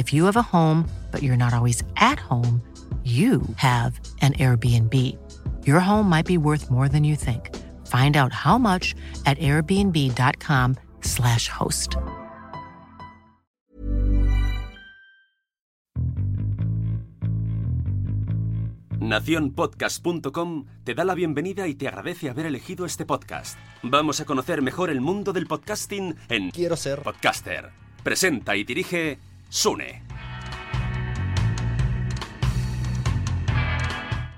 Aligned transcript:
If 0.00 0.12
you 0.14 0.24
have 0.24 0.38
a 0.38 0.50
home, 0.56 0.88
but 1.12 1.22
you're 1.22 1.36
not 1.36 1.52
always 1.52 1.82
at 1.98 2.18
home, 2.18 2.62
you 3.04 3.42
have 3.56 4.00
an 4.22 4.32
Airbnb. 4.38 4.94
Your 5.66 5.80
home 5.80 6.08
might 6.08 6.24
be 6.24 6.38
worth 6.38 6.70
more 6.70 6.88
than 6.88 7.04
you 7.04 7.16
think. 7.16 7.54
Find 7.86 8.16
out 8.16 8.32
how 8.32 8.56
much 8.56 8.94
at 9.26 9.38
airbnb.com/slash 9.38 11.48
host. 11.48 11.96
Naciónpodcast.com 19.00 20.64
te 20.82 20.94
da 20.94 21.04
la 21.04 21.14
bienvenida 21.14 21.68
y 21.68 21.74
te 21.74 21.88
agradece 21.88 22.30
haber 22.30 22.46
elegido 22.46 22.86
este 22.86 23.04
podcast. 23.04 23.58
Vamos 23.82 24.22
a 24.22 24.24
conocer 24.24 24.62
mejor 24.62 24.88
el 24.88 25.02
mundo 25.02 25.34
del 25.34 25.46
podcasting 25.46 26.14
en 26.30 26.52
Quiero 26.52 26.76
ser 26.76 27.02
Podcaster. 27.02 27.68
Presenta 28.02 28.56
y 28.56 28.64
dirige 28.64 29.18
Sune. 29.50 30.00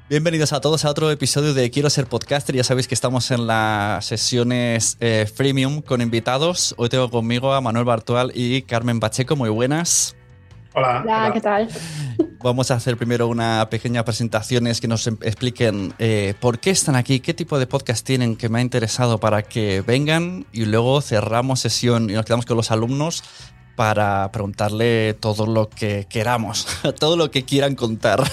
Bienvenidos 0.09 0.55
a 0.55 0.61
todos 0.63 0.87
a 0.87 0.91
otro 0.91 1.11
episodio 1.11 1.53
de 1.53 1.71
Quiero 1.71 1.91
ser 1.91 2.07
podcaster. 2.07 2.57
Ya 2.57 2.65
sabéis 2.65 2.89
que 2.89 2.95
estamos 2.95 3.31
en 3.31 3.47
las 3.47 4.07
sesiones 4.07 4.97
eh, 5.01 5.31
freemium 5.33 5.83
con 5.83 6.01
invitados. 6.01 6.75
Hoy 6.79 6.89
tengo 6.89 7.11
conmigo 7.11 7.53
a 7.53 7.61
Manuel 7.61 7.85
Bartual 7.85 8.33
y 8.35 8.63
Carmen 8.63 9.01
Pacheco. 9.01 9.37
Muy 9.37 9.51
buenas. 9.51 10.17
Hola. 10.75 11.03
Hola, 11.03 11.31
¿qué 11.35 11.41
tal? 11.43 11.69
Vamos 12.43 12.71
a 12.71 12.75
hacer 12.75 12.97
primero 12.97 13.29
una 13.29 13.69
pequeña 13.71 14.05
presentación 14.05 14.65
que 14.81 14.89
nos 14.89 15.07
em- 15.07 15.19
expliquen 15.21 15.93
eh, 15.99 16.35
por 16.41 16.59
qué 16.59 16.71
están 16.71 16.97
aquí, 16.97 17.21
qué 17.21 17.35
tipo 17.35 17.59
de 17.59 17.67
podcast 17.67 18.05
tienen 18.05 18.37
que 18.37 18.49
me 18.49 18.59
ha 18.59 18.63
interesado 18.63 19.19
para 19.19 19.43
que 19.43 19.83
vengan 19.83 20.47
y 20.53 20.65
luego 20.65 21.03
cerramos 21.03 21.61
sesión 21.61 22.09
y 22.09 22.15
nos 22.15 22.25
quedamos 22.25 22.47
con 22.47 22.57
los 22.57 22.71
alumnos 22.71 23.23
para 23.77 24.31
preguntarle 24.33 25.15
todo 25.15 25.47
lo 25.47 25.69
que 25.69 26.07
queramos, 26.09 26.67
todo 26.99 27.17
lo 27.17 27.31
que 27.31 27.45
quieran 27.45 27.75
contar. 27.75 28.23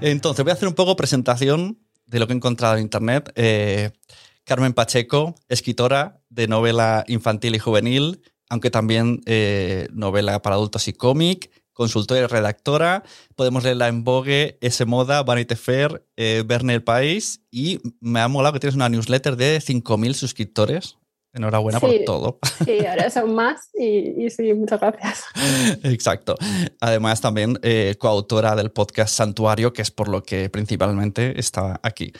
Entonces, 0.00 0.44
voy 0.44 0.50
a 0.50 0.54
hacer 0.54 0.68
un 0.68 0.74
poco 0.74 0.96
presentación 0.96 1.78
de 2.06 2.18
lo 2.18 2.26
que 2.26 2.32
he 2.32 2.36
encontrado 2.36 2.76
en 2.76 2.82
internet. 2.82 3.32
Eh, 3.36 3.90
Carmen 4.44 4.74
Pacheco, 4.74 5.36
escritora 5.48 6.20
de 6.28 6.48
novela 6.48 7.04
infantil 7.06 7.54
y 7.54 7.60
juvenil, 7.60 8.20
aunque 8.48 8.70
también 8.70 9.20
eh, 9.26 9.86
novela 9.92 10.42
para 10.42 10.56
adultos 10.56 10.88
y 10.88 10.92
cómic, 10.92 11.50
consultora 11.72 12.20
y 12.20 12.26
redactora. 12.26 13.02
Podemos 13.34 13.64
leerla 13.64 13.88
en 13.88 14.04
Vogue, 14.04 14.58
S 14.60 14.84
Moda, 14.84 15.22
Vanity 15.22 15.54
Fair, 15.54 16.04
eh, 16.16 16.42
Verne 16.46 16.74
El 16.74 16.82
País. 16.82 17.42
Y 17.50 17.80
me 18.00 18.20
ha 18.20 18.28
molado 18.28 18.54
que 18.54 18.60
tienes 18.60 18.76
una 18.76 18.88
newsletter 18.88 19.36
de 19.36 19.58
5.000 19.58 20.14
suscriptores. 20.14 20.96
Enhorabuena 21.34 21.80
por 21.80 21.90
todo. 22.04 22.38
Sí, 22.64 22.84
ahora 22.84 23.10
son 23.10 23.34
más 23.34 23.70
y, 23.72 24.24
y 24.24 24.30
sí, 24.30 24.52
muchas 24.52 24.80
gracias. 24.80 25.24
Exacto. 25.82 26.36
Además, 26.80 27.20
también 27.20 27.58
eh, 27.62 27.96
coautora 27.98 28.54
del 28.54 28.70
podcast 28.70 29.14
Santuario, 29.14 29.72
que 29.72 29.82
es 29.82 29.90
por 29.90 30.08
lo 30.08 30.22
que 30.22 30.50
principalmente 30.50 31.38
está 31.40 31.80
aquí. 31.82 32.12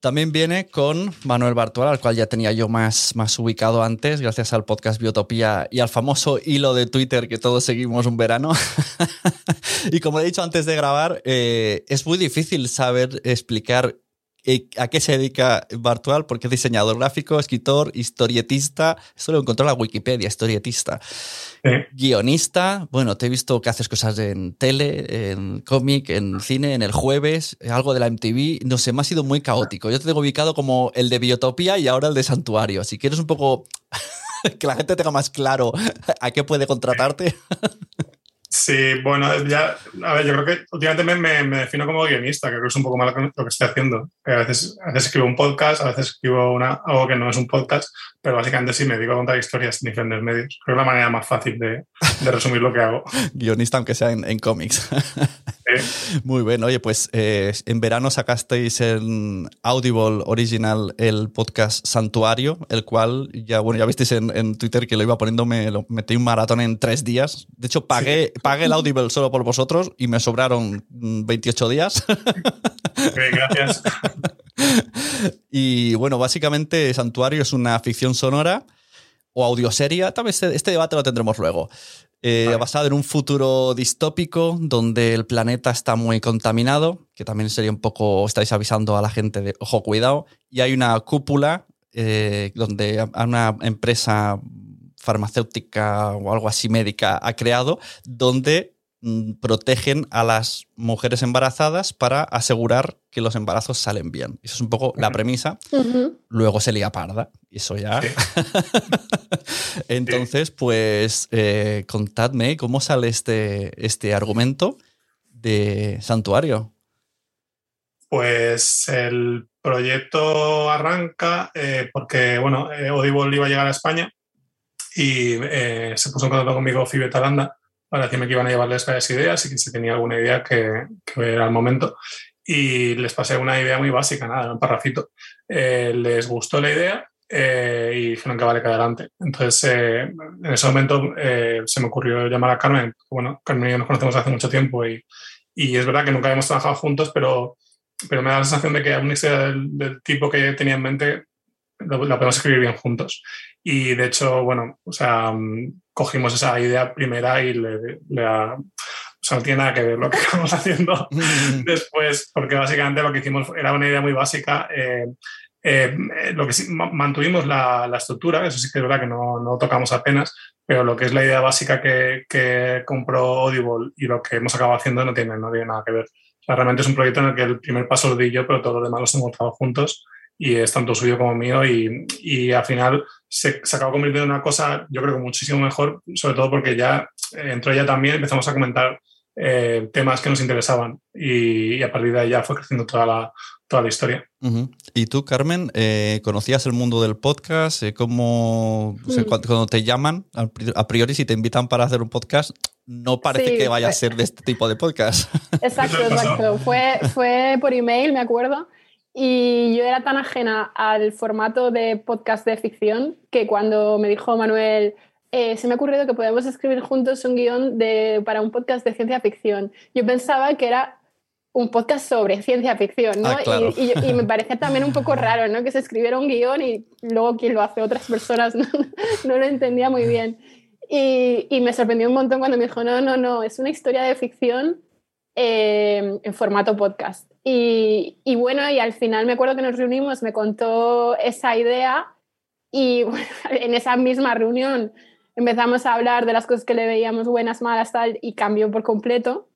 También 0.00 0.30
viene 0.30 0.68
con 0.68 1.12
Manuel 1.24 1.54
Bartual, 1.54 1.88
al 1.88 1.98
cual 1.98 2.14
ya 2.14 2.26
tenía 2.26 2.52
yo 2.52 2.68
más, 2.68 3.16
más 3.16 3.36
ubicado 3.40 3.82
antes, 3.82 4.20
gracias 4.20 4.52
al 4.52 4.64
podcast 4.64 5.00
Biotopía 5.00 5.66
y 5.72 5.80
al 5.80 5.88
famoso 5.88 6.38
hilo 6.44 6.72
de 6.72 6.86
Twitter 6.86 7.26
que 7.26 7.36
todos 7.36 7.64
seguimos 7.64 8.06
un 8.06 8.16
verano. 8.16 8.52
y 9.90 9.98
como 9.98 10.20
he 10.20 10.24
dicho 10.24 10.40
antes 10.40 10.66
de 10.66 10.76
grabar, 10.76 11.20
eh, 11.24 11.84
es 11.88 12.06
muy 12.06 12.16
difícil 12.16 12.68
saber 12.68 13.20
explicar 13.24 13.96
a 14.76 14.88
qué 14.88 15.00
se 15.00 15.12
dedica 15.12 15.66
Bartual, 15.78 16.26
porque 16.26 16.46
es 16.46 16.50
diseñador 16.50 16.98
gráfico, 16.98 17.38
escritor, 17.38 17.90
historietista. 17.94 18.96
Esto 19.16 19.32
lo 19.32 19.40
encontró 19.40 19.64
en 19.64 19.68
la 19.68 19.74
Wikipedia, 19.74 20.28
historietista. 20.28 21.00
Guionista, 21.92 22.88
bueno, 22.90 23.16
te 23.16 23.26
he 23.26 23.28
visto 23.28 23.60
que 23.60 23.68
haces 23.68 23.88
cosas 23.88 24.18
en 24.18 24.54
tele, 24.54 25.32
en 25.32 25.60
cómic, 25.60 26.10
en 26.10 26.40
cine, 26.40 26.74
en 26.74 26.82
el 26.82 26.92
jueves, 26.92 27.56
algo 27.68 27.94
de 27.94 28.00
la 28.00 28.10
MTV, 28.10 28.64
no 28.64 28.78
sé, 28.78 28.92
me 28.92 29.02
ha 29.02 29.04
sido 29.04 29.24
muy 29.24 29.40
caótico. 29.40 29.90
Yo 29.90 29.98
te 29.98 30.06
tengo 30.06 30.20
ubicado 30.20 30.54
como 30.54 30.92
el 30.94 31.08
de 31.08 31.18
Biotopía 31.18 31.78
y 31.78 31.88
ahora 31.88 32.08
el 32.08 32.14
de 32.14 32.22
Santuario. 32.22 32.84
Si 32.84 32.98
quieres 32.98 33.18
un 33.18 33.26
poco 33.26 33.66
que 34.58 34.66
la 34.66 34.76
gente 34.76 34.96
tenga 34.96 35.10
más 35.10 35.30
claro 35.30 35.72
a 36.20 36.30
qué 36.30 36.44
puede 36.44 36.66
contratarte. 36.66 37.34
Sí, 38.50 38.94
bueno, 39.02 39.44
ya, 39.44 39.76
a 40.02 40.14
ver, 40.14 40.26
yo 40.26 40.32
creo 40.32 40.44
que 40.46 40.64
últimamente 40.72 41.04
me, 41.04 41.44
me- 41.44 41.58
defino 41.58 41.84
como 41.84 42.04
guionista, 42.04 42.48
que 42.48 42.52
creo 42.52 42.62
que 42.62 42.68
es 42.68 42.76
un 42.76 42.82
poco 42.82 42.96
mal 42.96 43.12
lo 43.14 43.44
que 43.44 43.48
estoy 43.48 43.68
haciendo. 43.68 44.08
Veces, 44.24 44.78
a 44.82 44.86
veces 44.86 45.06
escribo 45.06 45.26
un 45.26 45.36
podcast, 45.36 45.82
a 45.82 45.88
veces 45.88 46.06
escribo 46.08 46.54
una, 46.54 46.80
algo 46.86 47.06
que 47.06 47.16
no 47.16 47.28
es 47.28 47.36
un 47.36 47.46
podcast, 47.46 47.94
pero 48.22 48.36
básicamente 48.36 48.72
sí 48.72 48.86
me 48.86 48.96
dedico 48.96 49.12
a 49.12 49.16
contar 49.16 49.38
historias 49.38 49.82
en 49.82 49.90
diferentes 49.90 50.22
medios. 50.22 50.58
Creo 50.64 50.76
que 50.76 50.80
es 50.80 50.86
la 50.86 50.90
manera 50.92 51.10
más 51.10 51.26
fácil 51.26 51.58
de, 51.58 51.84
de 52.20 52.30
resumir 52.30 52.62
lo 52.62 52.72
que 52.72 52.80
hago. 52.80 53.04
Guionista, 53.34 53.76
aunque 53.76 53.94
sea 53.94 54.12
en, 54.12 54.24
en 54.24 54.38
cómics. 54.38 54.88
Muy 56.24 56.42
bien, 56.42 56.62
oye, 56.64 56.80
pues 56.80 57.10
eh, 57.12 57.52
en 57.66 57.80
verano 57.80 58.10
sacasteis 58.10 58.80
en 58.80 59.48
Audible 59.62 60.22
Original 60.26 60.94
el 60.98 61.30
podcast 61.30 61.86
Santuario, 61.86 62.58
el 62.68 62.84
cual 62.84 63.30
ya, 63.32 63.60
bueno, 63.60 63.78
ya 63.78 63.86
visteis 63.86 64.12
en, 64.12 64.56
Twitter 64.56 64.86
que 64.86 64.96
lo 64.96 65.02
iba 65.02 65.18
poniéndome, 65.18 65.70
lo 65.70 65.84
metí 65.88 66.16
un 66.16 66.24
maratón 66.24 66.60
en 66.60 66.78
tres 66.78 67.04
días. 67.04 67.46
De 67.56 67.66
hecho, 67.66 67.86
pagué, 67.86 68.32
pagué 68.42 68.64
el 68.64 68.72
Audible 68.72 69.10
solo 69.10 69.30
por 69.30 69.44
vosotros 69.44 69.92
y 69.96 70.08
me 70.08 70.20
sobraron 70.20 70.84
28 70.88 71.66
mm, 71.66 71.70
días. 71.70 72.04
gracias. 73.32 73.82
y 75.50 75.94
bueno, 75.94 76.18
básicamente 76.18 76.92
Santuario 76.94 77.42
es 77.42 77.52
una 77.52 77.78
ficción 77.80 78.14
sonora 78.14 78.64
o 79.32 79.44
audioseria. 79.44 80.12
Tal 80.12 80.24
vez 80.24 80.42
este, 80.42 80.56
este 80.56 80.70
debate 80.70 80.96
lo 80.96 81.02
tendremos 81.02 81.38
luego. 81.38 81.68
Eh, 82.22 82.56
basado 82.58 82.86
en 82.86 82.92
un 82.92 83.04
futuro 83.04 83.74
distópico 83.74 84.58
donde 84.60 85.14
el 85.14 85.24
planeta 85.24 85.70
está 85.70 85.94
muy 85.94 86.20
contaminado, 86.20 87.06
que 87.14 87.24
también 87.24 87.48
sería 87.48 87.70
un 87.70 87.80
poco, 87.80 88.26
estáis 88.26 88.52
avisando 88.52 88.96
a 88.96 89.02
la 89.02 89.10
gente 89.10 89.40
de, 89.40 89.54
ojo, 89.60 89.82
cuidado, 89.82 90.26
y 90.50 90.60
hay 90.60 90.72
una 90.72 90.98
cúpula 91.00 91.66
eh, 91.92 92.52
donde 92.54 93.08
una 93.14 93.56
empresa 93.60 94.40
farmacéutica 94.96 96.10
o 96.10 96.32
algo 96.32 96.48
así 96.48 96.68
médica 96.68 97.20
ha 97.22 97.34
creado, 97.34 97.78
donde 98.04 98.78
Mm, 99.00 99.34
protegen 99.34 100.08
a 100.10 100.24
las 100.24 100.66
mujeres 100.74 101.22
embarazadas 101.22 101.92
para 101.92 102.24
asegurar 102.24 102.98
que 103.10 103.20
los 103.20 103.36
embarazos 103.36 103.78
salen 103.78 104.10
bien. 104.10 104.40
Eso 104.42 104.56
es 104.56 104.60
un 104.60 104.70
poco 104.70 104.92
la 104.96 105.12
premisa. 105.12 105.58
Luego 106.28 106.60
se 106.60 106.72
lía 106.72 106.90
parda. 106.90 107.30
Eso 107.50 107.76
ya. 107.76 108.00
Entonces, 109.88 110.50
pues 110.50 111.28
eh, 111.30 111.84
contadme 111.88 112.56
cómo 112.56 112.80
sale 112.80 113.08
este, 113.08 113.72
este 113.84 114.14
argumento 114.14 114.76
de 115.30 115.98
Santuario. 116.02 116.72
Pues 118.08 118.88
el 118.88 119.48
proyecto 119.62 120.70
arranca 120.70 121.50
eh, 121.54 121.90
porque, 121.92 122.38
bueno, 122.38 122.72
eh, 122.72 122.88
Audible 122.88 123.36
iba 123.36 123.46
a 123.46 123.48
llegar 123.48 123.66
a 123.66 123.70
España 123.70 124.12
y 124.94 125.34
se 125.94 126.10
puso 126.10 126.26
en 126.26 126.30
contacto 126.30 126.54
conmigo 126.54 126.84
Fibe 126.84 127.08
Talanda 127.08 127.56
para 127.88 128.04
decirme 128.04 128.26
que 128.26 128.32
iban 128.32 128.46
a 128.46 128.50
llevarles 128.50 128.84
varias 128.84 129.08
ideas 129.10 129.44
y 129.46 129.50
que 129.50 129.58
si 129.58 129.72
tenía 129.72 129.92
alguna 129.92 130.18
idea 130.18 130.42
que, 130.42 130.86
que 131.04 131.32
era 131.32 131.44
el 131.44 131.52
momento. 131.52 131.96
Y 132.44 132.94
les 132.94 133.12
pasé 133.14 133.36
una 133.36 133.60
idea 133.60 133.78
muy 133.78 133.90
básica, 133.90 134.26
nada, 134.26 134.52
un 134.52 134.58
parrafito. 134.58 135.10
Eh, 135.46 135.92
les 135.94 136.26
gustó 136.26 136.60
la 136.60 136.72
idea 136.72 137.10
eh, 137.28 137.92
y 137.94 138.10
dijeron 138.10 138.38
que 138.38 138.44
vale 138.44 138.62
que 138.62 138.68
adelante. 138.68 139.08
Entonces, 139.20 139.72
eh, 139.72 140.00
en 140.02 140.52
ese 140.52 140.66
momento 140.66 141.14
se 141.64 141.80
me 141.80 141.86
ocurrió 141.86 142.26
llamar 142.28 142.50
a 142.50 142.58
Carmen. 142.58 142.92
Bueno, 143.10 143.40
Carmen 143.44 143.68
y 143.68 143.72
yo 143.72 143.78
nos 143.78 143.86
conocemos 143.86 144.16
hace 144.16 144.30
mucho 144.30 144.48
tiempo 144.48 144.86
y, 144.86 145.04
y 145.54 145.76
es 145.76 145.86
verdad 145.86 146.04
que 146.04 146.12
nunca 146.12 146.28
habíamos 146.28 146.46
trabajado 146.46 146.74
juntos, 146.76 147.10
pero, 147.12 147.56
pero 148.08 148.22
me 148.22 148.30
da 148.30 148.38
la 148.38 148.44
sensación 148.44 148.72
de 148.72 148.82
que 148.82 148.96
una 148.96 149.12
historia 149.12 149.38
del, 149.40 149.76
del 149.76 150.02
tipo 150.02 150.30
que 150.30 150.52
tenía 150.52 150.74
en 150.74 150.82
mente 150.82 151.24
la 151.80 151.98
podemos 152.16 152.36
escribir 152.36 152.60
bien 152.60 152.74
juntos. 152.74 153.22
Y 153.62 153.94
de 153.94 154.06
hecho, 154.06 154.42
bueno, 154.42 154.78
o 154.84 154.92
sea, 154.92 155.32
mm, 155.32 155.80
cogimos 155.92 156.34
esa 156.34 156.58
idea 156.60 156.94
primera 156.94 157.42
y 157.42 157.54
le, 157.54 157.94
o 157.94 159.24
sea, 159.24 159.36
no 159.36 159.42
tiene 159.42 159.58
nada 159.58 159.74
que 159.74 159.82
ver 159.82 159.98
lo 159.98 160.10
que 160.10 160.16
estamos 160.18 160.52
haciendo 160.52 161.08
después, 161.64 162.30
porque 162.32 162.54
básicamente 162.54 163.02
lo 163.02 163.12
que 163.12 163.18
hicimos 163.18 163.48
era 163.56 163.72
una 163.72 163.88
idea 163.88 164.00
muy 164.00 164.12
básica. 164.12 164.68
Eh, 164.74 165.06
eh, 165.62 165.96
lo 166.34 166.46
que 166.46 166.54
mantuvimos 166.70 167.46
la, 167.46 167.86
la, 167.88 167.98
estructura, 167.98 168.46
eso 168.46 168.58
sí 168.58 168.70
que 168.72 168.78
es 168.78 168.82
verdad 168.82 169.00
que 169.00 169.06
no, 169.06 169.40
no, 169.40 169.58
tocamos 169.58 169.92
apenas, 169.92 170.34
pero 170.64 170.84
lo 170.84 170.96
que 170.96 171.06
es 171.06 171.14
la 171.14 171.24
idea 171.24 171.40
básica 171.40 171.80
que, 171.80 172.24
que 172.28 172.82
compró 172.86 173.40
Audible 173.40 173.92
y 173.96 174.06
lo 174.06 174.22
que 174.22 174.36
hemos 174.36 174.54
acabado 174.54 174.76
haciendo 174.76 175.04
no 175.04 175.12
tiene, 175.12 175.36
no 175.36 175.50
tiene 175.50 175.66
nada 175.66 175.82
que 175.84 175.92
ver. 175.92 176.04
O 176.04 176.44
sea, 176.44 176.54
realmente 176.54 176.82
es 176.82 176.88
un 176.88 176.94
proyecto 176.94 177.20
en 177.20 177.26
el 177.26 177.34
que 177.34 177.42
el 177.42 177.60
primer 177.60 177.88
paso 177.88 178.08
lo 178.08 178.16
di 178.16 178.30
yo, 178.30 178.46
pero 178.46 178.62
todo 178.62 178.80
lo 178.80 178.86
demás 178.86 179.00
lo 179.00 179.20
hemos 179.20 179.32
trabajado 179.32 179.52
juntos 179.52 180.04
y 180.38 180.54
es 180.54 180.72
tanto 180.72 180.94
suyo 180.94 181.18
como 181.18 181.34
mío 181.34 181.64
y, 181.64 182.06
y 182.20 182.52
al 182.52 182.64
final 182.64 183.04
se, 183.26 183.60
se, 183.64 183.76
acabó 183.76 183.92
convirtiendo 183.92 184.26
en 184.26 184.30
una 184.30 184.42
cosa 184.42 184.86
yo 184.88 185.02
creo 185.02 185.14
que 185.14 185.20
muchísimo 185.20 185.58
mejor, 185.58 186.00
sobre 186.14 186.36
todo 186.36 186.48
porque 186.48 186.76
ya 186.76 187.10
eh, 187.36 187.50
entró 187.52 187.72
ella 187.72 187.84
también, 187.84 188.14
empezamos 188.14 188.46
a 188.46 188.52
comentar 188.52 189.00
eh, 189.40 189.88
temas 189.92 190.20
que 190.20 190.30
nos 190.30 190.40
interesaban 190.40 191.00
y, 191.14 191.74
y, 191.76 191.82
a 191.84 191.92
partir 191.92 192.12
de 192.12 192.20
ahí 192.20 192.30
ya 192.30 192.42
fue 192.42 192.56
creciendo 192.56 192.86
toda 192.86 193.06
la, 193.06 193.32
toda 193.68 193.82
la 193.82 193.88
historia. 193.88 194.24
Uh 194.40 194.48
-huh. 194.48 194.70
¿Y 194.94 195.06
tú, 195.06 195.24
Carmen, 195.24 195.70
eh, 195.74 196.20
conocías 196.24 196.66
el 196.66 196.72
mundo 196.72 197.00
del 197.00 197.16
podcast? 197.16 197.84
Eh, 197.84 197.94
¿Cómo, 197.94 198.96
o 199.06 199.10
sea, 199.10 199.24
cuando, 199.24 199.46
cuando, 199.46 199.66
te 199.66 199.84
llaman, 199.84 200.26
a 200.34 200.88
priori, 200.88 201.14
si 201.14 201.24
te 201.24 201.34
invitan 201.34 201.68
para 201.68 201.84
hacer 201.84 202.02
un 202.02 202.08
podcast, 202.08 202.50
no 202.84 203.20
parece 203.20 203.50
sí, 203.50 203.58
que 203.58 203.68
vaya 203.68 203.86
fue... 203.86 203.90
a 203.90 203.92
ser 203.92 204.16
de 204.16 204.24
este 204.24 204.42
tipo 204.42 204.68
de 204.68 204.74
podcast? 204.74 205.32
Exacto, 205.62 206.02
exacto. 206.02 206.58
Fue, 206.58 206.98
fue 207.14 207.58
por 207.60 207.72
email, 207.72 208.12
me 208.12 208.20
acuerdo. 208.20 208.66
Y 209.14 209.76
yo 209.76 209.84
era 209.84 210.02
tan 210.02 210.16
ajena 210.16 210.72
al 210.74 211.12
formato 211.12 211.70
de 211.70 211.96
podcast 211.96 212.44
de 212.44 212.56
ficción 212.56 213.16
que 213.30 213.46
cuando 213.46 213.98
me 213.98 214.08
dijo 214.08 214.36
Manuel, 214.36 214.94
eh, 215.32 215.56
se 215.56 215.66
me 215.66 215.74
ha 215.74 215.76
ocurrido 215.76 216.06
que 216.06 216.14
podemos 216.14 216.46
escribir 216.46 216.80
juntos 216.80 217.24
un 217.24 217.34
guion 217.34 217.78
de, 217.78 218.22
para 218.24 218.40
un 218.40 218.50
podcast 218.50 218.84
de 218.84 218.94
ciencia 218.94 219.20
ficción. 219.20 219.72
Yo 219.94 220.06
pensaba 220.06 220.54
que 220.54 220.66
era 220.66 220.98
un 221.52 221.70
podcast 221.70 222.08
sobre 222.08 222.42
ciencia 222.42 222.76
ficción, 222.76 223.20
¿no? 223.20 223.28
Ah, 223.28 223.40
claro. 223.42 223.70
y, 223.76 223.92
y, 223.92 224.10
y, 224.10 224.12
me 224.14 224.24
parecía 224.24 224.56
también 224.56 224.84
un 224.84 224.92
poco 224.92 225.14
raro, 225.14 225.52
¿no? 225.52 225.64
Que 225.64 225.70
se 225.70 225.80
escribiera 225.80 226.18
un 226.18 226.28
guion 226.28 226.62
y 226.62 226.86
luego 227.02 227.36
quien 227.36 227.54
lo 227.54 227.62
hace 227.62 227.82
otras 227.82 228.06
personas 228.06 228.54
no, 228.54 228.66
no 229.24 229.38
lo 229.38 229.44
entendía 229.44 229.90
muy 229.90 230.06
bien. 230.06 230.38
Y, 230.88 231.46
y, 231.50 231.60
me 231.60 231.72
sorprendió 231.72 232.08
un 232.08 232.14
montón 232.14 232.38
cuando 232.38 232.56
me 232.56 232.64
dijo, 232.64 232.82
no, 232.84 233.00
no, 233.00 233.16
no, 233.16 233.42
es 233.42 233.58
una 233.58 233.70
historia 233.70 234.02
de 234.02 234.14
ficción 234.14 234.80
eh, 235.34 236.18
en 236.22 236.34
formato 236.34 236.76
podcast. 236.76 237.30
Y, 237.44 238.18
y, 238.24 238.36
bueno, 238.36 238.68
y 238.70 238.78
al 238.78 238.92
final 238.92 239.26
me 239.26 239.32
acuerdo 239.32 239.56
que 239.56 239.62
nos 239.62 239.76
reunimos, 239.76 240.22
me 240.22 240.32
contó 240.32 241.16
esa 241.18 241.56
idea 241.56 242.14
y 242.70 243.02
bueno, 243.04 243.26
en 243.50 243.74
esa 243.74 243.96
misma 243.96 244.34
reunión 244.34 244.92
empezamos 245.38 245.86
a 245.86 245.94
hablar 245.94 246.26
de 246.26 246.32
las 246.32 246.46
cosas 246.48 246.64
que 246.64 246.74
le 246.74 246.86
veíamos 246.86 247.28
buenas, 247.28 247.62
malas, 247.62 247.92
tal, 247.92 248.18
y 248.20 248.34
cambió 248.34 248.70
por 248.72 248.82
completo. 248.82 249.48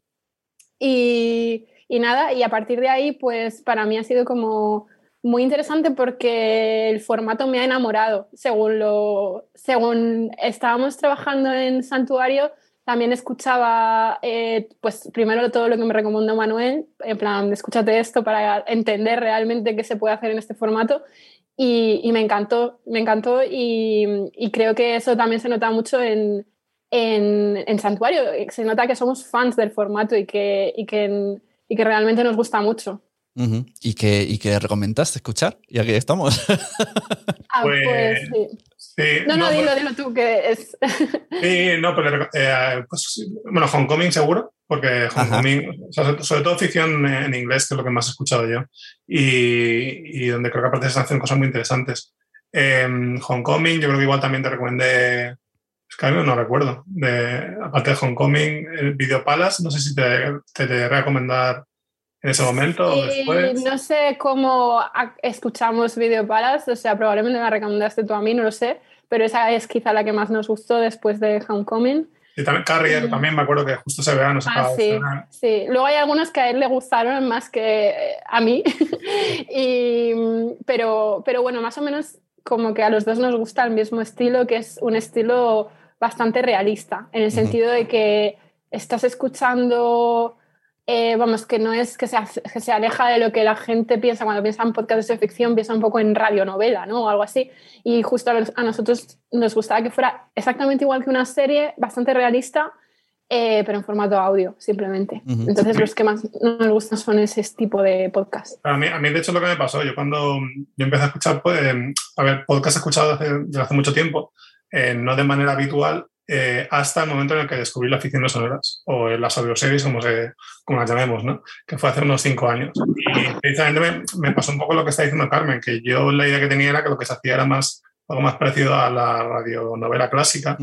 Y, 0.78 1.66
y 1.88 1.98
nada, 1.98 2.32
y 2.32 2.44
a 2.44 2.48
partir 2.48 2.80
de 2.80 2.88
ahí, 2.88 3.12
pues 3.12 3.62
para 3.62 3.84
mí 3.84 3.98
ha 3.98 4.04
sido 4.04 4.24
como 4.24 4.86
muy 5.22 5.42
interesante 5.42 5.90
porque 5.90 6.90
el 6.90 7.00
formato 7.00 7.48
me 7.48 7.58
ha 7.58 7.64
enamorado. 7.64 8.28
Según, 8.32 8.78
lo, 8.78 9.48
según 9.54 10.30
estábamos 10.40 10.96
trabajando 10.98 11.52
en 11.52 11.82
Santuario, 11.82 12.52
también 12.84 13.12
escuchaba, 13.12 14.20
eh, 14.22 14.68
pues 14.80 15.10
primero 15.12 15.50
todo 15.50 15.68
lo 15.68 15.76
que 15.76 15.84
me 15.84 15.94
recomendó 15.94 16.36
Manuel, 16.36 16.86
en 17.00 17.18
plan, 17.18 17.52
escúchate 17.52 17.98
esto 17.98 18.22
para 18.22 18.62
entender 18.68 19.18
realmente 19.18 19.74
qué 19.74 19.82
se 19.82 19.96
puede 19.96 20.14
hacer 20.14 20.30
en 20.30 20.38
este 20.38 20.54
formato. 20.54 21.02
Y, 21.56 22.00
y 22.02 22.12
me 22.12 22.20
encantó, 22.20 22.80
me 22.86 23.00
encantó 23.00 23.42
y, 23.42 24.30
y, 24.34 24.50
creo 24.50 24.74
que 24.74 24.96
eso 24.96 25.16
también 25.16 25.40
se 25.40 25.50
nota 25.50 25.70
mucho 25.70 26.00
en, 26.00 26.46
en, 26.90 27.62
en, 27.66 27.78
Santuario. 27.78 28.22
Se 28.48 28.64
nota 28.64 28.86
que 28.86 28.96
somos 28.96 29.26
fans 29.26 29.54
del 29.56 29.70
formato 29.70 30.16
y 30.16 30.24
que, 30.24 30.72
y 30.76 30.86
que, 30.86 31.36
y 31.68 31.76
que 31.76 31.84
realmente 31.84 32.24
nos 32.24 32.36
gusta 32.36 32.60
mucho. 32.62 33.02
Uh 33.34 33.42
-huh. 33.42 33.72
¿Y, 33.82 33.94
que, 33.94 34.22
¿Y 34.22 34.38
que 34.38 34.58
recomendaste 34.58 35.18
escuchar? 35.18 35.58
Y 35.68 35.78
aquí 35.78 35.92
estamos. 35.92 36.38
ah, 37.48 37.60
pues, 37.62 37.84
pues 37.84 38.18
sí. 38.32 38.58
Sí, 38.94 39.24
no, 39.26 39.36
no, 39.36 39.46
no, 39.46 39.50
dilo, 39.50 39.74
dilo 39.74 39.94
tú, 39.94 40.12
que 40.12 40.50
es. 40.50 40.76
sí, 41.40 41.80
no, 41.80 41.96
pero 41.96 42.28
eh, 42.34 42.84
pues, 42.88 43.26
bueno, 43.44 43.66
Homecoming 43.72 44.12
seguro, 44.12 44.52
porque 44.66 45.08
Homecoming, 45.14 45.86
o 45.88 45.92
sea, 45.92 46.22
sobre 46.22 46.42
todo 46.42 46.58
ficción 46.58 47.06
en 47.06 47.34
inglés, 47.34 47.66
que 47.66 47.74
es 47.74 47.78
lo 47.78 47.84
que 47.84 47.90
más 47.90 48.06
he 48.08 48.10
escuchado 48.10 48.46
yo, 48.46 48.64
y, 49.06 50.24
y 50.24 50.28
donde 50.28 50.50
creo 50.50 50.62
que 50.62 50.68
aparte 50.68 50.90
se 50.90 51.00
hacen 51.00 51.18
cosas 51.18 51.38
muy 51.38 51.46
interesantes. 51.46 52.14
Eh, 52.52 52.86
Homecoming, 53.26 53.80
yo 53.80 53.88
creo 53.88 53.98
que 53.98 54.04
igual 54.04 54.20
también 54.20 54.42
te 54.42 54.50
recomendé, 54.50 55.28
es 55.28 55.96
que 55.98 56.10
no 56.10 56.34
recuerdo, 56.34 56.84
de, 56.86 57.56
aparte 57.62 57.90
de 57.90 57.96
Homecoming, 57.98 58.66
el 58.78 58.94
Video 58.94 59.24
Palace, 59.24 59.62
no 59.62 59.70
sé 59.70 59.80
si 59.80 59.94
te, 59.94 60.32
te, 60.52 60.66
te 60.66 60.88
recomendar 60.88 61.64
en 62.22 62.30
ese 62.30 62.42
momento 62.42 62.86
o 62.86 63.04
después? 63.04 63.64
No 63.64 63.78
sé 63.78 64.16
cómo 64.18 64.80
escuchamos 65.22 65.96
Video 65.96 66.26
Palace, 66.26 66.70
o 66.70 66.76
sea, 66.76 66.96
probablemente 66.96 67.38
me 67.38 67.44
la 67.44 67.50
recomendaste 67.50 68.04
tú 68.04 68.14
a 68.14 68.20
mí, 68.20 68.32
no 68.32 68.44
lo 68.44 68.52
sé, 68.52 68.80
pero 69.08 69.24
esa 69.24 69.50
es 69.50 69.66
quizá 69.66 69.92
la 69.92 70.04
que 70.04 70.12
más 70.12 70.30
nos 70.30 70.48
gustó 70.48 70.76
después 70.78 71.20
de 71.20 71.42
Homecoming. 71.46 72.08
Y 72.34 72.44
también 72.44 72.64
Carrier, 72.64 73.10
también 73.10 73.36
me 73.36 73.42
acuerdo 73.42 73.66
que 73.66 73.74
justo 73.74 74.00
ese 74.00 74.14
verano 74.14 74.40
se 74.40 74.48
ah, 74.50 74.70
sí, 74.74 74.98
sí, 75.28 75.64
luego 75.68 75.84
hay 75.84 75.96
algunos 75.96 76.30
que 76.30 76.40
a 76.40 76.48
él 76.48 76.60
le 76.60 76.66
gustaron 76.66 77.28
más 77.28 77.50
que 77.50 77.94
a 78.26 78.40
mí, 78.40 78.62
y, 79.50 80.12
pero, 80.64 81.22
pero 81.26 81.42
bueno, 81.42 81.60
más 81.60 81.76
o 81.76 81.82
menos 81.82 82.18
como 82.42 82.72
que 82.72 82.82
a 82.82 82.88
los 82.88 83.04
dos 83.04 83.18
nos 83.18 83.36
gusta 83.36 83.64
el 83.64 83.72
mismo 83.72 84.00
estilo, 84.00 84.46
que 84.46 84.56
es 84.56 84.78
un 84.80 84.96
estilo 84.96 85.70
bastante 86.00 86.40
realista, 86.40 87.08
en 87.12 87.22
el 87.22 87.32
sentido 87.32 87.70
de 87.70 87.86
que 87.86 88.38
estás 88.70 89.04
escuchando 89.04 90.38
eh, 90.86 91.14
vamos, 91.16 91.46
que 91.46 91.60
no 91.60 91.72
es 91.72 91.96
que 91.96 92.08
se, 92.08 92.18
que 92.52 92.60
se, 92.60 92.72
aleja 92.72 93.08
de 93.08 93.18
lo 93.18 93.30
que 93.30 93.44
la 93.44 93.54
gente 93.54 93.98
piensa 93.98 94.24
cuando 94.24 94.42
piensa 94.42 94.64
en 94.64 94.72
podcasts 94.72 95.06
de 95.06 95.18
ficción, 95.18 95.54
piensa 95.54 95.74
un 95.74 95.80
poco 95.80 96.00
en 96.00 96.14
radionovela, 96.14 96.86
¿no? 96.86 97.04
O 97.04 97.08
algo 97.08 97.22
así. 97.22 97.50
Y 97.84 98.02
justo 98.02 98.32
a, 98.32 98.62
nosotros 98.62 99.18
nos 99.30 99.54
gustaba 99.54 99.82
que 99.82 99.90
fuera 99.90 100.28
exactamente 100.34 100.84
igual 100.84 101.04
que 101.04 101.10
una 101.10 101.24
serie, 101.24 101.74
bastante 101.76 102.12
realista, 102.12 102.72
eh, 103.28 103.62
pero 103.64 103.78
en 103.78 103.84
formato 103.84 104.18
audio, 104.18 104.56
simplemente. 104.58 105.22
Entonces, 105.26 105.78
los 105.78 105.94
que 105.94 106.04
más 106.04 106.22
nos 106.42 106.68
gustan 106.68 106.98
son 106.98 107.18
ese 107.20 107.42
tipo 107.56 107.80
de 107.80 108.10
podcast. 108.10 108.58
A 108.64 108.76
mí, 108.76 108.88
a 108.88 108.98
mí, 108.98 109.08
de 109.08 109.20
hecho, 109.20 109.32
lo 109.32 109.40
que 109.40 109.46
me 109.46 109.56
pasó, 109.56 109.82
yo 109.84 109.94
cuando 109.94 110.40
yo 110.76 110.84
empecé 110.84 111.04
a 111.04 111.06
escuchar, 111.06 111.42
pues, 111.42 111.58
a 112.16 112.22
ver, 112.24 112.44
podcast 112.44 112.76
he 112.76 112.80
escuchado 112.80 113.16
desde, 113.16 113.60
hace 113.60 113.74
mucho 113.74 113.94
tiempo, 113.94 114.32
eh, 114.70 114.94
no 114.94 115.16
de 115.16 115.24
manera 115.24 115.52
habitual, 115.52 116.06
eh, 116.28 116.66
hasta 116.70 117.02
el 117.02 117.10
momento 117.10 117.34
en 117.34 117.40
el 117.40 117.48
que 117.48 117.56
descubrí 117.56 117.90
las 117.90 118.02
ficciones 118.02 118.32
sonoras 118.32 118.82
o 118.86 119.08
las 119.08 119.36
audioseries, 119.38 119.82
como, 119.82 120.00
se, 120.00 120.32
como 120.64 120.80
las 120.80 120.88
llamemos, 120.88 121.24
¿no? 121.24 121.42
que 121.66 121.78
fue 121.78 121.90
hace 121.90 122.02
unos 122.02 122.22
cinco 122.22 122.48
años. 122.48 122.70
Y 122.96 123.40
precisamente 123.40 123.80
me, 123.80 124.28
me, 124.28 124.34
pasó 124.34 124.52
un 124.52 124.58
poco 124.58 124.74
lo 124.74 124.84
que 124.84 124.90
está 124.90 125.02
diciendo 125.02 125.28
Carmen, 125.28 125.60
que 125.60 125.80
yo 125.82 126.12
la 126.12 126.26
idea 126.26 126.40
que 126.40 126.48
tenía 126.48 126.70
era 126.70 126.82
que 126.82 126.90
lo 126.90 126.98
que 126.98 127.06
se 127.06 127.12
hacía 127.12 127.34
era 127.34 127.44
más 127.44 127.82
algo 128.08 128.22
más 128.22 128.36
parecido 128.36 128.74
a 128.74 128.90
la 128.90 129.22
radionovela 129.22 130.10
clásica. 130.10 130.56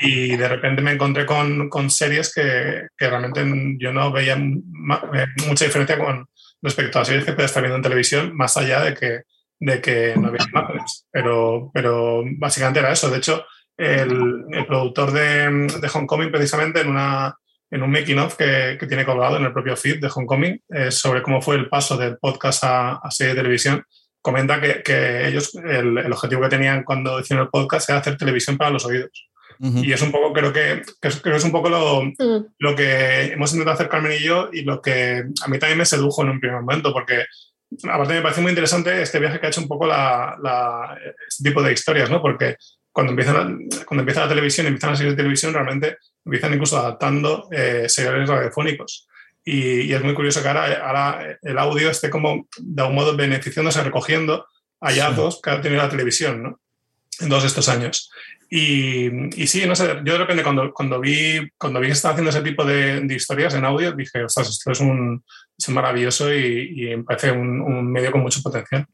Y 0.00 0.36
de 0.36 0.48
repente 0.48 0.82
me 0.82 0.92
encontré 0.92 1.26
con, 1.26 1.68
con 1.68 1.90
series 1.90 2.32
que, 2.32 2.86
que, 2.96 3.08
realmente 3.08 3.44
yo 3.78 3.92
no 3.92 4.10
veía 4.10 4.34
eh, 4.34 5.26
mucha 5.46 5.64
diferencia 5.66 5.98
con 5.98 6.26
respecto 6.62 6.98
a 6.98 7.04
series 7.04 7.24
que 7.24 7.32
puedes 7.32 7.50
estar 7.50 7.62
viendo 7.62 7.76
en 7.76 7.82
televisión, 7.82 8.34
más 8.34 8.56
allá 8.56 8.80
de 8.80 8.94
que, 8.94 9.20
de 9.60 9.80
que 9.80 10.14
no 10.16 10.28
había 10.28 10.46
imágenes. 10.48 11.06
Pero, 11.10 11.70
pero 11.74 12.22
básicamente 12.38 12.80
era 12.80 12.92
eso. 12.92 13.10
De 13.10 13.18
hecho, 13.18 13.44
el, 13.76 14.44
el 14.50 14.66
productor 14.66 15.12
de, 15.12 15.68
de 15.80 15.90
Homecoming, 15.92 16.30
precisamente 16.30 16.80
en 16.80 16.88
una, 16.88 17.36
en 17.70 17.82
un 17.82 17.90
making 17.90 18.18
of 18.18 18.36
que, 18.36 18.76
que, 18.78 18.86
tiene 18.86 19.04
colgado 19.04 19.36
en 19.36 19.44
el 19.44 19.52
propio 19.52 19.76
feed 19.76 20.00
de 20.00 20.10
Homecoming 20.14 20.60
eh, 20.68 20.90
sobre 20.90 21.22
cómo 21.22 21.42
fue 21.42 21.56
el 21.56 21.68
paso 21.68 21.96
del 21.96 22.18
podcast 22.18 22.64
a, 22.64 22.92
a 22.96 23.10
serie 23.10 23.34
de 23.34 23.40
televisión 23.40 23.84
comenta 24.24 24.58
que, 24.58 24.82
que 24.82 25.28
ellos, 25.28 25.54
el, 25.54 25.98
el, 25.98 26.10
objetivo 26.10 26.40
que 26.40 26.48
tenían 26.48 26.82
cuando 26.82 27.20
hicieron 27.20 27.44
el 27.44 27.50
podcast 27.50 27.90
era 27.90 27.98
hacer 27.98 28.16
televisión 28.16 28.56
para 28.56 28.70
los 28.70 28.86
oídos. 28.86 29.28
Uh 29.60 29.66
-huh. 29.66 29.84
Y 29.84 29.92
es 29.92 30.00
un 30.00 30.10
poco, 30.10 30.32
creo 30.32 30.50
que, 30.50 30.80
que, 31.00 31.08
es, 31.08 31.20
creo 31.20 31.34
que 31.34 31.38
es 31.38 31.44
un 31.44 31.52
poco 31.52 31.68
lo, 31.68 32.00
uh 32.00 32.48
lo 32.58 32.74
que 32.74 33.34
hemos 33.34 33.52
intentado 33.52 33.74
hacer 33.74 33.90
Carmen 33.90 34.12
y 34.12 34.24
yo 34.24 34.48
y 34.50 34.62
lo 34.62 34.80
que 34.80 35.24
a 35.44 35.48
mí 35.48 35.58
también 35.58 35.76
me 35.76 35.84
sedujo 35.84 36.22
en 36.22 36.30
un 36.30 36.40
primer 36.40 36.58
momento, 36.62 36.90
porque 36.90 37.26
aparte 37.82 38.14
me 38.14 38.22
parece 38.22 38.40
muy 38.40 38.50
interesante 38.50 39.02
este 39.02 39.18
viaje 39.18 39.38
que 39.38 39.46
ha 39.46 39.50
hecho 39.50 39.60
un 39.60 39.68
poco 39.68 39.86
la, 39.86 40.38
la, 40.42 40.96
este 41.28 41.50
tipo 41.50 41.62
de 41.62 41.74
historias, 41.74 42.08
¿no? 42.08 42.22
Porque 42.22 42.56
cuando 42.94 43.10
empieza, 43.10 43.32
la, 43.32 43.58
cuando 43.86 44.02
empieza 44.02 44.20
la 44.20 44.28
televisión, 44.28 44.68
empiezan 44.68 44.90
las 44.90 44.98
series 45.00 45.16
de 45.16 45.22
televisión, 45.22 45.52
realmente 45.52 45.98
empiezan 46.24 46.54
incluso 46.54 46.78
adaptando 46.78 47.48
eh, 47.50 47.86
seriales 47.88 48.28
radiofónicos. 48.28 49.08
Y, 49.44 49.80
y, 49.80 49.92
es 49.92 50.02
muy 50.02 50.14
curioso 50.14 50.40
que 50.40 50.48
ahora, 50.48 50.86
ahora, 50.86 51.38
el 51.42 51.58
audio 51.58 51.90
esté 51.90 52.08
como 52.08 52.46
de 52.56 52.82
algún 52.82 52.94
modo 52.94 53.16
beneficiándose, 53.16 53.82
recogiendo 53.82 54.46
hallazgos 54.80 55.34
sí. 55.34 55.40
que 55.42 55.50
ha 55.50 55.60
tenido 55.60 55.82
la 55.82 55.88
televisión 55.88 56.42
¿no? 56.44 56.60
en 57.18 57.28
todos 57.28 57.44
estos 57.44 57.68
años. 57.68 58.12
Y, 58.48 59.42
y, 59.42 59.48
sí, 59.48 59.66
no 59.66 59.74
sé, 59.74 59.88
yo 60.04 60.12
de 60.12 60.18
repente 60.18 60.44
cuando, 60.44 60.72
cuando, 60.72 61.00
vi, 61.00 61.50
cuando 61.58 61.80
vi 61.80 61.88
que 61.88 61.94
estaba 61.94 62.12
haciendo 62.14 62.30
ese 62.30 62.42
tipo 62.42 62.64
de, 62.64 63.00
de 63.00 63.14
historias 63.14 63.54
en 63.54 63.64
audio, 63.64 63.90
dije, 63.90 64.22
ostras, 64.22 64.50
esto 64.50 64.70
es, 64.70 64.78
un, 64.78 65.24
es 65.58 65.68
maravilloso 65.70 66.32
y, 66.32 66.92
y, 66.92 66.96
me 66.96 67.02
parece 67.02 67.32
un, 67.32 67.60
un 67.60 67.90
medio 67.90 68.12
con 68.12 68.20
mucho 68.20 68.40
potencial. 68.40 68.86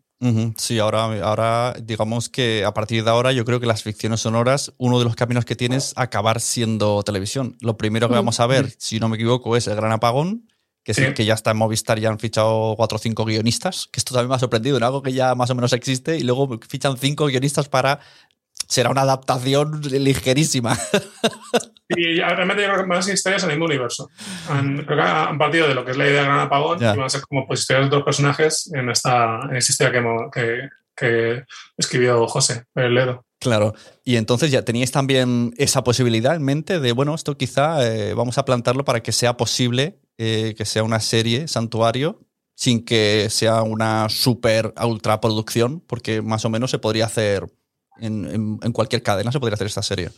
Sí, 0.59 0.79
ahora, 0.79 1.05
ahora 1.23 1.75
digamos 1.83 2.29
que 2.29 2.65
a 2.67 2.75
partir 2.75 3.05
de 3.05 3.11
ahora 3.11 3.33
yo 3.33 3.47
creo 3.47 3.59
que 3.59 3.67
las 3.67 3.83
ficciones 3.83 4.21
sonoras, 4.21 4.75
uno 4.77 4.99
de 4.99 5.07
los 5.07 5.17
caminos 5.17 5.47
que 5.47 5.57
tiene 5.57 5.77
es 5.77 5.95
acabar 5.97 6.41
siendo 6.41 7.03
televisión. 7.03 7.57
Lo 7.61 7.79
primero 7.79 8.09
que 8.09 8.17
vamos 8.17 8.39
a 8.39 8.47
ver, 8.47 8.71
si 8.77 9.01
no 9.01 9.09
me 9.09 9.17
equivoco, 9.17 9.57
es 9.57 9.67
el 9.67 9.77
gran 9.77 9.93
apagón, 9.93 10.47
que, 10.85 10.93
sí. 10.93 11.15
que 11.15 11.25
ya 11.25 11.33
está 11.33 11.53
en 11.53 11.57
Movistar, 11.57 11.99
ya 11.99 12.11
han 12.11 12.19
fichado 12.19 12.75
cuatro 12.77 12.97
o 12.97 12.99
cinco 12.99 13.25
guionistas, 13.25 13.89
que 13.91 13.99
esto 13.99 14.13
también 14.13 14.29
me 14.29 14.35
ha 14.35 14.39
sorprendido, 14.39 14.77
en 14.77 14.83
algo 14.83 15.03
que 15.03 15.15
ya 15.15 15.35
más 15.35 15.49
o 15.49 15.55
menos 15.55 15.73
existe, 15.73 16.19
y 16.19 16.23
luego 16.23 16.59
fichan 16.69 16.99
cinco 16.99 17.27
guionistas 17.27 17.69
para... 17.69 18.01
Será 18.71 18.89
una 18.89 19.03
adaptación 19.03 19.83
ligerísima. 19.83 20.79
Y 21.97 22.21
realmente 22.21 22.63
yo 22.63 22.69
creo 22.69 22.83
que 22.83 22.87
más 22.87 23.09
historias 23.09 23.43
en 23.43 23.51
el 23.51 23.57
mismo 23.57 23.67
universo. 23.67 24.11
Han, 24.49 24.85
creo 24.85 24.97
que 24.97 25.03
han 25.03 25.39
partido 25.39 25.67
de 25.67 25.75
lo 25.75 25.85
que 25.85 25.91
es 25.91 25.97
la 25.97 26.07
idea 26.07 26.21
de 26.21 26.29
Gran 26.29 26.39
Apagón 26.39 26.79
yeah. 26.79 26.95
y 26.95 26.97
van 26.97 27.07
a 27.07 27.09
ser 27.09 27.23
como 27.23 27.49
pues, 27.49 27.63
historias 27.63 27.91
de 27.91 27.97
dos 27.97 28.05
personajes 28.05 28.71
en 28.73 28.91
esta, 28.91 29.41
en 29.51 29.57
esta 29.57 29.73
historia 29.73 30.01
que, 30.01 30.31
que, 30.33 30.69
que 30.95 31.45
escribió 31.77 32.29
José 32.29 32.65
Ledo. 32.77 33.27
Claro, 33.41 33.75
y 34.05 34.17
entonces 34.17 34.53
ya 34.53 34.65
teníais 34.65 34.93
también 34.93 35.53
esa 35.57 35.83
posibilidad 35.83 36.37
en 36.37 36.45
mente 36.45 36.79
de, 36.79 36.93
bueno, 36.93 37.13
esto 37.13 37.37
quizá 37.37 37.85
eh, 37.85 38.15
vamos 38.15 38.39
a 38.39 38.45
plantarlo 38.45 38.85
para 38.85 39.03
que 39.03 39.11
sea 39.11 39.37
posible 39.37 39.99
eh, 40.19 40.55
que 40.57 40.67
sea 40.67 40.83
una 40.85 41.01
serie, 41.01 41.49
Santuario, 41.49 42.21
sin 42.55 42.85
que 42.85 43.29
sea 43.31 43.63
una 43.63 44.11
super 44.11 44.75
ultra 44.81 45.19
producción, 45.21 45.81
porque 45.81 46.21
más 46.21 46.45
o 46.45 46.51
menos 46.51 46.71
se 46.71 46.79
podría 46.79 47.07
hacer 47.07 47.47
en, 48.01 48.73
cualquier 48.73 49.03
cadena, 49.03 49.33
se 49.33 49.41
podría 49.41 49.55
hacer 49.55 49.67
esta 49.67 49.83
serie. 49.83 50.11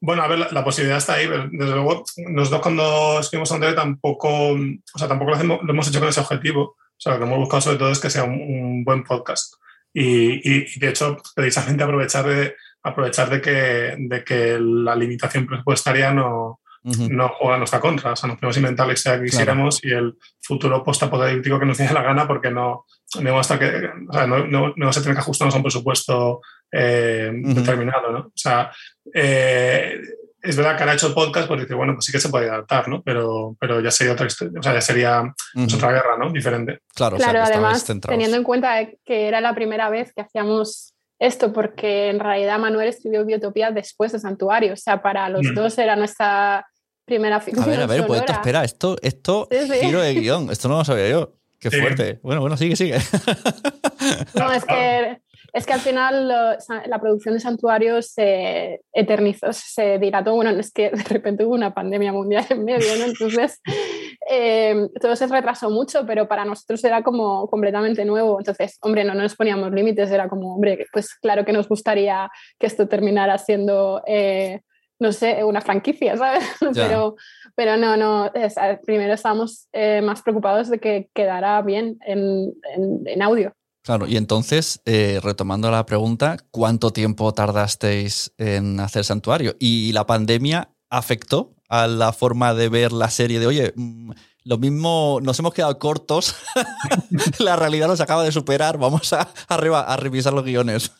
Bueno, 0.00 0.22
a 0.22 0.28
ver, 0.28 0.52
la, 0.52 0.64
posibilidad 0.64 0.98
está 0.98 1.14
ahí. 1.14 1.28
Desde 1.28 1.74
luego, 1.74 2.04
nosotros 2.28 2.62
cuando 2.62 3.20
escribimos 3.20 3.52
Android 3.52 3.74
tampoco, 3.74 4.52
o 4.52 4.98
sea, 4.98 5.08
tampoco 5.08 5.32
lo, 5.32 5.60
hemos 5.68 5.88
hecho 5.88 6.00
con 6.00 6.08
ese 6.08 6.20
objetivo. 6.20 6.62
O 6.62 6.98
sea, 6.98 7.12
lo 7.12 7.18
que 7.18 7.24
hemos 7.24 7.38
buscado 7.38 7.60
sobre 7.60 7.78
todo 7.78 7.90
es 7.90 8.00
que 8.00 8.10
sea 8.10 8.24
un, 8.24 8.40
un 8.40 8.84
buen 8.84 9.04
podcast. 9.04 9.54
Y, 9.92 10.36
y, 10.48 10.66
y, 10.74 10.78
de 10.80 10.88
hecho, 10.88 11.18
precisamente 11.34 11.84
aprovechar 11.84 12.26
de, 12.26 12.54
aprovechar 12.82 13.30
de, 13.30 13.40
que, 13.40 13.96
de 13.98 14.24
que 14.24 14.58
la 14.58 14.96
limitación 14.96 15.46
presupuestaria 15.46 16.12
no, 16.12 16.61
uh 16.84 16.90
-huh. 16.90 17.08
no 17.10 17.28
juega 17.28 17.54
a 17.54 17.58
nuestra 17.58 17.80
contra. 17.80 18.12
O 18.12 18.16
sea, 18.16 18.28
nos 18.28 18.38
podemos 18.38 18.56
inventar 18.56 18.86
la 18.86 18.92
historia 18.92 19.18
que 19.20 19.26
quisiéramos 19.26 19.80
claro. 19.80 19.96
y 19.96 19.98
el 19.98 20.14
futuro 20.40 20.82
post-apocalíptico 20.82 21.58
que 21.58 21.66
nos 21.66 21.78
dé 21.78 21.92
la 21.92 22.02
gana 22.02 22.26
porque 22.26 22.50
no, 22.50 22.86
no, 23.20 23.38
hasta 23.38 23.58
que, 23.58 23.66
o 24.08 24.12
sea, 24.12 24.26
no, 24.26 24.46
no, 24.46 24.72
no, 24.76 24.92
se 24.92 25.00
tiene 25.00 25.14
que 25.14 25.20
ajustarnos 25.20 25.54
a 25.54 25.58
un 25.58 25.64
presupuesto 25.64 26.40
eh, 26.70 27.30
uh 27.32 27.48
-huh. 27.48 27.54
determinado, 27.54 28.10
¿no? 28.10 28.18
O 28.20 28.32
sea, 28.34 28.70
eh, 29.14 30.00
es 30.42 30.56
verdad 30.56 30.76
que 30.76 30.82
ahora 30.82 30.92
ha 30.92 30.94
hecho 30.96 31.06
el 31.06 31.14
podcast, 31.14 31.46
pues 31.46 31.60
dice, 31.60 31.74
bueno, 31.74 31.94
pues 31.94 32.04
sí 32.04 32.10
que 32.12 32.18
se 32.18 32.28
puede 32.28 32.48
adaptar, 32.48 32.88
¿no? 32.88 33.00
Pero, 33.02 33.56
pero 33.60 33.80
ya 33.80 33.92
sería 33.92 34.14
otra 34.14 34.26
historia, 34.26 34.58
o 34.58 34.62
sea, 34.62 34.74
ya 34.74 34.80
sería 34.80 35.22
uh 35.22 35.32
-huh. 35.54 35.74
otra 35.76 35.92
guerra, 35.92 36.16
¿no? 36.18 36.32
Diferente. 36.32 36.80
Claro, 36.94 37.16
claro 37.16 37.42
o 37.42 37.46
sea, 37.46 37.54
además, 37.54 37.84
teniendo 38.08 38.36
en 38.36 38.42
cuenta 38.42 38.88
que 39.04 39.28
era 39.28 39.40
la 39.40 39.54
primera 39.54 39.88
vez 39.88 40.12
que 40.12 40.22
hacíamos 40.22 40.94
esto, 41.20 41.52
porque 41.52 42.08
en 42.08 42.18
realidad 42.18 42.58
Manuel 42.58 42.88
escribió 42.88 43.24
Biotopía 43.24 43.70
después 43.70 44.10
de 44.10 44.18
Santuario, 44.18 44.72
o 44.72 44.76
sea, 44.76 45.00
para 45.00 45.28
los 45.28 45.46
mm. 45.46 45.54
dos 45.54 45.78
era 45.78 45.94
nuestra 45.94 46.66
primera 47.12 47.40
ficción. 47.40 47.64
A 47.64 47.68
ver, 47.68 47.80
a 47.80 47.86
ver, 47.86 48.06
pues 48.06 48.20
esto, 48.20 48.32
espera, 48.32 48.64
esto, 48.64 48.96
esto, 49.02 49.48
sí, 49.50 49.58
sí. 49.68 49.86
giro 49.86 50.00
de 50.00 50.14
guion, 50.14 50.50
esto 50.50 50.68
no 50.68 50.78
lo 50.78 50.84
sabía 50.84 51.10
yo. 51.10 51.34
Qué 51.58 51.70
sí. 51.70 51.78
fuerte. 51.78 52.20
Bueno, 52.22 52.40
bueno, 52.40 52.56
sigue, 52.56 52.74
sigue. 52.74 52.98
No, 54.34 54.52
es 54.52 54.64
que 54.64 55.18
es 55.52 55.66
que 55.66 55.74
al 55.74 55.80
final 55.80 56.28
la 56.28 56.98
producción 56.98 57.34
de 57.34 57.40
Santuario 57.40 58.00
se 58.00 58.80
eternizó, 58.92 59.52
se 59.52 59.98
dilató. 59.98 60.34
Bueno, 60.34 60.50
es 60.58 60.72
que 60.72 60.90
de 60.90 61.02
repente 61.04 61.44
hubo 61.44 61.54
una 61.54 61.74
pandemia 61.74 62.12
mundial 62.12 62.46
en 62.48 62.64
medio, 62.64 62.96
¿no? 62.98 63.04
Entonces 63.04 63.60
eh, 64.30 64.88
todo 65.00 65.14
se 65.14 65.26
retrasó 65.26 65.70
mucho, 65.70 66.06
pero 66.06 66.26
para 66.26 66.46
nosotros 66.46 66.82
era 66.84 67.02
como 67.02 67.46
completamente 67.48 68.04
nuevo. 68.06 68.40
Entonces, 68.40 68.78
hombre, 68.80 69.04
no 69.04 69.14
nos 69.14 69.36
poníamos 69.36 69.70
límites, 69.72 70.10
era 70.10 70.28
como, 70.28 70.54
hombre, 70.54 70.86
pues 70.92 71.14
claro 71.16 71.44
que 71.44 71.52
nos 71.52 71.68
gustaría 71.68 72.30
que 72.58 72.66
esto 72.66 72.88
terminara 72.88 73.36
siendo. 73.36 74.02
Eh, 74.06 74.62
no 75.02 75.12
sé, 75.12 75.44
una 75.44 75.60
franquicia, 75.60 76.16
¿sabes? 76.16 76.44
Pero, 76.74 77.16
pero 77.54 77.76
no, 77.76 77.96
no, 77.96 78.32
es, 78.32 78.54
primero 78.86 79.12
estábamos 79.12 79.68
eh, 79.72 80.00
más 80.00 80.22
preocupados 80.22 80.70
de 80.70 80.78
que 80.78 81.10
quedara 81.12 81.60
bien 81.60 81.98
en, 82.06 82.54
en, 82.74 83.02
en 83.06 83.22
audio. 83.22 83.52
Claro, 83.84 84.06
y 84.06 84.16
entonces, 84.16 84.80
eh, 84.84 85.18
retomando 85.22 85.68
la 85.70 85.84
pregunta, 85.84 86.36
¿cuánto 86.52 86.92
tiempo 86.92 87.34
tardasteis 87.34 88.32
en 88.38 88.78
hacer 88.78 89.04
Santuario? 89.04 89.56
¿Y 89.58 89.90
la 89.90 90.06
pandemia 90.06 90.70
afectó 90.88 91.56
a 91.68 91.88
la 91.88 92.12
forma 92.12 92.54
de 92.54 92.68
ver 92.68 92.92
la 92.92 93.10
serie 93.10 93.40
de, 93.40 93.46
oye, 93.48 93.72
mm, 93.74 94.12
lo 94.44 94.58
mismo, 94.58 95.18
nos 95.20 95.36
hemos 95.40 95.52
quedado 95.52 95.76
cortos, 95.80 96.36
la 97.40 97.56
realidad 97.56 97.88
nos 97.88 98.00
acaba 98.00 98.22
de 98.22 98.30
superar, 98.30 98.78
vamos 98.78 99.12
a, 99.12 99.28
a, 99.48 99.56
a 99.56 99.96
revisar 99.96 100.32
los 100.32 100.44
guiones? 100.44 100.92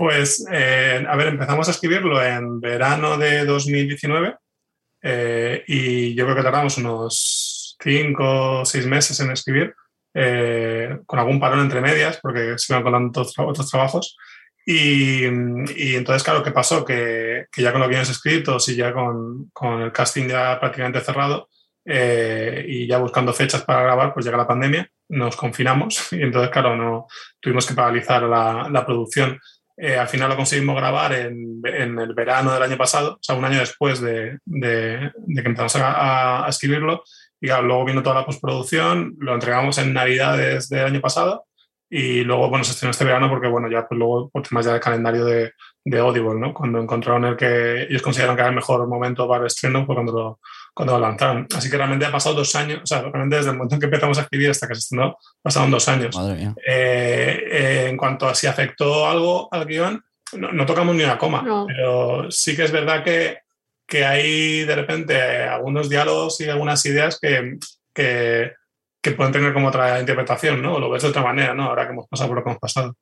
Pues, 0.00 0.46
eh, 0.50 1.04
a 1.06 1.14
ver, 1.14 1.26
empezamos 1.26 1.68
a 1.68 1.72
escribirlo 1.72 2.24
en 2.24 2.58
verano 2.58 3.18
de 3.18 3.44
2019 3.44 4.34
eh, 5.02 5.62
y 5.66 6.14
yo 6.14 6.24
creo 6.24 6.36
que 6.36 6.42
tardamos 6.42 6.78
unos 6.78 7.76
cinco 7.78 8.60
o 8.60 8.64
seis 8.64 8.86
meses 8.86 9.20
en 9.20 9.30
escribir 9.30 9.74
eh, 10.14 11.00
con 11.04 11.18
algún 11.18 11.38
parón 11.38 11.60
entre 11.60 11.82
medias, 11.82 12.18
porque 12.22 12.54
se 12.56 12.72
iban 12.72 12.82
colando 12.82 13.08
otros, 13.08 13.34
otros 13.40 13.70
trabajos. 13.70 14.16
Y, 14.64 15.26
y, 15.26 15.94
entonces, 15.96 16.22
claro, 16.22 16.42
¿qué 16.42 16.50
pasó? 16.50 16.82
Que, 16.82 17.44
que, 17.52 17.60
ya 17.60 17.70
con 17.70 17.82
los 17.82 17.90
guiones 17.90 18.08
escritos 18.08 18.66
y 18.70 18.76
ya 18.76 18.94
con, 18.94 19.50
con 19.52 19.82
el 19.82 19.92
casting 19.92 20.28
ya 20.28 20.58
prácticamente 20.58 21.02
cerrado 21.02 21.50
eh, 21.84 22.64
y 22.66 22.86
ya 22.86 22.96
buscando 22.96 23.34
fechas 23.34 23.64
para 23.64 23.82
grabar, 23.82 24.14
pues 24.14 24.24
llega 24.24 24.38
la 24.38 24.48
pandemia, 24.48 24.90
nos 25.10 25.36
confinamos 25.36 26.08
y 26.12 26.22
entonces, 26.22 26.50
claro, 26.50 26.74
no 26.74 27.06
tuvimos 27.38 27.66
que 27.66 27.74
paralizar 27.74 28.22
la, 28.22 28.66
la 28.70 28.86
producción. 28.86 29.38
Eh, 29.82 29.96
al 29.96 30.08
final 30.08 30.28
lo 30.28 30.36
conseguimos 30.36 30.76
grabar 30.76 31.12
en, 31.14 31.62
en, 31.64 31.98
el 31.98 32.12
verano 32.14 32.52
del 32.52 32.62
año 32.62 32.76
pasado, 32.76 33.14
o 33.14 33.18
sea, 33.22 33.34
un 33.34 33.44
año 33.46 33.60
después 33.60 34.00
de, 34.00 34.38
de, 34.44 35.10
de 35.16 35.42
que 35.42 35.48
empezamos 35.48 35.76
a, 35.76 36.44
a 36.44 36.48
escribirlo 36.48 37.02
y 37.40 37.46
claro, 37.46 37.66
luego 37.66 37.86
vino 37.86 38.02
toda 38.02 38.16
la 38.16 38.26
postproducción, 38.26 39.16
lo 39.18 39.32
entregamos 39.34 39.78
en 39.78 39.94
Navidades 39.94 40.68
del 40.68 40.84
año 40.84 41.00
pasado 41.00 41.46
Y 41.88 42.22
luego, 42.24 42.50
bueno, 42.50 42.64
se 42.64 42.72
estrenó 42.72 42.90
este 42.90 43.04
verano 43.04 43.30
porque, 43.30 43.48
bueno, 43.48 43.70
ya 43.70 43.88
pues 43.88 43.98
luego 43.98 44.28
por 44.30 44.42
temas 44.42 44.66
ya 44.66 44.72
del 44.72 44.80
calendario 44.80 45.24
de, 45.24 45.52
de 45.84 45.98
Audible, 45.98 46.38
¿no? 46.38 46.52
Cuando 46.54 46.78
encontraron 46.80 47.24
el 47.24 47.36
que 47.36 47.84
ellos 47.84 48.02
consideraron 48.02 48.36
que 48.36 48.42
era 48.42 48.50
el 48.50 48.56
mejor 48.56 48.86
momento 48.86 49.26
para 49.26 49.40
el 49.40 49.46
estreno 49.46 49.86
fue 49.86 49.94
cuando 49.94 50.12
lo, 50.12 50.40
cuando 50.74 50.94
lo 50.98 51.00
lanzaron. 51.06 51.46
Así 51.54 51.70
que 51.70 51.76
realmente 51.76 52.06
ha 52.06 52.12
pasado 52.12 52.36
dos 52.36 52.54
años, 52.56 52.80
o 52.82 52.86
sea, 52.86 53.02
realmente 53.02 53.36
desde 53.36 53.50
el 53.50 53.56
momento 53.56 53.74
en 53.74 53.80
que 53.80 53.86
empezamos 53.86 54.18
a 54.18 54.22
escribir 54.22 54.50
hasta 54.50 54.68
que 54.68 54.74
se 54.74 54.80
estrenó, 54.80 55.16
pasaron 55.42 55.70
dos 55.70 55.88
años. 55.88 56.16
Madre 56.16 56.34
mía. 56.36 56.54
Eh, 56.66 57.42
eh, 57.50 57.86
en 57.88 57.96
cuanto 57.96 58.26
a 58.28 58.34
si 58.34 58.46
afectó 58.46 59.06
algo 59.06 59.48
al 59.52 59.66
guion, 59.66 60.02
no, 60.34 60.52
no 60.52 60.66
tocamos 60.66 60.94
ni 60.94 61.02
una 61.04 61.18
coma, 61.18 61.42
No. 61.42 61.66
pero 61.66 62.30
sí 62.30 62.54
que 62.56 62.64
es 62.64 62.72
verdad 62.72 63.02
que, 63.02 63.38
que 63.86 64.04
hay 64.04 64.64
de 64.64 64.74
repente 64.76 65.20
algunos 65.20 65.88
diálogos 65.88 66.40
y 66.40 66.48
algunas 66.48 66.84
ideas 66.86 67.18
que, 67.20 67.58
que, 67.92 68.52
que 69.02 69.10
pueden 69.12 69.32
tener 69.32 69.52
como 69.52 69.68
otra 69.68 69.98
interpretación, 69.98 70.62
¿no? 70.62 70.74
O 70.74 70.78
lo 70.80 70.90
ves 70.90 71.02
de 71.02 71.08
otra 71.08 71.22
manera, 71.22 71.52
¿no? 71.54 71.64
Ahora 71.64 71.86
que 71.86 71.92
hemos 71.92 72.06
pasado 72.06 72.28
por 72.28 72.38
lo 72.38 72.44
que 72.44 72.50
hemos 72.50 72.60
pasado. 72.60 72.94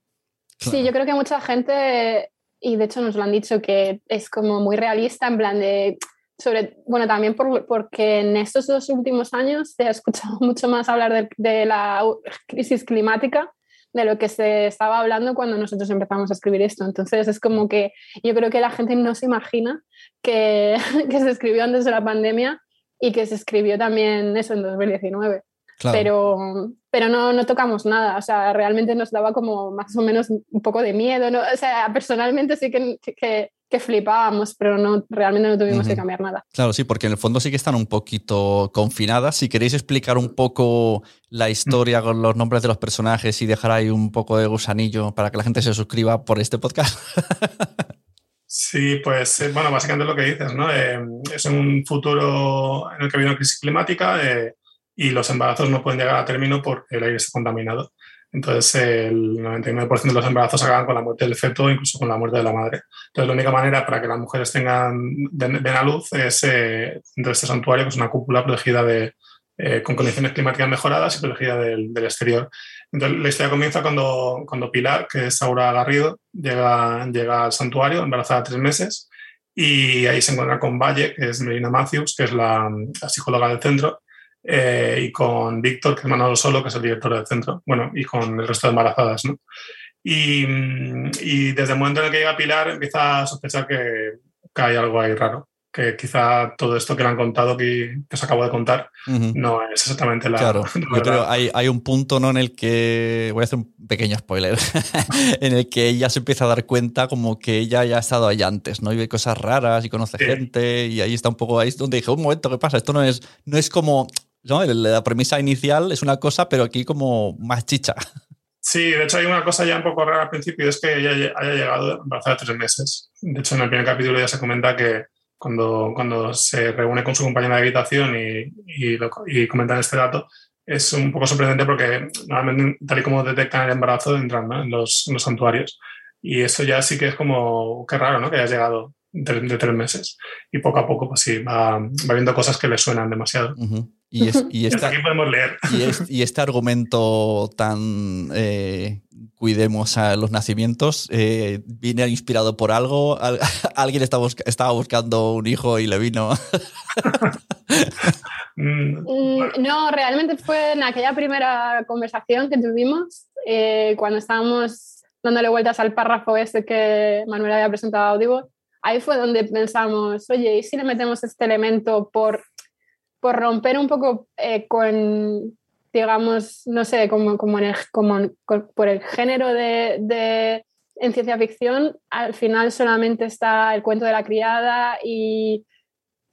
Sí, 0.59 0.83
yo 0.83 0.91
creo 0.93 1.07
que 1.07 1.15
mucha 1.15 1.41
gente, 1.41 2.31
y 2.61 2.77
de 2.77 2.85
hecho 2.85 3.01
nos 3.01 3.15
lo 3.15 3.23
han 3.23 3.33
dicho, 3.33 3.61
que 3.61 4.01
es 4.09 4.29
como 4.31 4.61
muy 4.61 4.77
realista, 4.77 5.27
en 5.29 5.37
plan 5.37 5.61
de, 5.61 5.99
sobre, 6.39 6.77
bueno, 6.87 7.07
también 7.07 7.35
por- 7.35 7.67
porque 7.67 8.21
en 8.21 8.37
estos 8.37 8.67
dos 8.67 8.89
últimos 8.89 9.35
años 9.35 9.73
se 9.75 9.85
ha 9.85 9.91
escuchado 9.91 10.39
mucho 10.41 10.69
más 10.69 10.89
hablar 10.89 11.13
de, 11.13 11.29
de 11.37 11.67
la 11.67 12.03
crisis 12.47 12.85
climática 12.85 13.53
de 13.93 14.05
lo 14.05 14.19
que 14.19 14.29
se 14.29 14.67
estaba 14.67 15.01
hablando 15.01 15.35
cuando 15.35 15.57
nosotros 15.57 15.89
empezamos 15.91 16.31
a 16.31 16.35
escribir 16.35 16.63
esto. 16.63 16.85
Entonces 16.85 17.27
es 17.27 17.41
como 17.41 17.69
que 17.69 17.93
yo 18.23 18.35
creo 18.35 18.51
que 18.51 18.61
la 18.61 18.71
gente 18.71 18.95
no 18.95 19.15
se 19.15 19.27
imagina 19.27 19.83
que, 20.23 20.77
que 21.11 21.21
se 21.21 21.31
escribió 21.31 21.65
antes 21.65 21.85
de 21.85 21.91
la 21.91 22.05
pandemia 22.05 22.61
y 23.01 23.13
que 23.13 23.27
se 23.27 23.35
escribió 23.35 23.79
también 23.79 24.37
eso 24.37 24.55
en 24.55 24.63
2019 24.63 25.43
Claro. 25.79 25.97
pero, 25.97 26.73
pero 26.91 27.09
no, 27.09 27.33
no 27.33 27.47
tocamos 27.47 27.87
nada. 27.87 28.17
O 28.17 28.23
sea, 28.23 28.53
realmente 28.53 28.97
nos 28.97 29.13
daba 29.13 29.33
como 29.33 29.71
más 29.71 29.97
o 29.97 30.03
menos 30.03 30.29
un 30.29 30.61
poco 30.61 30.83
de 30.83 30.93
miedo. 30.93 31.31
¿no? 31.31 31.39
O 31.41 31.57
sea, 31.57 31.89
personalmente 31.93 32.57
sí 32.57 32.69
que, 32.71 32.99
que, 33.17 33.53
que 33.69 33.81
flipábamos, 33.81 34.55
pero 34.55 34.79
no, 34.79 35.05
realmente 35.11 35.49
no 35.49 35.59
tuvimos 35.59 35.87
que 35.87 35.97
cambiar 35.97 36.21
nada. 36.21 36.45
Claro, 36.53 36.73
sí, 36.73 36.85
porque 36.85 37.07
en 37.07 37.13
el 37.13 37.19
fondo 37.19 37.41
sí 37.41 37.51
que 37.51 37.57
están 37.57 37.75
un 37.75 37.87
poquito 37.87 38.71
confinadas. 38.73 39.37
Si 39.37 39.49
queréis 39.49 39.75
explicar 39.75 40.17
un 40.17 40.35
poco 40.35 41.03
la 41.29 41.51
historia 41.51 42.01
con 42.01 42.23
los 42.23 42.37
nombres 42.37 42.63
de 42.63 42.69
los 42.69 42.79
personajes 42.79 43.41
y 43.43 43.47
dejar 43.47 43.71
ahí 43.71 43.91
un 43.91 44.11
poco 44.11 44.39
de 44.39 44.47
gusanillo 44.47 45.15
para 45.15 45.31
que 45.31 45.37
la 45.37 45.45
gente 45.45 45.63
se 45.63 45.75
suscriba 45.75 46.25
por 46.25 46.39
este 46.39 46.59
podcast. 46.59 46.99
Sí, 48.51 48.97
pues 49.05 49.41
eh, 49.41 49.53
bueno, 49.53 49.71
básicamente 49.71 50.07
lo 50.07 50.17
que 50.17 50.23
dices, 50.23 50.55
¿no? 50.55 50.73
Eh, 50.73 50.99
es 51.35 51.45
un 51.45 51.85
futuro 51.85 52.91
en 52.95 53.03
el 53.03 53.11
que 53.11 53.19
viene 53.19 53.33
una 53.33 53.37
crisis 53.37 53.61
climática 53.61 54.21
eh, 54.27 54.55
y 54.97 55.11
los 55.11 55.29
embarazos 55.29 55.69
no 55.69 55.83
pueden 55.83 56.01
llegar 56.01 56.17
a 56.17 56.25
término 56.25 56.63
porque 56.63 56.97
el 56.97 57.05
aire 57.05 57.17
está 57.17 57.33
contaminado. 57.33 57.93
Entonces, 58.31 58.75
el 58.75 59.39
99% 59.39 60.03
de 60.03 60.13
los 60.13 60.27
embarazos 60.27 60.63
acaban 60.63 60.85
con 60.85 60.95
la 60.95 61.03
muerte 61.03 61.25
del 61.25 61.35
feto, 61.35 61.71
incluso 61.71 61.99
con 61.99 62.09
la 62.09 62.19
muerte 62.19 62.39
de 62.39 62.45
la 62.45 62.53
madre. 62.53 62.83
Entonces, 63.09 63.27
la 63.29 63.33
única 63.33 63.51
manera 63.51 63.87
para 63.87 64.03
que 64.03 64.09
las 64.09 64.19
mujeres 64.19 64.53
tengan, 64.53 65.15
den, 65.31 65.63
den 65.63 65.77
a 65.77 65.83
luz 65.83 66.13
es 66.13 66.43
eh, 66.45 67.01
dentro 67.17 67.31
de 67.31 67.33
este 67.33 67.47
santuario, 67.47 67.85
que 67.85 67.89
es 67.89 67.97
una 67.97 68.11
cúpula 68.11 68.45
protegida 68.45 68.83
de, 68.83 69.15
eh, 69.57 69.83
con 69.83 69.97
condiciones 69.97 70.33
climáticas 70.33 70.69
mejoradas 70.69 71.17
y 71.17 71.21
protegida 71.21 71.57
del, 71.57 71.93
del 71.93 72.05
exterior. 72.05 72.51
Entonces, 72.93 73.19
la 73.19 73.29
historia 73.29 73.51
comienza 73.51 73.83
cuando, 73.83 74.45
cuando 74.47 74.71
Pilar, 74.71 75.09
que 75.11 75.27
es 75.27 75.41
Aura 75.41 75.73
Garrido, 75.73 76.21
llega, 76.33 77.07
llega 77.11 77.45
al 77.47 77.53
santuario, 77.53 78.03
embarazada 78.03 78.43
tres 78.43 78.59
meses, 78.59 79.09
y 79.55 80.07
ahí 80.07 80.23
se 80.23 80.33
encuentra 80.33 80.61
con 80.61 80.79
Valle, 80.79 81.15
que 81.15 81.31
es 81.31 81.41
Melina 81.41 81.71
Matthews, 81.71 82.15
que 82.17 82.25
es 82.25 82.33
la, 82.33 82.71
la 83.03 83.09
psicóloga 83.09 83.49
del 83.49 83.61
centro, 83.61 84.01
eh, 84.51 84.99
y 85.03 85.13
con 85.13 85.61
Víctor, 85.61 85.95
que 85.95 86.01
es 86.01 86.07
Manolo 86.07 86.35
Solo, 86.35 86.63
que 86.63 86.69
es 86.71 86.75
el 86.75 86.83
director 86.83 87.15
del 87.15 87.27
centro, 87.27 87.63
bueno, 87.67 87.91
y 87.95 88.03
con 88.05 88.41
el 88.41 88.49
resto 88.49 88.67
de 88.67 88.71
embarazadas, 88.71 89.27
¿no? 89.27 89.37
Y, 90.03 90.45
y 91.21 91.53
desde 91.53 91.75
el 91.75 91.79
momento 91.79 92.01
en 92.01 92.07
el 92.07 92.13
que 92.13 92.19
llega 92.19 92.37
Pilar, 92.37 92.71
empieza 92.71 93.21
a 93.21 93.27
sospechar 93.27 93.67
que, 93.67 94.13
que 94.55 94.63
hay 94.63 94.77
algo 94.77 94.99
ahí 95.01 95.15
raro, 95.15 95.49
que 95.71 95.97
quizá 95.97 96.55
todo 96.57 96.77
esto 96.79 96.97
que 96.97 97.03
le 97.03 97.11
han 97.11 97.17
contado, 97.17 97.57
que, 97.59 97.99
que 98.09 98.17
os 98.17 98.25
acabo 98.25 98.43
de 98.43 98.49
contar, 98.51 98.91
Ujú. 99.07 99.33
no 99.35 99.61
es 99.71 99.83
exactamente 99.83 100.31
la, 100.31 100.39
Claro, 100.39 100.65
la 100.75 100.97
yo 100.97 101.03
creo 101.03 101.29
hay, 101.29 101.51
hay 101.53 101.69
un 101.69 101.83
punto 101.83 102.19
¿no? 102.19 102.31
en 102.31 102.39
el 102.39 102.57
que, 102.57 103.31
voy 103.35 103.43
a 103.43 103.45
hacer 103.45 103.59
un 103.59 103.75
pequeño 103.87 104.17
spoiler, 104.17 104.57
en 105.43 105.53
el 105.53 105.69
que 105.69 105.89
ella 105.89 106.09
se 106.09 106.21
empieza 106.21 106.47
a 106.47 106.49
dar 106.49 106.65
cuenta 106.65 107.07
como 107.07 107.39
que 107.39 107.59
ella 107.59 107.85
ya 107.85 107.97
ha 107.99 108.01
estado 108.01 108.29
ahí 108.29 108.43
antes, 108.43 108.81
¿no? 108.81 108.93
Y 108.95 108.97
ve 108.97 109.09
cosas 109.09 109.37
raras 109.37 109.85
y 109.85 109.91
conoce 109.91 110.17
Sí. 110.17 110.25
gente 110.25 110.87
y 110.87 111.03
ahí 111.03 111.13
está 111.13 111.29
un 111.29 111.35
poco, 111.37 111.61
ahí 111.61 111.71
donde 111.73 111.99
dije, 111.99 112.11
un 112.11 112.23
momento, 112.23 112.49
¿qué 112.49 112.57
pasa? 112.59 112.79
Esto 112.79 112.95
no 112.95 113.03
es, 113.05 113.21
no 113.45 113.59
es 113.59 113.69
como, 113.69 114.07
¿no? 114.43 114.65
La 114.65 115.03
premisa 115.05 115.39
inicial 115.41 115.93
es 115.93 116.03
una 116.03 116.19
cosa, 116.19 116.49
pero 116.49 116.65
aquí 116.65 116.85
como 116.85 117.37
más 117.39 117.65
chicha. 117.67 117.95
Sí, 118.61 118.91
de 118.91 119.05
hecho 119.05 119.19
hay 119.19 119.27
una 119.27 119.45
cosa 119.45 119.65
ya 119.65 119.77
un 119.77 119.83
poco 119.83 120.05
rara 120.05 120.25
al 120.25 120.31
principio, 120.31 120.69
es 120.69 120.81
que 120.81 120.99
ella 120.99 121.33
haya 121.37 121.53
llegado 121.55 122.03
embarazada 122.03 122.37
tres 122.37 122.57
meses. 122.57 123.11
De 123.21 123.41
hecho, 123.41 123.55
en 123.55 123.63
el 123.63 123.69
primer 123.69 123.87
capítulo 123.87 124.19
ya 124.19 124.29
se 124.29 124.39
comenta 124.39 124.77
que 124.77 125.05
cuando, 125.39 125.93
cuando 125.95 126.35
se 126.35 126.73
reúne 126.73 127.03
con 127.05 127.15
su 127.15 127.25
compañera 127.25 127.55
de 127.57 127.61
habitación 127.63 128.15
y, 128.17 128.53
y, 128.67 128.99
lo- 128.99 129.11
y 129.27 129.47
comentan 129.49 129.79
este 129.79 129.97
dato, 129.97 130.27
es 130.67 130.93
un 130.93 131.11
poco 131.13 131.27
sorprendente 131.27 131.65
porque 131.65 132.09
normalmente, 132.27 132.85
tal 132.85 132.99
y 132.99 133.03
como 133.03 133.23
detectan 133.25 133.67
el 133.67 133.73
embarazo, 133.73 134.17
entran 134.19 134.49
¿no? 134.49 134.63
en, 134.63 134.71
los, 134.71 135.05
en 135.07 135.15
los 135.15 135.23
santuarios. 135.23 135.79
Y 136.21 136.43
eso 136.43 136.63
ya 136.65 136.83
sí 136.83 136.99
que 136.99 137.09
es 137.09 137.15
como, 137.15 137.87
qué 137.87 137.97
raro, 137.97 138.19
¿no? 138.21 138.29
Que 138.31 138.37
haya 138.37 138.47
llegado 138.51 138.93
de, 139.13 139.41
de 139.41 139.59
tres 139.59 139.75
meses. 139.75 140.17
Y 140.53 140.59
poco 140.59 140.79
a 140.79 140.87
poco, 140.87 141.09
pues 141.09 141.21
sí, 141.21 141.39
va, 141.43 141.79
va 141.79 142.15
viendo 142.15 142.35
cosas 142.35 142.57
que 142.59 142.69
le 142.69 142.79
suenan 142.79 143.11
demasiado. 143.11 143.55
Y, 144.11 144.29
es- 144.29 144.45
y 144.51 144.67
esta, 144.75 144.89
aquí 144.89 144.99
podemos 145.03 145.29
leer. 145.31 145.57
y, 145.73 145.83
es- 145.83 146.11
y 146.11 146.23
este 146.23 146.41
argumento 146.41 147.51
tan 147.57 148.31
eh, 148.35 149.03
cuidemos 149.35 149.97
a 149.99 150.17
los 150.17 150.31
nacimientos 150.31 151.09
eh, 151.13 151.61
viene 151.67 152.07
inspirado 152.09 152.57
por 152.57 152.71
algo. 152.73 153.21
Al- 153.21 153.39
alguien 153.77 154.03
estaba 154.03 154.73
buscando 154.73 155.35
un 155.35 155.47
hijo 155.47 155.79
y 155.79 155.87
le 155.87 155.99
vino. 155.99 156.31
Mm, 158.57 158.99
Mm, 159.07 159.63
No, 159.63 159.91
realmente 159.91 160.37
fue 160.37 160.73
en 160.73 160.83
aquella 160.83 161.13
primera 161.15 161.85
conversación 161.87 162.51
que 162.51 162.59
tuvimos, 162.59 163.27
eh, 163.47 163.95
cuando 163.97 164.19
estábamos 164.19 165.03
dándole 165.23 165.49
vueltas 165.49 165.79
al 165.81 165.95
párrafo 165.95 166.37
ese 166.37 166.65
que 166.65 167.25
Manuel 167.29 167.53
había 167.53 167.69
presentado 167.69 168.05
a 168.05 168.11
Audible. 168.11 168.43
Ahí 168.83 169.01
fue 169.01 169.17
donde 169.17 169.45
pensamos, 169.45 170.29
oye, 170.31 170.59
¿y 170.59 170.63
si 170.63 170.77
le 170.77 170.85
metemos 170.85 171.23
este 171.25 171.45
elemento 171.45 172.11
por, 172.13 172.43
por 173.21 173.37
romper 173.37 173.79
un 173.79 173.89
poco 173.89 174.29
eh, 174.37 174.67
con, 174.69 175.59
digamos, 175.93 176.63
no 176.67 176.85
sé, 176.85 177.09
como, 177.09 177.37
como, 177.37 177.59
en 177.59 177.65
el- 177.67 177.77
como 177.93 178.31
por 178.75 178.89
el 178.89 179.01
género 179.03 179.49
de, 179.49 179.99
de- 180.01 180.65
en 180.97 181.13
ciencia 181.13 181.39
ficción? 181.39 181.97
Al 182.11 182.35
final 182.35 182.71
solamente 182.73 183.25
está 183.25 183.75
el 183.75 183.83
cuento 183.83 184.05
de 184.05 184.13
la 184.13 184.25
criada 184.25 184.99
y 185.03 185.65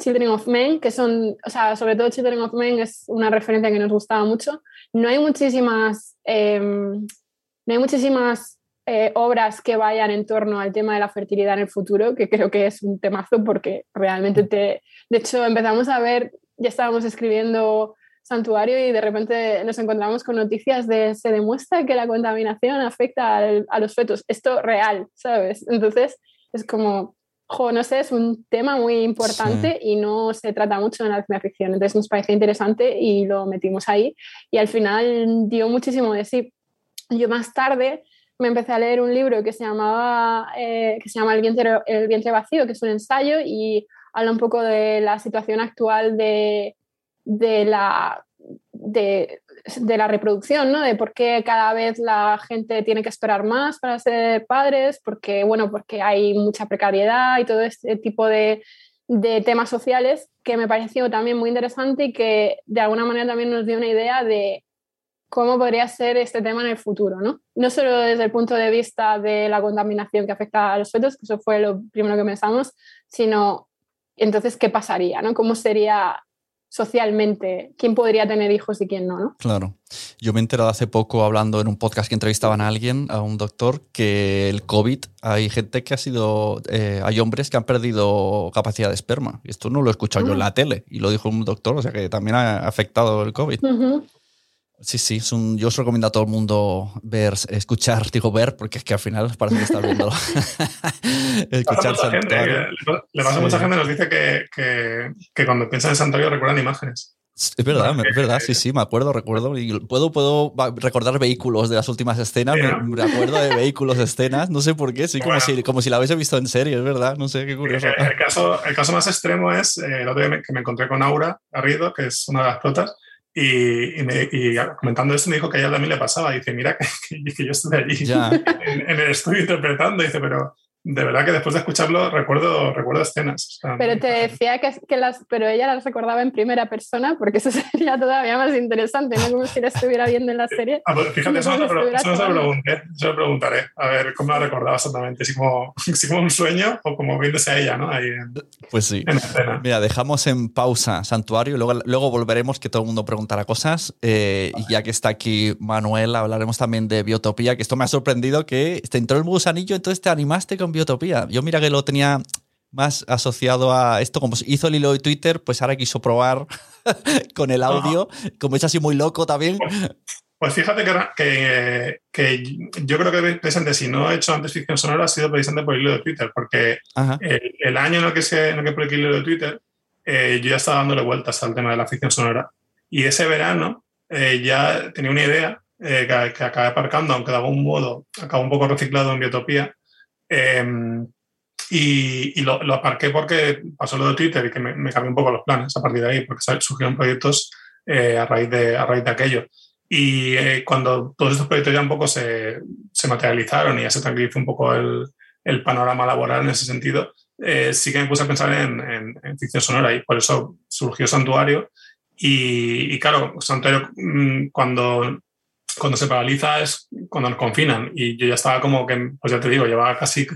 Children 0.02 0.28
of 0.30 0.48
Men, 0.48 0.80
que 0.82 0.92
son, 0.92 1.38
o 1.46 1.50
sea, 1.50 1.76
sobre 1.76 1.96
todo 1.96 2.10
Children 2.10 2.42
of 2.42 2.54
Men 2.54 2.80
es 2.80 3.06
una 3.08 3.30
referencia 3.30 3.72
que 3.72 3.80
nos 3.80 3.92
gustaba 3.92 4.26
mucho. 4.26 4.62
No 4.92 5.08
hay 5.08 5.20
muchísimas, 5.20 6.18
eh, 6.26 6.60
no 6.60 7.74
hay 7.74 7.80
muchísimas 7.80 8.55
eh, 8.86 9.12
obras 9.16 9.62
que 9.62 9.78
vayan 9.78 10.12
en 10.12 10.26
torno 10.26 10.60
al 10.60 10.72
tema 10.72 10.94
de 10.94 11.00
la 11.00 11.10
fertilidad 11.10 11.56
en 11.56 11.62
el 11.62 11.70
futuro, 11.70 12.16
que 12.16 12.30
creo 12.30 12.52
que 12.52 12.68
es 12.68 12.84
un 12.84 13.00
temazo 13.00 13.44
porque 13.44 13.86
realmente 13.94 14.44
te... 14.44 14.82
De 15.10 15.18
hecho, 15.18 15.46
empezamos 15.46 15.90
a 15.90 16.00
ver, 16.00 16.32
ya 16.58 16.70
estábamos 16.70 17.04
escribiendo 17.06 17.96
Santuario 18.24 18.78
y 18.88 18.92
de 18.92 19.02
repente 19.02 19.64
nos 19.66 19.78
encontramos 19.78 20.24
con 20.24 20.36
noticias 20.36 20.88
de 20.88 21.14
se 21.14 21.32
demuestra 21.32 21.86
que 21.86 21.94
la 21.94 22.08
contaminación 22.08 22.82
afecta 22.82 23.38
al- 23.38 23.66
a 23.70 23.80
los 23.80 23.94
fetos. 23.94 24.24
Esto 24.28 24.62
real, 24.64 25.08
¿sabes? 25.14 25.64
Entonces 25.70 26.18
es 26.52 26.66
como, 26.66 27.16
jo, 27.48 27.72
no 27.72 27.84
sé, 27.84 28.00
es 28.00 28.12
un 28.12 28.44
tema 28.50 28.78
muy 28.78 29.04
importante 29.04 29.78
y 29.80 29.96
no 29.96 30.34
se 30.34 30.54
trata 30.54 30.80
mucho 30.80 31.04
en 31.06 31.12
la 31.12 31.24
ciencia 31.24 31.40
ficción. 31.40 31.74
Entonces 31.74 31.96
nos 31.96 32.08
parecía 32.08 32.34
interesante 32.34 32.98
y 33.00 33.26
lo 33.26 33.46
metimos 33.46 33.88
ahí 33.90 34.16
y 34.50 34.58
al 34.58 34.68
final 34.68 35.48
dio 35.48 35.70
muchísimo 35.70 36.14
de 36.14 36.26
sí. 36.26 36.52
Yo 37.12 37.30
más 37.30 37.54
tarde 37.54 38.04
me 38.40 38.50
empecé 38.50 38.72
a 38.74 38.80
leer 38.80 39.02
un 39.02 39.14
libro 39.14 39.44
que 39.44 39.54
se 39.54 39.64
llamaba 39.64 40.50
eh, 40.58 41.00
que 41.02 41.10
se 41.10 41.20
llama 41.20 41.36
el 41.36 41.42
vientre, 41.42 41.80
el 41.86 42.08
vientre 42.08 42.32
vacío, 42.32 42.66
que 42.66 42.74
es 42.74 42.82
un 42.82 42.90
ensayo 42.90 43.38
y 43.44 43.88
habla 44.14 44.32
un 44.32 44.38
poco 44.38 44.62
de 44.62 45.02
la 45.02 45.20
situación 45.20 45.60
actual 45.60 46.18
de, 46.18 46.76
de 47.24 47.66
la 47.66 48.26
de, 48.72 49.42
de 49.78 49.98
la 49.98 50.08
reproducción, 50.08 50.72
¿no? 50.72 50.82
De 50.82 50.96
por 50.96 51.14
qué 51.14 51.44
cada 51.46 51.74
vez 51.74 51.98
la 51.98 52.40
gente 52.48 52.84
tiene 52.84 53.02
que 53.02 53.10
esperar 53.10 53.44
más 53.44 53.80
para 53.80 54.00
ser 54.00 54.46
padres, 54.46 55.02
porque, 55.04 55.44
bueno, 55.44 55.72
porque 55.72 56.02
hay 56.02 56.34
mucha 56.34 56.68
precariedad 56.68 57.40
y 57.40 57.46
todo 57.46 57.62
este 57.62 57.96
tipo 57.98 58.28
de, 58.28 58.64
de 59.08 59.42
temas 59.42 59.70
sociales 59.70 60.30
que 60.44 60.58
me 60.58 60.68
pareció 60.68 61.10
también 61.10 61.38
muy 61.38 61.50
interesante 61.50 62.06
y 62.06 62.14
que 62.14 62.58
de 62.66 62.82
alguna 62.82 63.06
manera 63.06 63.28
también 63.28 63.50
nos 63.50 63.66
dio 63.66 63.78
una 63.78 63.88
idea 63.88 64.24
de 64.24 64.64
cómo 65.36 65.58
podría 65.58 65.86
ser 65.90 66.16
este 66.16 66.42
tema 66.42 66.62
en 66.62 66.70
el 66.70 66.78
futuro, 66.78 67.20
¿no? 67.20 67.42
No 67.56 67.70
solo 67.70 67.98
desde 67.98 68.24
el 68.24 68.32
punto 68.32 68.56
de 68.56 68.72
vista 68.72 69.20
de 69.20 69.50
la 69.50 69.62
contaminación 69.62 70.26
que 70.26 70.32
afecta 70.32 70.72
a 70.72 70.78
los 70.78 70.90
fetos, 70.90 71.18
que 71.18 71.24
eso 71.24 71.40
fue 71.40 71.60
lo 71.60 71.82
primero 71.92 72.16
que 72.16 72.24
pensamos, 72.24 72.72
sino 73.10 73.68
entonces 74.16 74.56
qué 74.56 74.70
pasaría, 74.70 75.22
¿no? 75.22 75.34
¿Cómo 75.34 75.56
sería 75.56 76.16
socialmente 76.70 77.74
quién 77.78 77.96
podría 77.96 78.26
tener 78.26 78.50
hijos 78.50 78.80
y 78.80 78.88
quién 78.88 79.08
no, 79.08 79.20
¿no? 79.20 79.36
Claro. 79.38 79.76
Yo 80.22 80.32
me 80.32 80.40
he 80.40 80.42
enterado 80.42 80.70
hace 80.70 80.88
poco 80.88 81.26
hablando 81.26 81.60
en 81.60 81.68
un 81.68 81.76
podcast 81.76 82.08
que 82.08 82.16
entrevistaban 82.16 82.62
a 82.62 82.70
alguien, 82.70 83.08
a 83.10 83.22
un 83.22 83.38
doctor, 83.38 83.82
que 83.92 84.48
el 84.48 84.64
COVID, 84.64 85.00
hay 85.22 85.50
gente 85.50 85.84
que 85.84 85.94
ha 85.94 85.98
sido, 85.98 86.62
eh, 86.70 87.02
hay 87.04 87.20
hombres 87.20 87.50
que 87.50 87.58
han 87.58 87.66
perdido 87.66 88.52
capacidad 88.54 88.88
de 88.88 88.96
esperma. 88.96 89.42
Esto 89.44 89.70
no 89.70 89.82
lo 89.82 89.90
he 89.90 89.92
escuchado 89.92 90.28
yo 90.28 90.32
en 90.32 90.40
la 90.40 90.54
tele 90.54 90.86
y 90.90 91.00
lo 91.00 91.10
dijo 91.10 91.28
un 91.28 91.44
doctor, 91.44 91.76
o 91.76 91.82
sea 91.82 91.92
que 91.92 92.08
también 92.08 92.36
ha 92.36 92.60
afectado 92.60 93.24
el 93.24 93.34
COVID. 93.34 93.60
Sí, 94.82 94.98
sí, 94.98 95.18
es 95.18 95.32
un, 95.32 95.58
yo 95.58 95.70
os 95.70 95.76
recomiendo 95.76 96.08
a 96.08 96.12
todo 96.12 96.24
el 96.24 96.30
mundo 96.30 96.92
ver, 97.02 97.34
escuchar, 97.50 98.10
digo 98.12 98.32
ver, 98.32 98.56
porque 98.56 98.78
es 98.78 98.84
que 98.84 98.94
al 98.94 99.00
final 99.00 99.32
parece 99.38 99.58
que 99.58 99.64
está 99.64 99.80
viendo. 99.80 100.10
escuchar 101.52 101.96
Santuario. 101.96 102.68
le 103.14 103.24
pasa 103.24 103.38
a 103.38 103.42
mucha 103.42 103.60
gente, 103.60 103.76
nos 103.76 103.88
dice 103.88 104.10
que, 104.10 104.46
que, 104.54 105.14
que 105.34 105.46
cuando 105.46 105.70
piensan 105.70 105.92
en 105.92 105.96
Santuario 105.96 106.30
recuerdan 106.30 106.60
imágenes. 106.60 107.16
Es 107.36 107.66
verdad, 107.66 107.94
es 108.08 108.16
verdad, 108.16 108.40
sí, 108.40 108.56
sí, 108.56 108.72
me 108.72 108.80
acuerdo, 108.80 109.12
recuerdo. 109.12 109.58
Y 109.58 109.78
puedo, 109.82 110.10
puedo 110.10 110.54
recordar 110.78 111.20
vehículos 111.20 111.70
de 111.70 111.76
las 111.76 111.90
últimas 111.90 112.18
escenas, 112.18 112.56
me, 112.56 113.04
acuerdo 113.04 113.38
de 113.42 113.54
vehículos, 113.54 113.98
escenas, 114.00 114.50
no 114.50 114.62
sé 114.62 114.74
por 114.74 114.94
qué, 114.94 115.10
sí, 115.10 115.20
como, 115.20 115.38
si, 115.42 115.62
como 115.62 115.82
si 115.82 115.90
la 115.90 115.98
hubiese 115.98 116.16
visto 116.16 116.38
en 116.38 116.48
serie, 116.48 116.78
es 116.78 116.84
verdad, 116.84 117.18
no 117.18 117.28
sé, 117.28 117.46
qué 117.46 117.58
curioso. 117.58 117.88
El, 117.88 118.16
caso, 118.16 118.64
el 118.64 118.74
caso 118.74 118.94
más 118.94 119.08
extremo 119.08 119.52
es 119.52 119.78
eh, 119.78 120.04
el 120.04 120.08
otro 120.08 120.26
día 120.26 120.42
que 120.42 120.54
me 120.54 120.62
encontré 120.62 120.88
con 120.88 121.04
Aura 121.04 121.42
Garrido, 121.52 121.94
que 121.94 122.06
es 122.06 122.26
una 122.30 122.40
de 122.40 122.48
las 122.52 122.60
protas, 122.60 122.96
y, 123.38 124.56
comentando 124.80 125.14
esto 125.14 125.30
me 125.30 125.36
dijo 125.36 125.50
que 125.50 125.58
a 125.58 125.60
ella 125.60 125.72
también 125.72 125.90
le 125.90 125.98
pasaba. 125.98 126.32
Dice, 126.32 126.54
mira, 126.54 126.78
que, 126.78 127.22
yo 127.46 127.52
estuve 127.52 127.78
allí 127.78 127.98
en, 128.66 128.90
en, 128.90 129.00
el 129.00 129.12
estudio 129.12 129.42
interpretando. 129.42 130.04
Dice, 130.04 130.22
pero 130.22 130.56
de 130.86 131.04
verdad 131.04 131.26
que 131.26 131.32
después 131.32 131.54
de 131.54 131.60
escucharlo 131.60 132.12
recuerdo, 132.12 132.72
recuerdo 132.72 133.02
escenas. 133.02 133.60
pero 133.80 133.98
te 134.00 134.08
decía 134.08 134.60
que, 134.60 134.72
que, 134.88 134.98
las, 134.98 135.26
pero 135.28 135.48
ella 135.48 135.66
las 135.66 135.84
recordaba 135.84 136.22
en 136.22 136.32
primera 136.32 136.70
persona, 136.70 137.16
porque 137.18 137.40
eso 137.40 137.50
sería 137.72 137.98
todavía 137.98 138.38
más 138.38 138.56
interesante, 138.56 139.18
no 139.18 139.32
como 139.32 139.48
si 139.48 139.62
la 139.62 139.70
estuviera 139.70 140.06
viendo 140.06 140.32
en 140.32 140.38
la 140.38 140.48
serie. 140.48 140.84
Ah, 140.86 140.94
pues 140.94 141.08
fíjate, 141.10 141.40
eso, 141.40 141.50
no, 141.58 141.68
se 141.68 141.74
lo 141.74 141.82
pregunté, 142.34 142.84
eso 142.96 143.08
lo 143.08 143.16
preguntaré, 143.16 143.62
a 143.76 143.88
ver 143.88 144.14
cómo 144.14 144.32
la 144.34 144.40
recordaba 144.40 144.76
exactamente, 144.76 145.26
si 145.26 145.34
como, 145.34 145.74
si 145.78 146.08
como 146.08 146.22
un 146.22 146.30
sueño 146.30 146.80
o 146.84 146.96
como 146.96 147.18
viéndose 147.18 147.50
a 147.50 147.58
ella, 147.58 147.78
¿no? 147.78 147.90
Ahí 147.92 148.06
pues 148.70 148.86
sí. 148.86 149.04
Mira, 149.64 149.80
dejamos 149.80 150.28
en 150.28 150.50
pausa 150.50 151.04
Santuario, 151.04 151.58
luego, 151.58 151.82
luego 151.86 152.12
volveremos, 152.12 152.60
que 152.60 152.70
todo 152.70 152.84
el 152.84 152.86
mundo 152.86 153.06
preguntará 153.06 153.46
cosas, 153.46 153.96
eh, 154.04 154.52
y 154.56 154.72
ya 154.72 154.84
que 154.84 154.92
está 154.92 155.10
aquí 155.10 155.56
Manuel, 155.60 156.16
hablaremos 156.16 156.60
también 156.60 156.88
de 156.88 157.02
Biotopía, 157.02 157.56
que 157.56 157.64
esto 157.64 157.76
me 157.76 157.86
ha 157.86 157.88
sorprendido 157.88 158.46
que 158.46 158.84
te 158.88 159.00
entró 159.00 159.18
el 159.18 159.24
gusanillo, 159.24 159.76
entonces 159.76 160.00
te 160.00 160.10
animaste 160.10 160.58
con 160.58 160.75
Biotopía. 160.76 161.28
Yo 161.30 161.42
mira 161.42 161.60
que 161.60 161.70
lo 161.70 161.84
tenía 161.84 162.22
más 162.72 163.06
asociado 163.08 163.74
a 163.74 164.02
esto, 164.02 164.20
como 164.20 164.36
hizo 164.46 164.68
el 164.68 164.76
hilo 164.76 164.92
de 164.92 165.00
Twitter, 165.00 165.42
pues 165.44 165.62
ahora 165.62 165.76
quiso 165.76 166.02
probar 166.02 166.46
con 167.36 167.50
el 167.50 167.64
audio, 167.64 168.08
como 168.40 168.58
es 168.58 168.64
así 168.64 168.80
muy 168.80 168.96
loco 168.96 169.26
también. 169.26 169.58
Pues 170.38 170.54
fíjate 170.54 170.84
que, 171.16 172.02
que, 172.12 172.44
yo 172.84 172.98
creo 172.98 173.12
que 173.12 173.22
precisamente 173.40 173.74
si 173.74 173.88
no 173.88 174.12
he 174.12 174.16
hecho 174.16 174.34
antes 174.34 174.52
ficción 174.52 174.78
sonora 174.78 175.06
ha 175.06 175.08
sido 175.08 175.32
precisamente 175.32 175.66
por 175.66 175.76
el 175.76 175.82
hilo 175.82 175.94
de 175.94 176.00
Twitter, 176.00 176.32
porque 176.36 176.80
el, 177.62 177.78
año 177.78 178.00
en 178.00 178.06
el 178.06 178.14
que, 178.14 178.22
se, 178.22 178.50
en 178.50 178.60
el 178.60 178.66
que 178.66 178.74
por 178.74 178.84
el 178.84 178.94
hilo 178.94 179.16
de 179.16 179.24
Twitter 179.24 179.62
eh, 180.04 180.42
yo 180.44 180.50
ya 180.50 180.58
estaba 180.58 180.80
dándole 180.80 181.02
vueltas 181.02 181.42
al 181.42 181.56
tema 181.56 181.72
de 181.72 181.78
la 181.78 181.88
ficción 181.88 182.12
sonora 182.12 182.52
y 182.90 183.04
ese 183.04 183.26
verano 183.26 183.86
eh, 184.10 184.42
ya 184.44 184.92
tenía 184.94 185.10
una 185.10 185.24
idea 185.24 185.62
eh, 185.80 186.06
que, 186.08 186.34
que, 186.34 186.44
acabé 186.44 186.68
aparcando, 186.68 187.14
aunque 187.14 187.32
de 187.32 187.38
algún 187.38 187.64
modo 187.64 188.06
acabó 188.22 188.44
un 188.44 188.50
poco 188.50 188.68
reciclado 188.68 189.14
en 189.14 189.20
Biotopía, 189.22 189.74
Em, 190.30 191.08
y, 191.70 192.42
lo, 192.42 192.74
aparqué 192.74 193.10
porque 193.10 193.62
pasó 193.78 193.98
lo 193.98 194.10
de 194.10 194.16
Twitter 194.16 194.46
y 194.46 194.52
que 194.52 194.60
me, 194.60 194.92
cambió 194.92 195.10
un 195.10 195.16
poco 195.16 195.32
los 195.32 195.44
planes 195.44 195.76
a 195.76 195.82
partir 195.82 196.02
de 196.02 196.10
ahí, 196.10 196.26
porque 196.26 196.44
surgieron 196.60 196.96
proyectos 196.96 197.52
eh, 197.86 198.18
a, 198.18 198.26
raíz 198.26 198.50
de, 198.50 198.78
a 198.78 198.86
raíz 198.86 199.04
de 199.04 199.12
aquello. 199.12 199.46
Y 199.88 200.36
eh, 200.36 200.64
cuando 200.66 201.14
todos 201.18 201.34
estos 201.34 201.48
proyectos 201.48 201.74
ya 201.74 201.82
un 201.82 201.90
poco 201.90 202.08
se, 202.08 202.60
se, 202.92 203.08
materializaron 203.08 203.78
y 203.78 203.84
ya 203.84 203.90
se 203.90 204.02
tranquilizó 204.02 204.40
un 204.40 204.46
poco 204.46 204.74
el, 204.74 205.06
el 205.44 205.64
panorama 205.64 206.06
laboral 206.06 206.42
en 206.42 206.50
ese 206.50 206.66
sentido, 206.66 207.14
eh, 207.38 207.74
sí 207.74 207.92
que 207.92 208.00
me 208.00 208.08
puse 208.08 208.24
a 208.24 208.28
pensar 208.28 208.52
en, 208.54 208.80
en, 209.24 209.38
ficción 209.38 209.62
sonora 209.62 209.94
y 209.94 210.02
por 210.04 210.18
eso 210.18 210.58
surgió 210.68 211.08
Santuario. 211.08 211.70
Y, 212.18 212.94
y 212.96 213.00
claro, 213.00 213.36
Santuario, 213.40 213.90
mm, 213.96 214.48
cuando 214.52 215.20
cuando 215.78 215.98
se 215.98 216.08
paraliza 216.08 216.60
es 216.62 216.88
cuando 217.10 217.30
nos 217.30 217.40
confinan. 217.40 217.92
Y 217.96 218.18
yo 218.18 218.28
ya 218.28 218.36
estaba 218.36 218.62
como 218.62 218.86
que, 218.86 219.12
pues 219.20 219.32
ya 219.32 219.40
te 219.40 219.50
digo, 219.50 219.66
llevaba 219.66 219.98
casi 219.98 220.28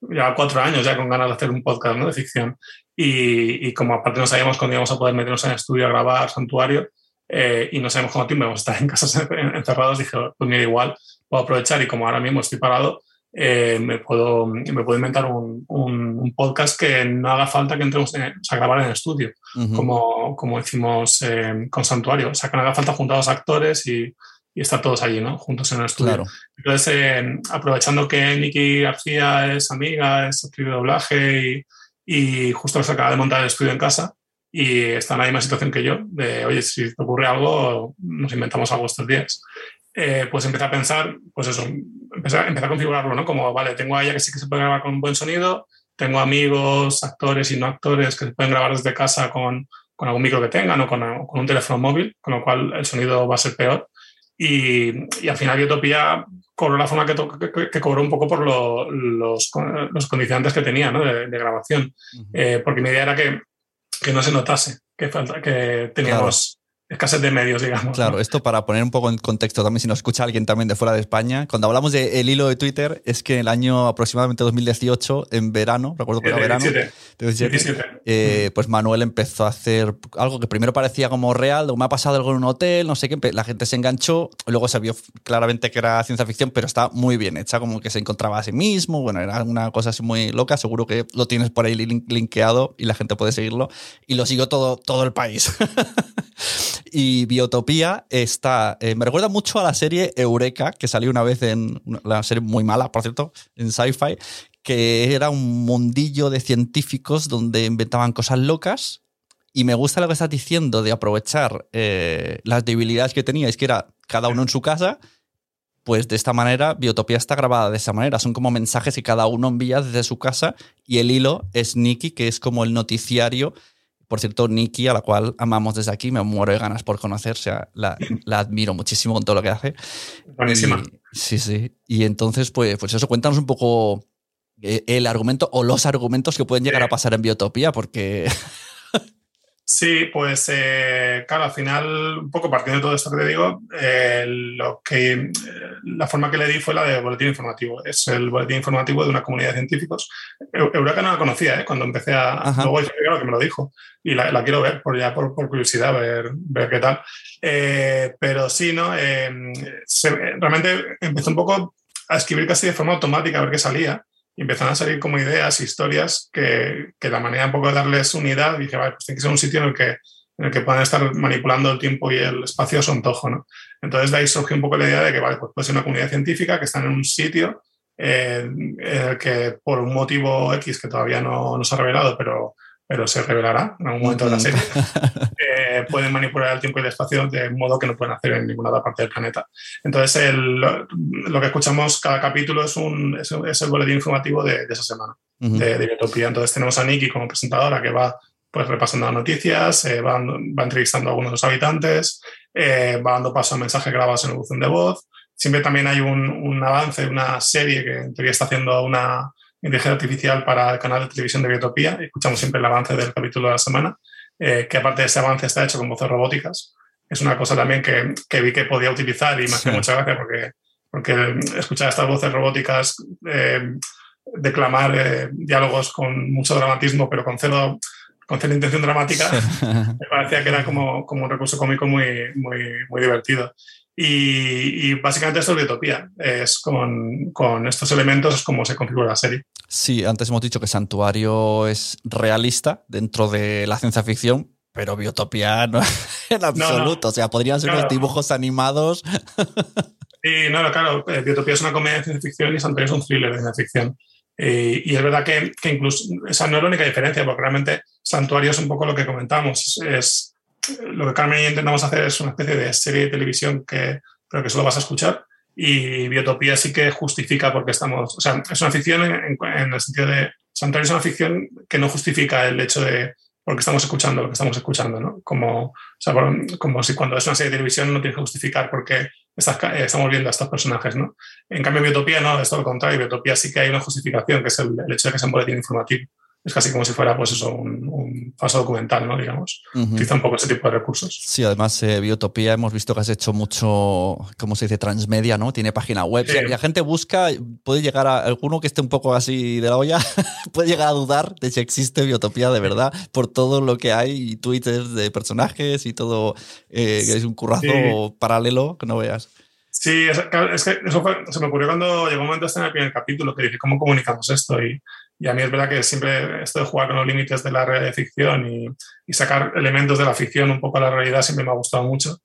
llevaba 0.00 0.34
cuatro 0.34 0.60
años 0.60 0.84
ya 0.84 0.96
con 0.96 1.08
ganas 1.08 1.28
de 1.28 1.34
hacer 1.34 1.50
un 1.50 1.62
podcast 1.62 1.96
¿no? 1.96 2.06
de 2.06 2.12
ficción. 2.12 2.56
Y, 2.96 3.68
y, 3.68 3.72
como 3.72 3.94
aparte 3.94 4.20
no 4.20 4.26
sabíamos 4.26 4.58
cuándo 4.58 4.74
íbamos 4.74 4.92
a 4.92 4.98
poder 4.98 5.14
meternos 5.14 5.42
en 5.44 5.50
el 5.50 5.56
estudio 5.56 5.86
a 5.86 5.88
grabar 5.88 6.28
Santuario 6.28 6.88
eh, 7.34 7.70
y 7.72 7.78
no 7.78 7.88
sabemos 7.88 8.12
cuánto 8.12 8.28
tiempo 8.28 8.44
vamos 8.44 8.60
a 8.60 8.72
estar 8.72 8.82
en 8.82 8.88
casa 8.88 9.26
encerrados, 9.54 9.98
dije, 9.98 10.18
pues 10.36 10.50
mira, 10.50 10.62
igual 10.62 10.94
puedo 11.28 11.44
aprovechar 11.44 11.80
y 11.80 11.86
como 11.86 12.06
ahora 12.06 12.20
mismo 12.20 12.40
estoy 12.40 12.58
parado, 12.58 13.00
eh, 13.32 13.78
me, 13.80 13.98
puedo, 13.98 14.44
me 14.46 14.84
puedo 14.84 14.98
inventar 14.98 15.24
un, 15.24 15.64
un, 15.66 16.34
podcast 16.36 16.78
que 16.78 17.06
no 17.06 17.30
haga 17.30 17.46
falta 17.46 17.78
que 17.78 17.84
entremos 17.84 18.14
a 18.14 18.56
grabar 18.56 18.80
en 18.80 18.86
el 18.86 18.92
estudio, 18.92 19.30
como, 19.74 20.36
como 20.36 20.58
hicimos 20.58 21.22
eh, 21.22 21.68
con 21.70 21.84
Santuario. 21.84 22.30
O 22.30 22.34
sea, 22.34 22.50
que 22.50 22.56
no 22.58 22.62
haga 22.62 22.74
falta 22.74 22.92
juntar 22.92 23.14
a 23.14 23.18
los 23.20 23.28
actores 23.28 23.86
y, 23.86 24.14
y 24.54 24.60
estar 24.60 24.82
todos 24.82 25.02
allí, 25.02 25.20
¿no? 25.20 25.38
Juntos 25.38 25.72
en 25.72 25.80
el 25.80 25.86
estudio. 25.86 26.24
Entonces, 26.56 26.94
eh, 26.94 27.38
aprovechando 27.50 28.06
que 28.06 28.36
Nicky 28.36 28.82
García 28.82 29.54
es 29.54 29.70
amiga, 29.70 30.28
es 30.28 30.44
actriz 30.44 30.66
de 30.66 30.72
doblaje 30.72 31.64
y, 32.06 32.48
y, 32.48 32.52
justo 32.52 32.82
se 32.82 32.92
acaba 32.92 33.10
de 33.10 33.16
montar 33.16 33.40
el 33.40 33.46
estudio 33.46 33.72
en 33.72 33.78
casa 33.78 34.14
y 34.50 34.82
está 34.82 35.14
en 35.14 35.20
la 35.20 35.24
misma 35.24 35.40
situación 35.40 35.70
que 35.70 35.82
yo, 35.82 35.98
de, 36.04 36.44
oye, 36.44 36.60
si 36.60 36.94
te 36.94 37.02
ocurre 37.02 37.26
algo, 37.26 37.94
nos 37.98 38.32
inventamos 38.32 38.70
algo 38.72 38.86
estos 38.86 39.06
días. 39.06 39.42
Eh, 39.94 40.26
pues 40.30 40.44
empecé 40.44 40.64
a 40.64 40.70
pensar, 40.70 41.16
pues 41.34 41.48
eso, 41.48 41.64
empecé, 42.14 42.38
a 42.38 42.68
configurarlo, 42.68 43.14
¿no? 43.14 43.24
Como, 43.24 43.52
vale, 43.54 43.74
tengo 43.74 43.96
a 43.96 44.04
ella 44.04 44.12
que 44.12 44.20
sí 44.20 44.30
que 44.30 44.38
se 44.38 44.46
puede 44.46 44.62
grabar 44.62 44.82
con 44.82 45.00
buen 45.00 45.14
sonido, 45.14 45.66
tengo 45.96 46.20
amigos, 46.20 47.02
actores 47.04 47.50
y 47.52 47.58
no 47.58 47.66
actores 47.66 48.18
que 48.18 48.26
se 48.26 48.32
pueden 48.32 48.50
grabar 48.52 48.72
desde 48.72 48.92
casa 48.92 49.30
con, 49.30 49.68
con 49.96 50.08
algún 50.08 50.22
micro 50.22 50.40
que 50.40 50.48
tengan 50.48 50.80
o 50.82 50.86
con, 50.86 51.00
con 51.26 51.40
un 51.40 51.46
teléfono 51.46 51.78
móvil, 51.78 52.14
con 52.20 52.34
lo 52.34 52.44
cual 52.44 52.72
el 52.74 52.84
sonido 52.84 53.26
va 53.26 53.36
a 53.36 53.38
ser 53.38 53.56
peor 53.56 53.88
y, 54.38 55.28
al 55.28 55.36
final 55.36 55.58
Biotopía 55.58 56.24
cobró 56.54 56.76
la 56.76 56.86
forma 56.86 57.06
que, 57.06 57.70
que, 57.70 57.80
cobró 57.80 58.02
un 58.02 58.10
poco 58.10 58.28
por 58.28 58.40
los, 58.40 58.88
los, 58.90 60.08
condicionantes 60.08 60.52
que 60.52 60.62
tenía 60.62 60.90
¿no? 60.90 61.04
de, 61.04 61.26
grabación. 61.28 61.94
Eh, 62.32 62.60
porque 62.64 62.80
mi 62.80 62.90
idea 62.90 63.02
era 63.02 63.16
que, 63.16 63.40
que 64.00 64.12
no 64.12 64.22
se 64.22 64.32
notase 64.32 64.78
que, 64.96 65.10
que 65.42 65.92
teníamos 65.94 66.61
escasez 66.92 67.20
de 67.20 67.30
medios, 67.30 67.62
digamos. 67.62 67.94
Claro, 67.94 68.20
esto 68.20 68.42
para 68.42 68.64
poner 68.66 68.82
un 68.82 68.90
poco 68.90 69.10
en 69.10 69.18
contexto 69.18 69.62
también, 69.62 69.80
si 69.80 69.88
nos 69.88 69.98
escucha 69.98 70.24
alguien 70.24 70.46
también 70.46 70.68
de 70.68 70.76
fuera 70.76 70.92
de 70.92 71.00
España, 71.00 71.46
cuando 71.48 71.66
hablamos 71.66 71.92
del 71.92 72.08
el 72.12 72.28
hilo 72.28 72.48
de 72.48 72.56
Twitter, 72.56 73.02
es 73.04 73.22
que 73.22 73.34
en 73.34 73.40
el 73.40 73.48
año 73.48 73.88
aproximadamente 73.88 74.44
2018, 74.44 75.28
en 75.30 75.52
verano, 75.52 75.94
recuerdo 75.98 76.20
que 76.20 76.28
era 76.28 76.38
verano, 76.38 76.64
17, 77.18 77.84
eh, 78.04 78.50
pues 78.54 78.68
Manuel 78.68 79.02
empezó 79.02 79.44
a 79.44 79.48
hacer 79.48 79.94
algo 80.16 80.40
que 80.40 80.46
primero 80.46 80.72
parecía 80.72 81.08
como 81.08 81.34
real, 81.34 81.72
me 81.76 81.84
ha 81.84 81.88
pasado 81.88 82.16
algo 82.16 82.30
en 82.30 82.36
un 82.36 82.44
hotel, 82.44 82.86
no 82.86 82.94
sé 82.94 83.08
qué, 83.08 83.18
la 83.32 83.44
gente 83.44 83.66
se 83.66 83.76
enganchó, 83.76 84.30
luego 84.46 84.68
se 84.68 84.78
vio 84.78 84.94
claramente 85.22 85.70
que 85.70 85.78
era 85.78 86.02
ciencia 86.04 86.26
ficción, 86.26 86.50
pero 86.50 86.66
está 86.66 86.90
muy 86.92 87.16
bien 87.16 87.36
hecha, 87.36 87.60
como 87.60 87.80
que 87.80 87.90
se 87.90 87.98
encontraba 87.98 88.38
a 88.38 88.42
sí 88.42 88.52
mismo, 88.52 89.00
bueno, 89.02 89.20
era 89.20 89.42
una 89.42 89.70
cosa 89.70 89.90
así 89.90 90.02
muy 90.02 90.30
loca, 90.30 90.56
seguro 90.56 90.86
que 90.86 91.06
lo 91.14 91.26
tienes 91.26 91.50
por 91.50 91.66
ahí 91.66 91.74
linkeado 91.74 92.74
y 92.78 92.84
la 92.84 92.94
gente 92.94 93.16
puede 93.16 93.32
seguirlo, 93.32 93.68
y 94.06 94.14
lo 94.14 94.26
siguió 94.26 94.48
todo, 94.48 94.76
todo 94.76 95.04
el 95.04 95.12
país. 95.12 95.52
Y 96.90 97.26
Biotopía 97.26 98.06
está. 98.10 98.76
Eh, 98.80 98.94
me 98.94 99.04
recuerda 99.04 99.28
mucho 99.28 99.58
a 99.58 99.62
la 99.62 99.74
serie 99.74 100.12
Eureka, 100.16 100.72
que 100.72 100.88
salió 100.88 101.10
una 101.10 101.22
vez 101.22 101.42
en. 101.42 101.82
La 102.04 102.22
serie 102.22 102.40
muy 102.40 102.64
mala, 102.64 102.90
por 102.92 103.02
cierto, 103.02 103.32
en 103.56 103.72
sci-fi, 103.72 104.16
que 104.62 105.14
era 105.14 105.30
un 105.30 105.64
mundillo 105.64 106.30
de 106.30 106.40
científicos 106.40 107.28
donde 107.28 107.64
inventaban 107.64 108.12
cosas 108.12 108.38
locas. 108.38 109.02
Y 109.52 109.64
me 109.64 109.74
gusta 109.74 110.00
lo 110.00 110.06
que 110.06 110.14
estás 110.14 110.30
diciendo 110.30 110.82
de 110.82 110.92
aprovechar 110.92 111.68
eh, 111.72 112.40
las 112.44 112.64
debilidades 112.64 113.12
que 113.12 113.22
teníais, 113.22 113.56
que 113.56 113.66
era 113.66 113.88
cada 114.08 114.28
uno 114.28 114.42
en 114.42 114.48
su 114.48 114.62
casa. 114.62 114.98
Pues 115.84 116.06
de 116.06 116.16
esta 116.16 116.32
manera, 116.32 116.74
Biotopía 116.74 117.16
está 117.16 117.34
grabada 117.34 117.70
de 117.70 117.76
esa 117.76 117.92
manera. 117.92 118.18
Son 118.18 118.32
como 118.32 118.50
mensajes 118.50 118.94
que 118.94 119.02
cada 119.02 119.26
uno 119.26 119.48
envía 119.48 119.82
desde 119.82 120.04
su 120.04 120.18
casa 120.18 120.54
y 120.86 120.98
el 120.98 121.10
hilo 121.10 121.48
es 121.52 121.76
Nicky, 121.76 122.12
que 122.12 122.28
es 122.28 122.40
como 122.40 122.64
el 122.64 122.72
noticiario 122.72 123.52
por 124.12 124.20
cierto, 124.20 124.46
Nikki, 124.46 124.88
a 124.88 124.92
la 124.92 125.00
cual 125.00 125.34
amamos 125.38 125.74
desde 125.74 125.90
aquí, 125.90 126.10
me 126.10 126.22
muero 126.22 126.52
de 126.52 126.58
ganas 126.58 126.82
por 126.82 127.00
conocer, 127.00 127.32
o 127.32 127.34
sea, 127.34 127.70
la, 127.72 127.96
admiro 128.30 128.74
muchísimo 128.74 129.14
con 129.14 129.22
todo 129.22 129.36
lo 129.36 129.42
que 129.42 129.48
hace. 129.48 129.74
Buenísima. 130.36 130.82
sí, 131.12 131.38
sí. 131.38 131.78
Y 131.86 132.04
entonces, 132.04 132.50
pues, 132.50 132.76
pues 132.76 132.92
eso, 132.92 133.08
cuéntanos 133.08 133.38
un 133.38 133.46
poco 133.46 134.04
eh, 134.60 134.84
el 134.86 135.06
argumento 135.06 135.48
o 135.50 135.64
los 135.64 135.86
argumentos 135.86 136.36
que 136.36 136.44
pueden 136.44 136.62
llegar 136.62 136.82
a 136.82 136.88
pasar 136.88 137.14
en 137.14 137.22
Biotopía, 137.22 137.72
porque... 137.72 138.28
Sí, 139.72 140.04
pues 140.12 140.50
eh, 140.52 141.24
claro, 141.26 141.44
al 141.44 141.50
final, 141.50 142.18
un 142.18 142.30
poco 142.30 142.50
partiendo 142.50 142.76
de 142.76 142.82
todo 142.82 142.94
esto 142.94 143.10
que 143.10 143.16
te 143.16 143.28
digo, 143.28 143.62
eh, 143.80 144.26
lo 144.28 144.82
que, 144.84 145.12
eh, 145.12 145.30
la 145.84 146.06
forma 146.06 146.30
que 146.30 146.36
le 146.36 146.46
di 146.46 146.60
fue 146.60 146.74
la 146.74 146.84
de 146.84 147.00
boletín 147.00 147.28
informativo. 147.28 147.82
Es 147.82 148.06
el 148.08 148.28
boletín 148.28 148.58
informativo 148.58 149.02
de 149.02 149.08
una 149.08 149.22
comunidad 149.22 149.52
de 149.52 149.60
científicos. 149.60 150.10
Eureka 150.52 151.00
no 151.00 151.12
la 151.12 151.18
conocía 151.18 151.58
¿eh? 151.58 151.64
cuando 151.64 151.86
empecé 151.86 152.12
a... 152.12 152.34
Ajá. 152.34 152.64
Luego 152.64 152.86
claro 152.86 153.18
que 153.18 153.24
me 153.24 153.30
lo 153.30 153.38
dijo 153.38 153.72
y 154.02 154.14
la, 154.14 154.30
la 154.30 154.44
quiero 154.44 154.60
ver 154.60 154.82
por, 154.82 154.98
ya 154.98 155.14
por, 155.14 155.34
por, 155.34 155.48
curiosidad, 155.48 155.94
ver, 155.94 156.32
ver 156.34 156.68
qué 156.68 156.78
tal. 156.78 157.00
pero 158.20 158.50
sí, 158.50 158.74
¿no? 158.74 158.92
Se, 159.86 160.10
realmente 160.10 160.98
empezó 161.00 161.30
un 161.30 161.36
poco 161.36 161.74
a 162.08 162.16
escribir 162.18 162.46
casi 162.46 162.66
de 162.66 162.74
forma 162.74 162.92
automática 162.92 163.38
a 163.38 163.42
ver 163.42 163.52
qué 163.52 163.58
salía 163.58 164.04
y 164.36 164.42
empezaron 164.42 164.72
a 164.72 164.76
salir 164.76 164.98
como 164.98 165.18
ideas, 165.18 165.60
historias, 165.60 166.30
que, 166.32 166.92
que 166.98 167.10
la 167.10 167.20
manera 167.20 167.46
un 167.46 167.52
poco 167.52 167.68
de 167.68 167.74
darles 167.74 168.14
unidad, 168.14 168.58
dije, 168.58 168.76
vale, 168.76 168.92
pues 168.92 169.04
tiene 169.04 169.16
que 169.16 169.22
ser 169.22 169.30
un 169.30 169.38
sitio 169.38 169.60
en 169.60 169.68
el 169.68 169.74
que, 169.74 169.90
en 170.38 170.46
el 170.46 170.50
que 170.50 170.62
puedan 170.62 170.82
estar 170.82 171.14
manipulando 171.14 171.70
el 171.70 171.78
tiempo 171.78 172.10
y 172.10 172.16
el 172.16 172.44
espacio 172.44 172.78
a 172.78 172.82
su 172.82 172.92
antojo, 172.92 173.28
¿no? 173.28 173.46
Entonces 173.80 174.10
de 174.10 174.16
ahí 174.16 174.26
surgió 174.26 174.56
un 174.56 174.62
poco 174.62 174.76
la 174.76 174.88
idea 174.88 175.02
de 175.02 175.12
que, 175.12 175.20
vale, 175.20 175.36
pues 175.36 175.52
puede 175.54 175.66
ser 175.66 175.74
una 175.74 175.84
comunidad 175.84 176.08
científica 176.08 176.58
que 176.58 176.64
está 176.64 176.80
en 176.80 176.88
un 176.88 177.04
sitio 177.04 177.62
eh, 177.98 178.40
en 178.44 178.76
el 178.80 179.18
que 179.18 179.58
por 179.62 179.78
un 179.78 179.92
motivo 179.92 180.52
X 180.54 180.80
que 180.80 180.88
todavía 180.88 181.20
no, 181.20 181.58
no 181.58 181.64
se 181.64 181.74
ha 181.74 181.78
revelado, 181.78 182.16
pero 182.16 182.54
pero 182.92 183.06
se 183.06 183.22
revelará 183.22 183.74
en 183.78 183.86
algún 183.86 184.02
momento 184.02 184.26
de 184.26 184.32
la 184.32 184.38
serie, 184.38 184.60
eh, 185.38 185.86
pueden 185.88 186.12
manipular 186.12 186.52
el 186.52 186.60
tiempo 186.60 186.78
y 186.78 186.82
el 186.82 186.88
espacio 186.88 187.26
de 187.26 187.48
modo 187.48 187.78
que 187.78 187.86
no 187.86 187.96
pueden 187.96 188.12
hacer 188.12 188.34
en 188.34 188.46
ninguna 188.46 188.68
otra 188.68 188.82
parte 188.82 189.04
del 189.04 189.10
planeta. 189.10 189.48
Entonces, 189.82 190.24
el, 190.24 190.60
lo 190.60 191.40
que 191.40 191.46
escuchamos 191.46 191.98
cada 192.02 192.20
capítulo 192.20 192.62
es, 192.62 192.76
un, 192.76 193.18
es, 193.18 193.32
es 193.32 193.62
el 193.62 193.70
boletín 193.70 193.94
informativo 193.94 194.44
de, 194.44 194.66
de 194.66 194.74
esa 194.74 194.82
semana, 194.82 195.14
uh 195.40 195.46
-huh. 195.46 195.58
de, 195.58 195.78
de 195.78 195.86
Biotopía. 195.86 196.28
Entonces, 196.28 196.52
tenemos 196.52 196.78
a 196.78 196.84
Nikki 196.84 197.08
como 197.08 197.26
presentadora 197.26 197.80
que 197.80 197.90
va 197.90 198.14
pues 198.50 198.68
repasando 198.68 199.06
las 199.06 199.14
noticias, 199.14 199.86
eh, 199.86 200.02
va, 200.02 200.20
va, 200.20 200.62
entrevistando 200.64 201.08
a 201.08 201.12
algunos 201.12 201.30
de 201.30 201.34
los 201.34 201.44
habitantes, 201.44 202.20
eh, 202.52 203.00
va 203.04 203.12
dando 203.12 203.32
paso 203.32 203.54
a 203.54 203.58
mensajes 203.58 203.90
grabados 203.90 204.22
en 204.24 204.32
el 204.32 204.36
buzón 204.36 204.60
de 204.60 204.68
voz. 204.68 205.08
Siempre 205.34 205.62
también 205.62 205.86
hay 205.86 206.00
un, 206.00 206.28
un 206.28 206.62
avance, 206.62 207.06
una 207.06 207.40
serie 207.40 207.82
que 207.82 207.96
en 207.96 208.12
teoría 208.12 208.32
está 208.32 208.44
haciendo 208.44 208.84
una, 208.84 209.32
inteligencia 209.62 209.92
artificial 209.92 210.44
para 210.44 210.72
el 210.72 210.78
canal 210.78 211.02
de 211.02 211.08
televisión 211.08 211.42
de 211.42 211.48
Biotopía. 211.48 211.98
Escuchamos 212.00 212.38
siempre 212.38 212.58
el 212.58 212.64
avance 212.66 212.96
del 212.96 213.14
capítulo 213.14 213.48
de 213.48 213.52
la 213.52 213.58
semana, 213.58 213.96
eh, 214.38 214.66
que 214.68 214.76
aparte 214.76 215.02
de 215.02 215.06
ese 215.06 215.20
avance 215.20 215.46
está 215.46 215.64
hecho 215.64 215.78
con 215.78 215.88
voces 215.88 216.08
robóticas. 216.08 216.74
Es 217.08 217.20
una 217.20 217.38
cosa 217.38 217.54
también 217.54 217.82
que, 217.82 218.14
que 218.28 218.40
vi 218.40 218.52
que 218.52 218.64
podía 218.64 218.90
utilizar 218.90 219.40
y 219.40 219.46
me 219.46 219.54
hace 219.54 219.70
sí. 219.70 219.76
mucha 219.76 219.94
gracia 219.94 220.16
porque, 220.16 220.52
porque 220.90 221.38
escuchar 221.58 221.88
estas 221.88 222.08
voces 222.08 222.32
robóticas 222.32 222.96
eh, 223.26 223.74
declamar 224.34 224.94
eh, 224.96 225.28
diálogos 225.32 225.92
con 225.92 226.32
mucho 226.32 226.54
dramatismo, 226.54 227.08
pero 227.08 227.24
con 227.24 227.38
cero, 227.38 227.78
con 228.26 228.40
cero 228.40 228.54
intención 228.54 228.82
dramática, 228.82 229.30
me 229.62 230.06
parecía 230.08 230.42
que 230.42 230.48
era 230.48 230.64
como, 230.64 231.06
como 231.06 231.24
un 231.24 231.30
recurso 231.30 231.58
cómico 231.58 231.86
muy, 231.86 232.32
muy, 232.34 232.58
muy 232.88 233.00
divertido. 233.00 233.54
Y, 233.94 234.90
y, 234.90 234.94
básicamente 234.94 235.40
esto 235.40 235.52
es 235.52 235.58
Biotopía. 235.58 236.10
Es 236.18 236.58
con, 236.60 237.30
con, 237.32 237.66
estos 237.66 237.92
elementos 237.92 238.34
es 238.34 238.42
como 238.42 238.64
se 238.64 238.74
configura 238.74 239.08
la 239.08 239.16
serie. 239.16 239.42
Sí, 239.68 240.04
antes 240.04 240.28
hemos 240.28 240.40
dicho 240.40 240.60
que 240.60 240.66
Santuario 240.66 241.66
es 241.66 241.98
realista 242.04 242.84
dentro 242.88 243.28
de 243.28 243.66
la 243.66 243.78
ciencia 243.78 244.02
ficción, 244.02 244.50
pero 244.72 244.96
Biotopía 244.96 245.66
no 245.66 245.80
en 246.30 246.44
absoluto. 246.44 246.78
No, 246.78 247.00
no. 247.02 247.08
O 247.08 247.12
sea, 247.12 247.28
podrían 247.28 247.60
ser 247.60 247.68
claro. 247.68 247.80
unos 247.80 247.90
dibujos 247.90 248.30
animados. 248.30 249.02
Sí, 250.24 250.30
no, 250.52 250.70
claro. 250.70 251.04
Eh, 251.08 251.20
Biotopía 251.22 251.54
es 251.54 251.60
una 251.62 251.72
comedia 251.72 251.98
de 251.98 252.04
ciencia 252.04 252.30
ficción 252.30 252.54
y 252.54 252.60
Santuario 252.60 252.86
es 252.86 252.92
un 252.92 253.04
thriller 253.04 253.32
de 253.32 253.40
ciencia 253.40 253.64
ficción. 253.64 253.98
Eh, 254.38 254.80
y 254.84 254.94
es 254.94 255.02
verdad 255.02 255.24
que, 255.24 255.50
que 255.60 255.70
incluso 255.72 256.04
esa 256.28 256.46
no 256.46 256.58
es 256.58 256.62
la 256.62 256.68
única 256.68 256.84
diferencia, 256.84 257.24
porque 257.24 257.40
realmente 257.40 257.82
Santuario 258.02 258.52
es 258.52 258.58
un 258.58 258.68
poco 258.68 258.86
lo 258.86 258.94
que 258.94 259.04
comentamos. 259.04 259.80
Es, 259.84 260.31
lo 260.80 261.06
que 261.06 261.14
Carmen 261.14 261.40
y 261.40 261.42
yo 261.42 261.48
intentamos 261.50 261.84
hacer 261.84 262.04
es 262.04 262.20
una 262.20 262.30
especie 262.30 262.56
de 262.56 262.72
serie 262.72 263.04
de 263.04 263.10
televisión 263.10 263.64
que, 263.66 264.00
pero 264.28 264.42
que 264.42 264.50
solo 264.50 264.64
vas 264.64 264.76
a 264.76 264.80
escuchar. 264.80 265.24
Y 265.54 266.08
Biotopía 266.08 266.56
sí 266.56 266.72
que 266.72 266.90
justifica 266.90 267.52
porque 267.52 267.72
estamos. 267.72 268.16
O 268.16 268.20
sea, 268.20 268.42
es 268.50 268.60
una 268.60 268.70
ficción 268.70 269.04
en, 269.04 269.38
en, 269.40 269.72
el 269.74 269.80
sentido 269.80 270.06
de. 270.06 270.30
Santuario 270.52 270.84
es 270.84 270.90
una 270.90 271.00
ficción 271.00 271.48
que 271.68 271.78
no 271.78 271.88
justifica 271.88 272.46
el 272.46 272.60
hecho 272.60 272.82
de 272.82 273.14
porque 273.44 273.60
estamos 273.60 273.82
escuchando 273.82 274.22
lo 274.22 274.28
que 274.28 274.34
estamos 274.34 274.56
escuchando, 274.56 275.00
¿no? 275.00 275.20
Como, 275.22 275.64
o 275.64 275.74
sea, 275.98 276.14
como 276.58 276.82
si 276.82 276.94
cuando 276.94 277.16
es 277.16 277.26
una 277.26 277.34
serie 277.34 277.50
de 277.50 277.56
televisión 277.56 277.92
no 277.92 278.00
tienes 278.00 278.14
que 278.14 278.20
justificar 278.20 278.70
por 278.70 278.84
qué 278.84 279.08
estás, 279.34 279.58
estamos 279.74 280.10
viendo 280.10 280.28
a 280.28 280.30
estos 280.30 280.48
personajes, 280.48 280.94
¿no? 280.94 281.16
En 281.48 281.62
cambio, 281.62 281.82
Biotopía 281.82 282.20
no, 282.20 282.40
es 282.40 282.48
todo 282.48 282.60
lo 282.60 282.64
contrario. 282.64 282.98
Biotopía 283.00 283.34
sí 283.34 283.52
que 283.52 283.60
hay 283.60 283.70
una 283.70 283.80
justificación, 283.80 284.42
que 284.42 284.48
es 284.48 284.58
el, 284.60 284.76
el 284.86 284.92
hecho 284.92 285.08
de 285.08 285.12
que 285.12 285.18
sea 285.18 285.26
un 285.26 285.32
boletín 285.32 285.56
informativo 285.56 286.08
es 286.44 286.52
casi 286.52 286.72
como 286.72 286.84
si 286.84 286.92
fuera 286.92 287.16
pues 287.16 287.32
eso, 287.32 287.54
un, 287.54 287.88
un 287.88 288.34
falso 288.36 288.58
documental, 288.58 289.06
¿no? 289.06 289.16
Digamos. 289.16 289.62
Uh 289.74 289.80
-huh. 289.80 289.92
Utiliza 289.92 290.14
un 290.14 290.22
poco 290.22 290.36
ese 290.36 290.48
tipo 290.48 290.68
de 290.68 290.78
recursos. 290.78 291.22
Sí, 291.24 291.44
además, 291.44 291.80
eh, 291.84 292.00
Biotopía 292.00 292.52
hemos 292.52 292.72
visto 292.72 292.94
que 292.94 293.00
has 293.00 293.08
hecho 293.08 293.32
mucho, 293.32 294.16
¿cómo 294.38 294.56
se 294.56 294.64
dice? 294.64 294.76
Transmedia, 294.78 295.38
¿no? 295.38 295.52
Tiene 295.52 295.72
página 295.72 296.04
web. 296.04 296.26
Sí. 296.26 296.38
Si 296.38 296.44
la 296.48 296.58
gente 296.58 296.80
busca, 296.80 297.28
puede 297.62 297.80
llegar 297.82 298.08
a 298.08 298.24
alguno 298.24 298.60
que 298.60 298.66
esté 298.66 298.80
un 298.80 298.88
poco 298.88 299.14
así 299.14 299.60
de 299.60 299.68
la 299.68 299.76
olla, 299.76 299.98
puede 300.52 300.68
llegar 300.68 300.88
a 300.88 300.92
dudar 300.92 301.34
de 301.40 301.50
si 301.50 301.60
existe 301.60 302.04
Biotopía 302.04 302.50
de 302.50 302.60
verdad, 302.60 302.92
por 303.12 303.28
todo 303.28 303.60
lo 303.60 303.78
que 303.78 303.92
hay, 303.92 304.32
y 304.32 304.36
tweets 304.36 304.94
de 304.94 305.10
personajes 305.12 305.86
y 305.86 305.92
todo, 305.92 306.34
eh, 306.70 307.04
es 307.06 307.24
un 307.24 307.34
currazo 307.34 307.62
sí. 307.62 308.14
paralelo 308.18 308.76
que 308.78 308.86
no 308.86 308.96
veas. 308.96 309.28
Sí, 309.74 310.06
es, 310.06 310.18
es, 310.18 310.64
que 310.64 310.80
eso 310.84 311.00
fue, 311.00 311.24
se 311.30 311.40
me 311.40 311.46
ocurrió 311.46 311.66
cuando 311.66 312.06
llegó 312.06 312.20
un 312.20 312.26
momento 312.26 312.44
hasta 312.44 312.60
en 312.60 312.66
el 312.66 312.72
primer 312.72 312.92
capítulo 312.92 313.34
que 313.34 313.44
dije, 313.44 313.56
¿cómo 313.56 313.78
comunicamos 313.78 314.28
esto? 314.28 314.62
Y, 314.62 314.78
y 315.18 315.28
a 315.28 315.32
mí 315.32 315.40
es 315.40 315.50
verdad 315.50 315.66
que 315.70 315.82
siempre 315.82 316.42
esto 316.42 316.58
de 316.60 316.66
jugar 316.66 316.88
con 316.88 316.96
los 316.98 317.06
límites 317.06 317.42
de 317.42 317.50
la 317.50 317.64
realidad 317.64 317.86
de 317.86 317.94
ficción 317.94 318.46
y, 318.46 318.68
y, 319.06 319.12
sacar 319.14 319.52
elementos 319.56 319.98
de 319.98 320.04
la 320.04 320.12
ficción 320.12 320.50
un 320.50 320.60
poco 320.60 320.76
a 320.76 320.82
la 320.82 320.90
realidad 320.90 321.22
siempre 321.22 321.44
me 321.44 321.52
ha 321.52 321.54
gustado 321.54 321.84
mucho. 321.84 322.18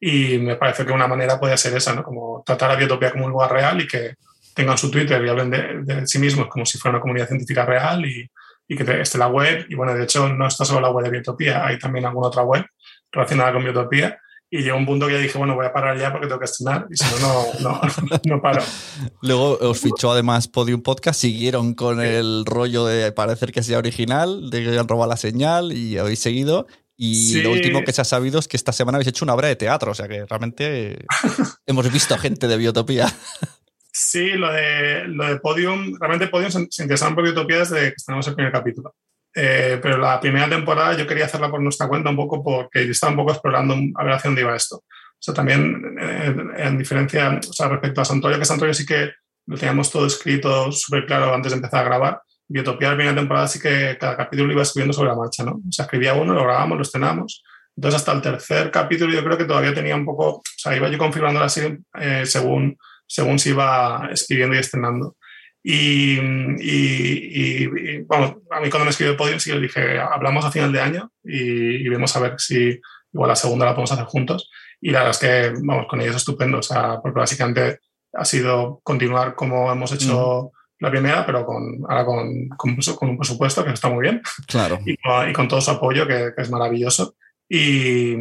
Y 0.00 0.38
me 0.38 0.56
parece 0.56 0.86
que 0.86 0.92
una 0.92 1.06
manera 1.06 1.38
puede 1.38 1.58
ser 1.58 1.76
esa, 1.76 1.94
¿no? 1.94 2.02
Como 2.02 2.42
tratar 2.44 2.70
a 2.70 2.76
Biotopía 2.76 3.12
como 3.12 3.26
un 3.26 3.32
lugar 3.32 3.52
real 3.52 3.82
y 3.82 3.86
que 3.86 4.14
tengan 4.54 4.78
su 4.78 4.90
Twitter 4.90 5.22
y 5.22 5.28
hablen 5.28 5.50
de, 5.50 5.82
de 5.82 6.06
sí 6.06 6.18
mismos 6.18 6.48
como 6.48 6.64
si 6.64 6.78
fuera 6.78 6.96
una 6.96 7.02
comunidad 7.02 7.28
científica 7.28 7.66
real 7.66 8.06
y, 8.06 8.30
y 8.66 8.76
que 8.76 9.00
esté 9.02 9.18
la 9.18 9.28
web. 9.28 9.66
Y 9.68 9.74
bueno, 9.74 9.94
de 9.94 10.04
hecho, 10.04 10.26
no 10.32 10.46
está 10.46 10.64
solo 10.64 10.80
la 10.80 10.90
web 10.90 11.04
de 11.04 11.10
Biotopía, 11.10 11.66
hay 11.66 11.78
también 11.78 12.06
alguna 12.06 12.28
otra 12.28 12.44
web 12.44 12.64
relacionada 13.12 13.52
con 13.52 13.62
Biotopía 13.62 14.18
y 14.56 14.62
llegó 14.62 14.76
un 14.76 14.86
punto 14.86 15.08
que 15.08 15.18
dije, 15.18 15.36
bueno, 15.36 15.56
voy 15.56 15.66
a 15.66 15.72
parar 15.72 15.98
ya 15.98 16.12
porque 16.12 16.28
tengo 16.28 16.38
que 16.38 16.44
estrenar 16.44 16.86
y 16.88 16.96
si 16.96 17.04
no, 17.20 17.44
no, 17.60 17.80
no, 17.80 18.20
no 18.24 18.40
paro. 18.40 18.62
Luego 19.20 19.58
os 19.60 19.80
fichó 19.80 20.12
además 20.12 20.46
Podium 20.46 20.80
Podcast, 20.80 21.20
siguieron 21.20 21.74
con 21.74 22.00
sí. 22.00 22.06
el 22.06 22.44
rollo 22.46 22.86
de 22.86 23.10
parecer 23.10 23.50
que 23.50 23.64
sea 23.64 23.78
original, 23.78 24.50
de 24.50 24.62
que 24.62 24.78
han 24.78 24.86
robado 24.86 25.10
la 25.10 25.16
señal 25.16 25.72
y 25.72 25.98
habéis 25.98 26.20
seguido. 26.20 26.68
Y 26.96 27.32
sí. 27.32 27.42
lo 27.42 27.50
último 27.50 27.82
que 27.82 27.92
se 27.92 28.02
ha 28.02 28.04
sabido 28.04 28.38
es 28.38 28.46
que 28.46 28.56
esta 28.56 28.70
semana 28.72 28.94
habéis 28.94 29.08
hecho 29.08 29.24
una 29.24 29.34
obra 29.34 29.48
de 29.48 29.56
teatro, 29.56 29.90
o 29.90 29.94
sea 29.96 30.06
que 30.06 30.24
realmente 30.24 31.04
hemos 31.66 31.92
visto 31.92 32.16
gente 32.16 32.46
de 32.46 32.56
Biotopía. 32.56 33.12
Sí, 33.92 34.34
lo 34.34 34.52
de, 34.52 35.08
lo 35.08 35.26
de 35.26 35.40
Podium, 35.40 35.96
realmente 35.98 36.28
Podium 36.28 36.52
se, 36.52 36.64
se 36.70 36.82
interesaron 36.84 37.16
por 37.16 37.24
Biotopía 37.24 37.58
desde 37.58 37.80
que 37.80 37.94
estrenamos 37.96 38.28
el 38.28 38.36
primer 38.36 38.52
capítulo. 38.52 38.94
Eh, 39.34 39.80
pero 39.82 39.98
la 39.98 40.20
primera 40.20 40.48
temporada 40.48 40.96
yo 40.96 41.06
quería 41.06 41.24
hacerla 41.24 41.50
por 41.50 41.60
nuestra 41.60 41.88
cuenta 41.88 42.10
un 42.10 42.16
poco 42.16 42.42
porque 42.42 42.82
estaba 42.82 43.10
un 43.10 43.16
poco 43.16 43.32
explorando 43.32 43.74
a 43.96 44.04
ver 44.04 44.12
hacia 44.12 44.28
dónde 44.28 44.42
iba 44.42 44.54
esto. 44.54 44.76
O 44.76 45.22
sea, 45.24 45.34
también 45.34 45.96
eh, 46.00 46.36
en 46.58 46.78
diferencia, 46.78 47.40
o 47.48 47.52
sea, 47.52 47.68
respecto 47.68 48.00
a 48.00 48.04
Santorio, 48.04 48.38
que 48.38 48.44
Santorio 48.44 48.74
sí 48.74 48.86
que 48.86 49.10
lo 49.46 49.56
teníamos 49.56 49.90
todo 49.90 50.06
escrito 50.06 50.70
súper 50.70 51.06
claro 51.06 51.34
antes 51.34 51.52
de 51.52 51.56
empezar 51.56 51.80
a 51.80 51.88
grabar. 51.88 52.22
Biotopía, 52.46 52.90
la 52.90 52.96
primera 52.96 53.16
temporada 53.16 53.48
sí 53.48 53.58
que 53.58 53.96
cada 53.98 54.16
capítulo 54.16 54.48
lo 54.48 54.52
iba 54.52 54.62
escribiendo 54.62 54.92
sobre 54.92 55.08
la 55.10 55.16
marcha, 55.16 55.44
¿no? 55.44 55.52
O 55.52 55.72
sea, 55.72 55.86
escribía 55.86 56.14
uno, 56.14 56.34
lo 56.34 56.44
grabamos, 56.44 56.76
lo 56.76 56.82
estrenamos. 56.82 57.42
Entonces, 57.76 58.00
hasta 58.00 58.12
el 58.12 58.22
tercer 58.22 58.70
capítulo 58.70 59.12
yo 59.12 59.24
creo 59.24 59.36
que 59.36 59.44
todavía 59.44 59.74
tenía 59.74 59.96
un 59.96 60.04
poco, 60.04 60.36
o 60.36 60.42
sea, 60.56 60.76
iba 60.76 60.88
yo 60.88 60.98
configurando 60.98 61.40
la 61.40 61.48
serie 61.48 61.78
eh, 61.98 62.24
según, 62.24 62.76
según 63.06 63.38
se 63.38 63.50
iba 63.50 64.08
escribiendo 64.12 64.54
y 64.54 64.58
estrenando. 64.58 65.16
Y, 65.66 66.18
y, 66.18 67.64
y, 67.64 68.02
bueno, 68.02 68.42
a 68.50 68.60
mí 68.60 68.68
cuando 68.68 68.84
me 68.84 68.90
escribió 68.90 69.16
Podium 69.16 69.40
sí 69.40 69.50
le 69.50 69.60
dije, 69.60 69.98
hablamos 69.98 70.44
a 70.44 70.52
final 70.52 70.70
de 70.70 70.80
año 70.80 71.10
y, 71.24 71.86
y, 71.86 71.88
vemos 71.88 72.14
a 72.14 72.20
ver 72.20 72.34
si 72.38 72.78
igual 73.12 73.28
la 73.28 73.36
segunda 73.36 73.64
la 73.64 73.72
podemos 73.72 73.92
hacer 73.92 74.04
juntos. 74.04 74.50
Y 74.80 74.90
la 74.90 75.04
verdad 75.04 75.12
es 75.12 75.18
que, 75.18 75.60
vamos, 75.64 75.86
con 75.88 76.02
ellos 76.02 76.16
estupendo, 76.16 76.58
o 76.58 76.62
sea, 76.62 77.00
porque 77.00 77.18
básicamente 77.18 77.78
ha 78.12 78.24
sido 78.26 78.80
continuar 78.82 79.34
como 79.34 79.72
hemos 79.72 79.90
hecho 79.92 80.52
mm. 80.52 80.84
la 80.84 80.90
primera, 80.90 81.24
pero 81.24 81.46
con, 81.46 81.80
ahora 81.88 82.04
con, 82.04 82.48
con, 82.50 82.76
con, 82.76 83.08
un 83.08 83.16
presupuesto 83.16 83.64
que 83.64 83.72
está 83.72 83.88
muy 83.88 84.02
bien. 84.02 84.20
Claro. 84.46 84.80
Y 84.84 84.98
con, 84.98 85.30
y 85.30 85.32
con 85.32 85.48
todo 85.48 85.62
su 85.62 85.70
apoyo, 85.70 86.06
que, 86.06 86.32
que 86.36 86.42
es 86.42 86.50
maravilloso. 86.50 87.16
Y, 87.48 88.14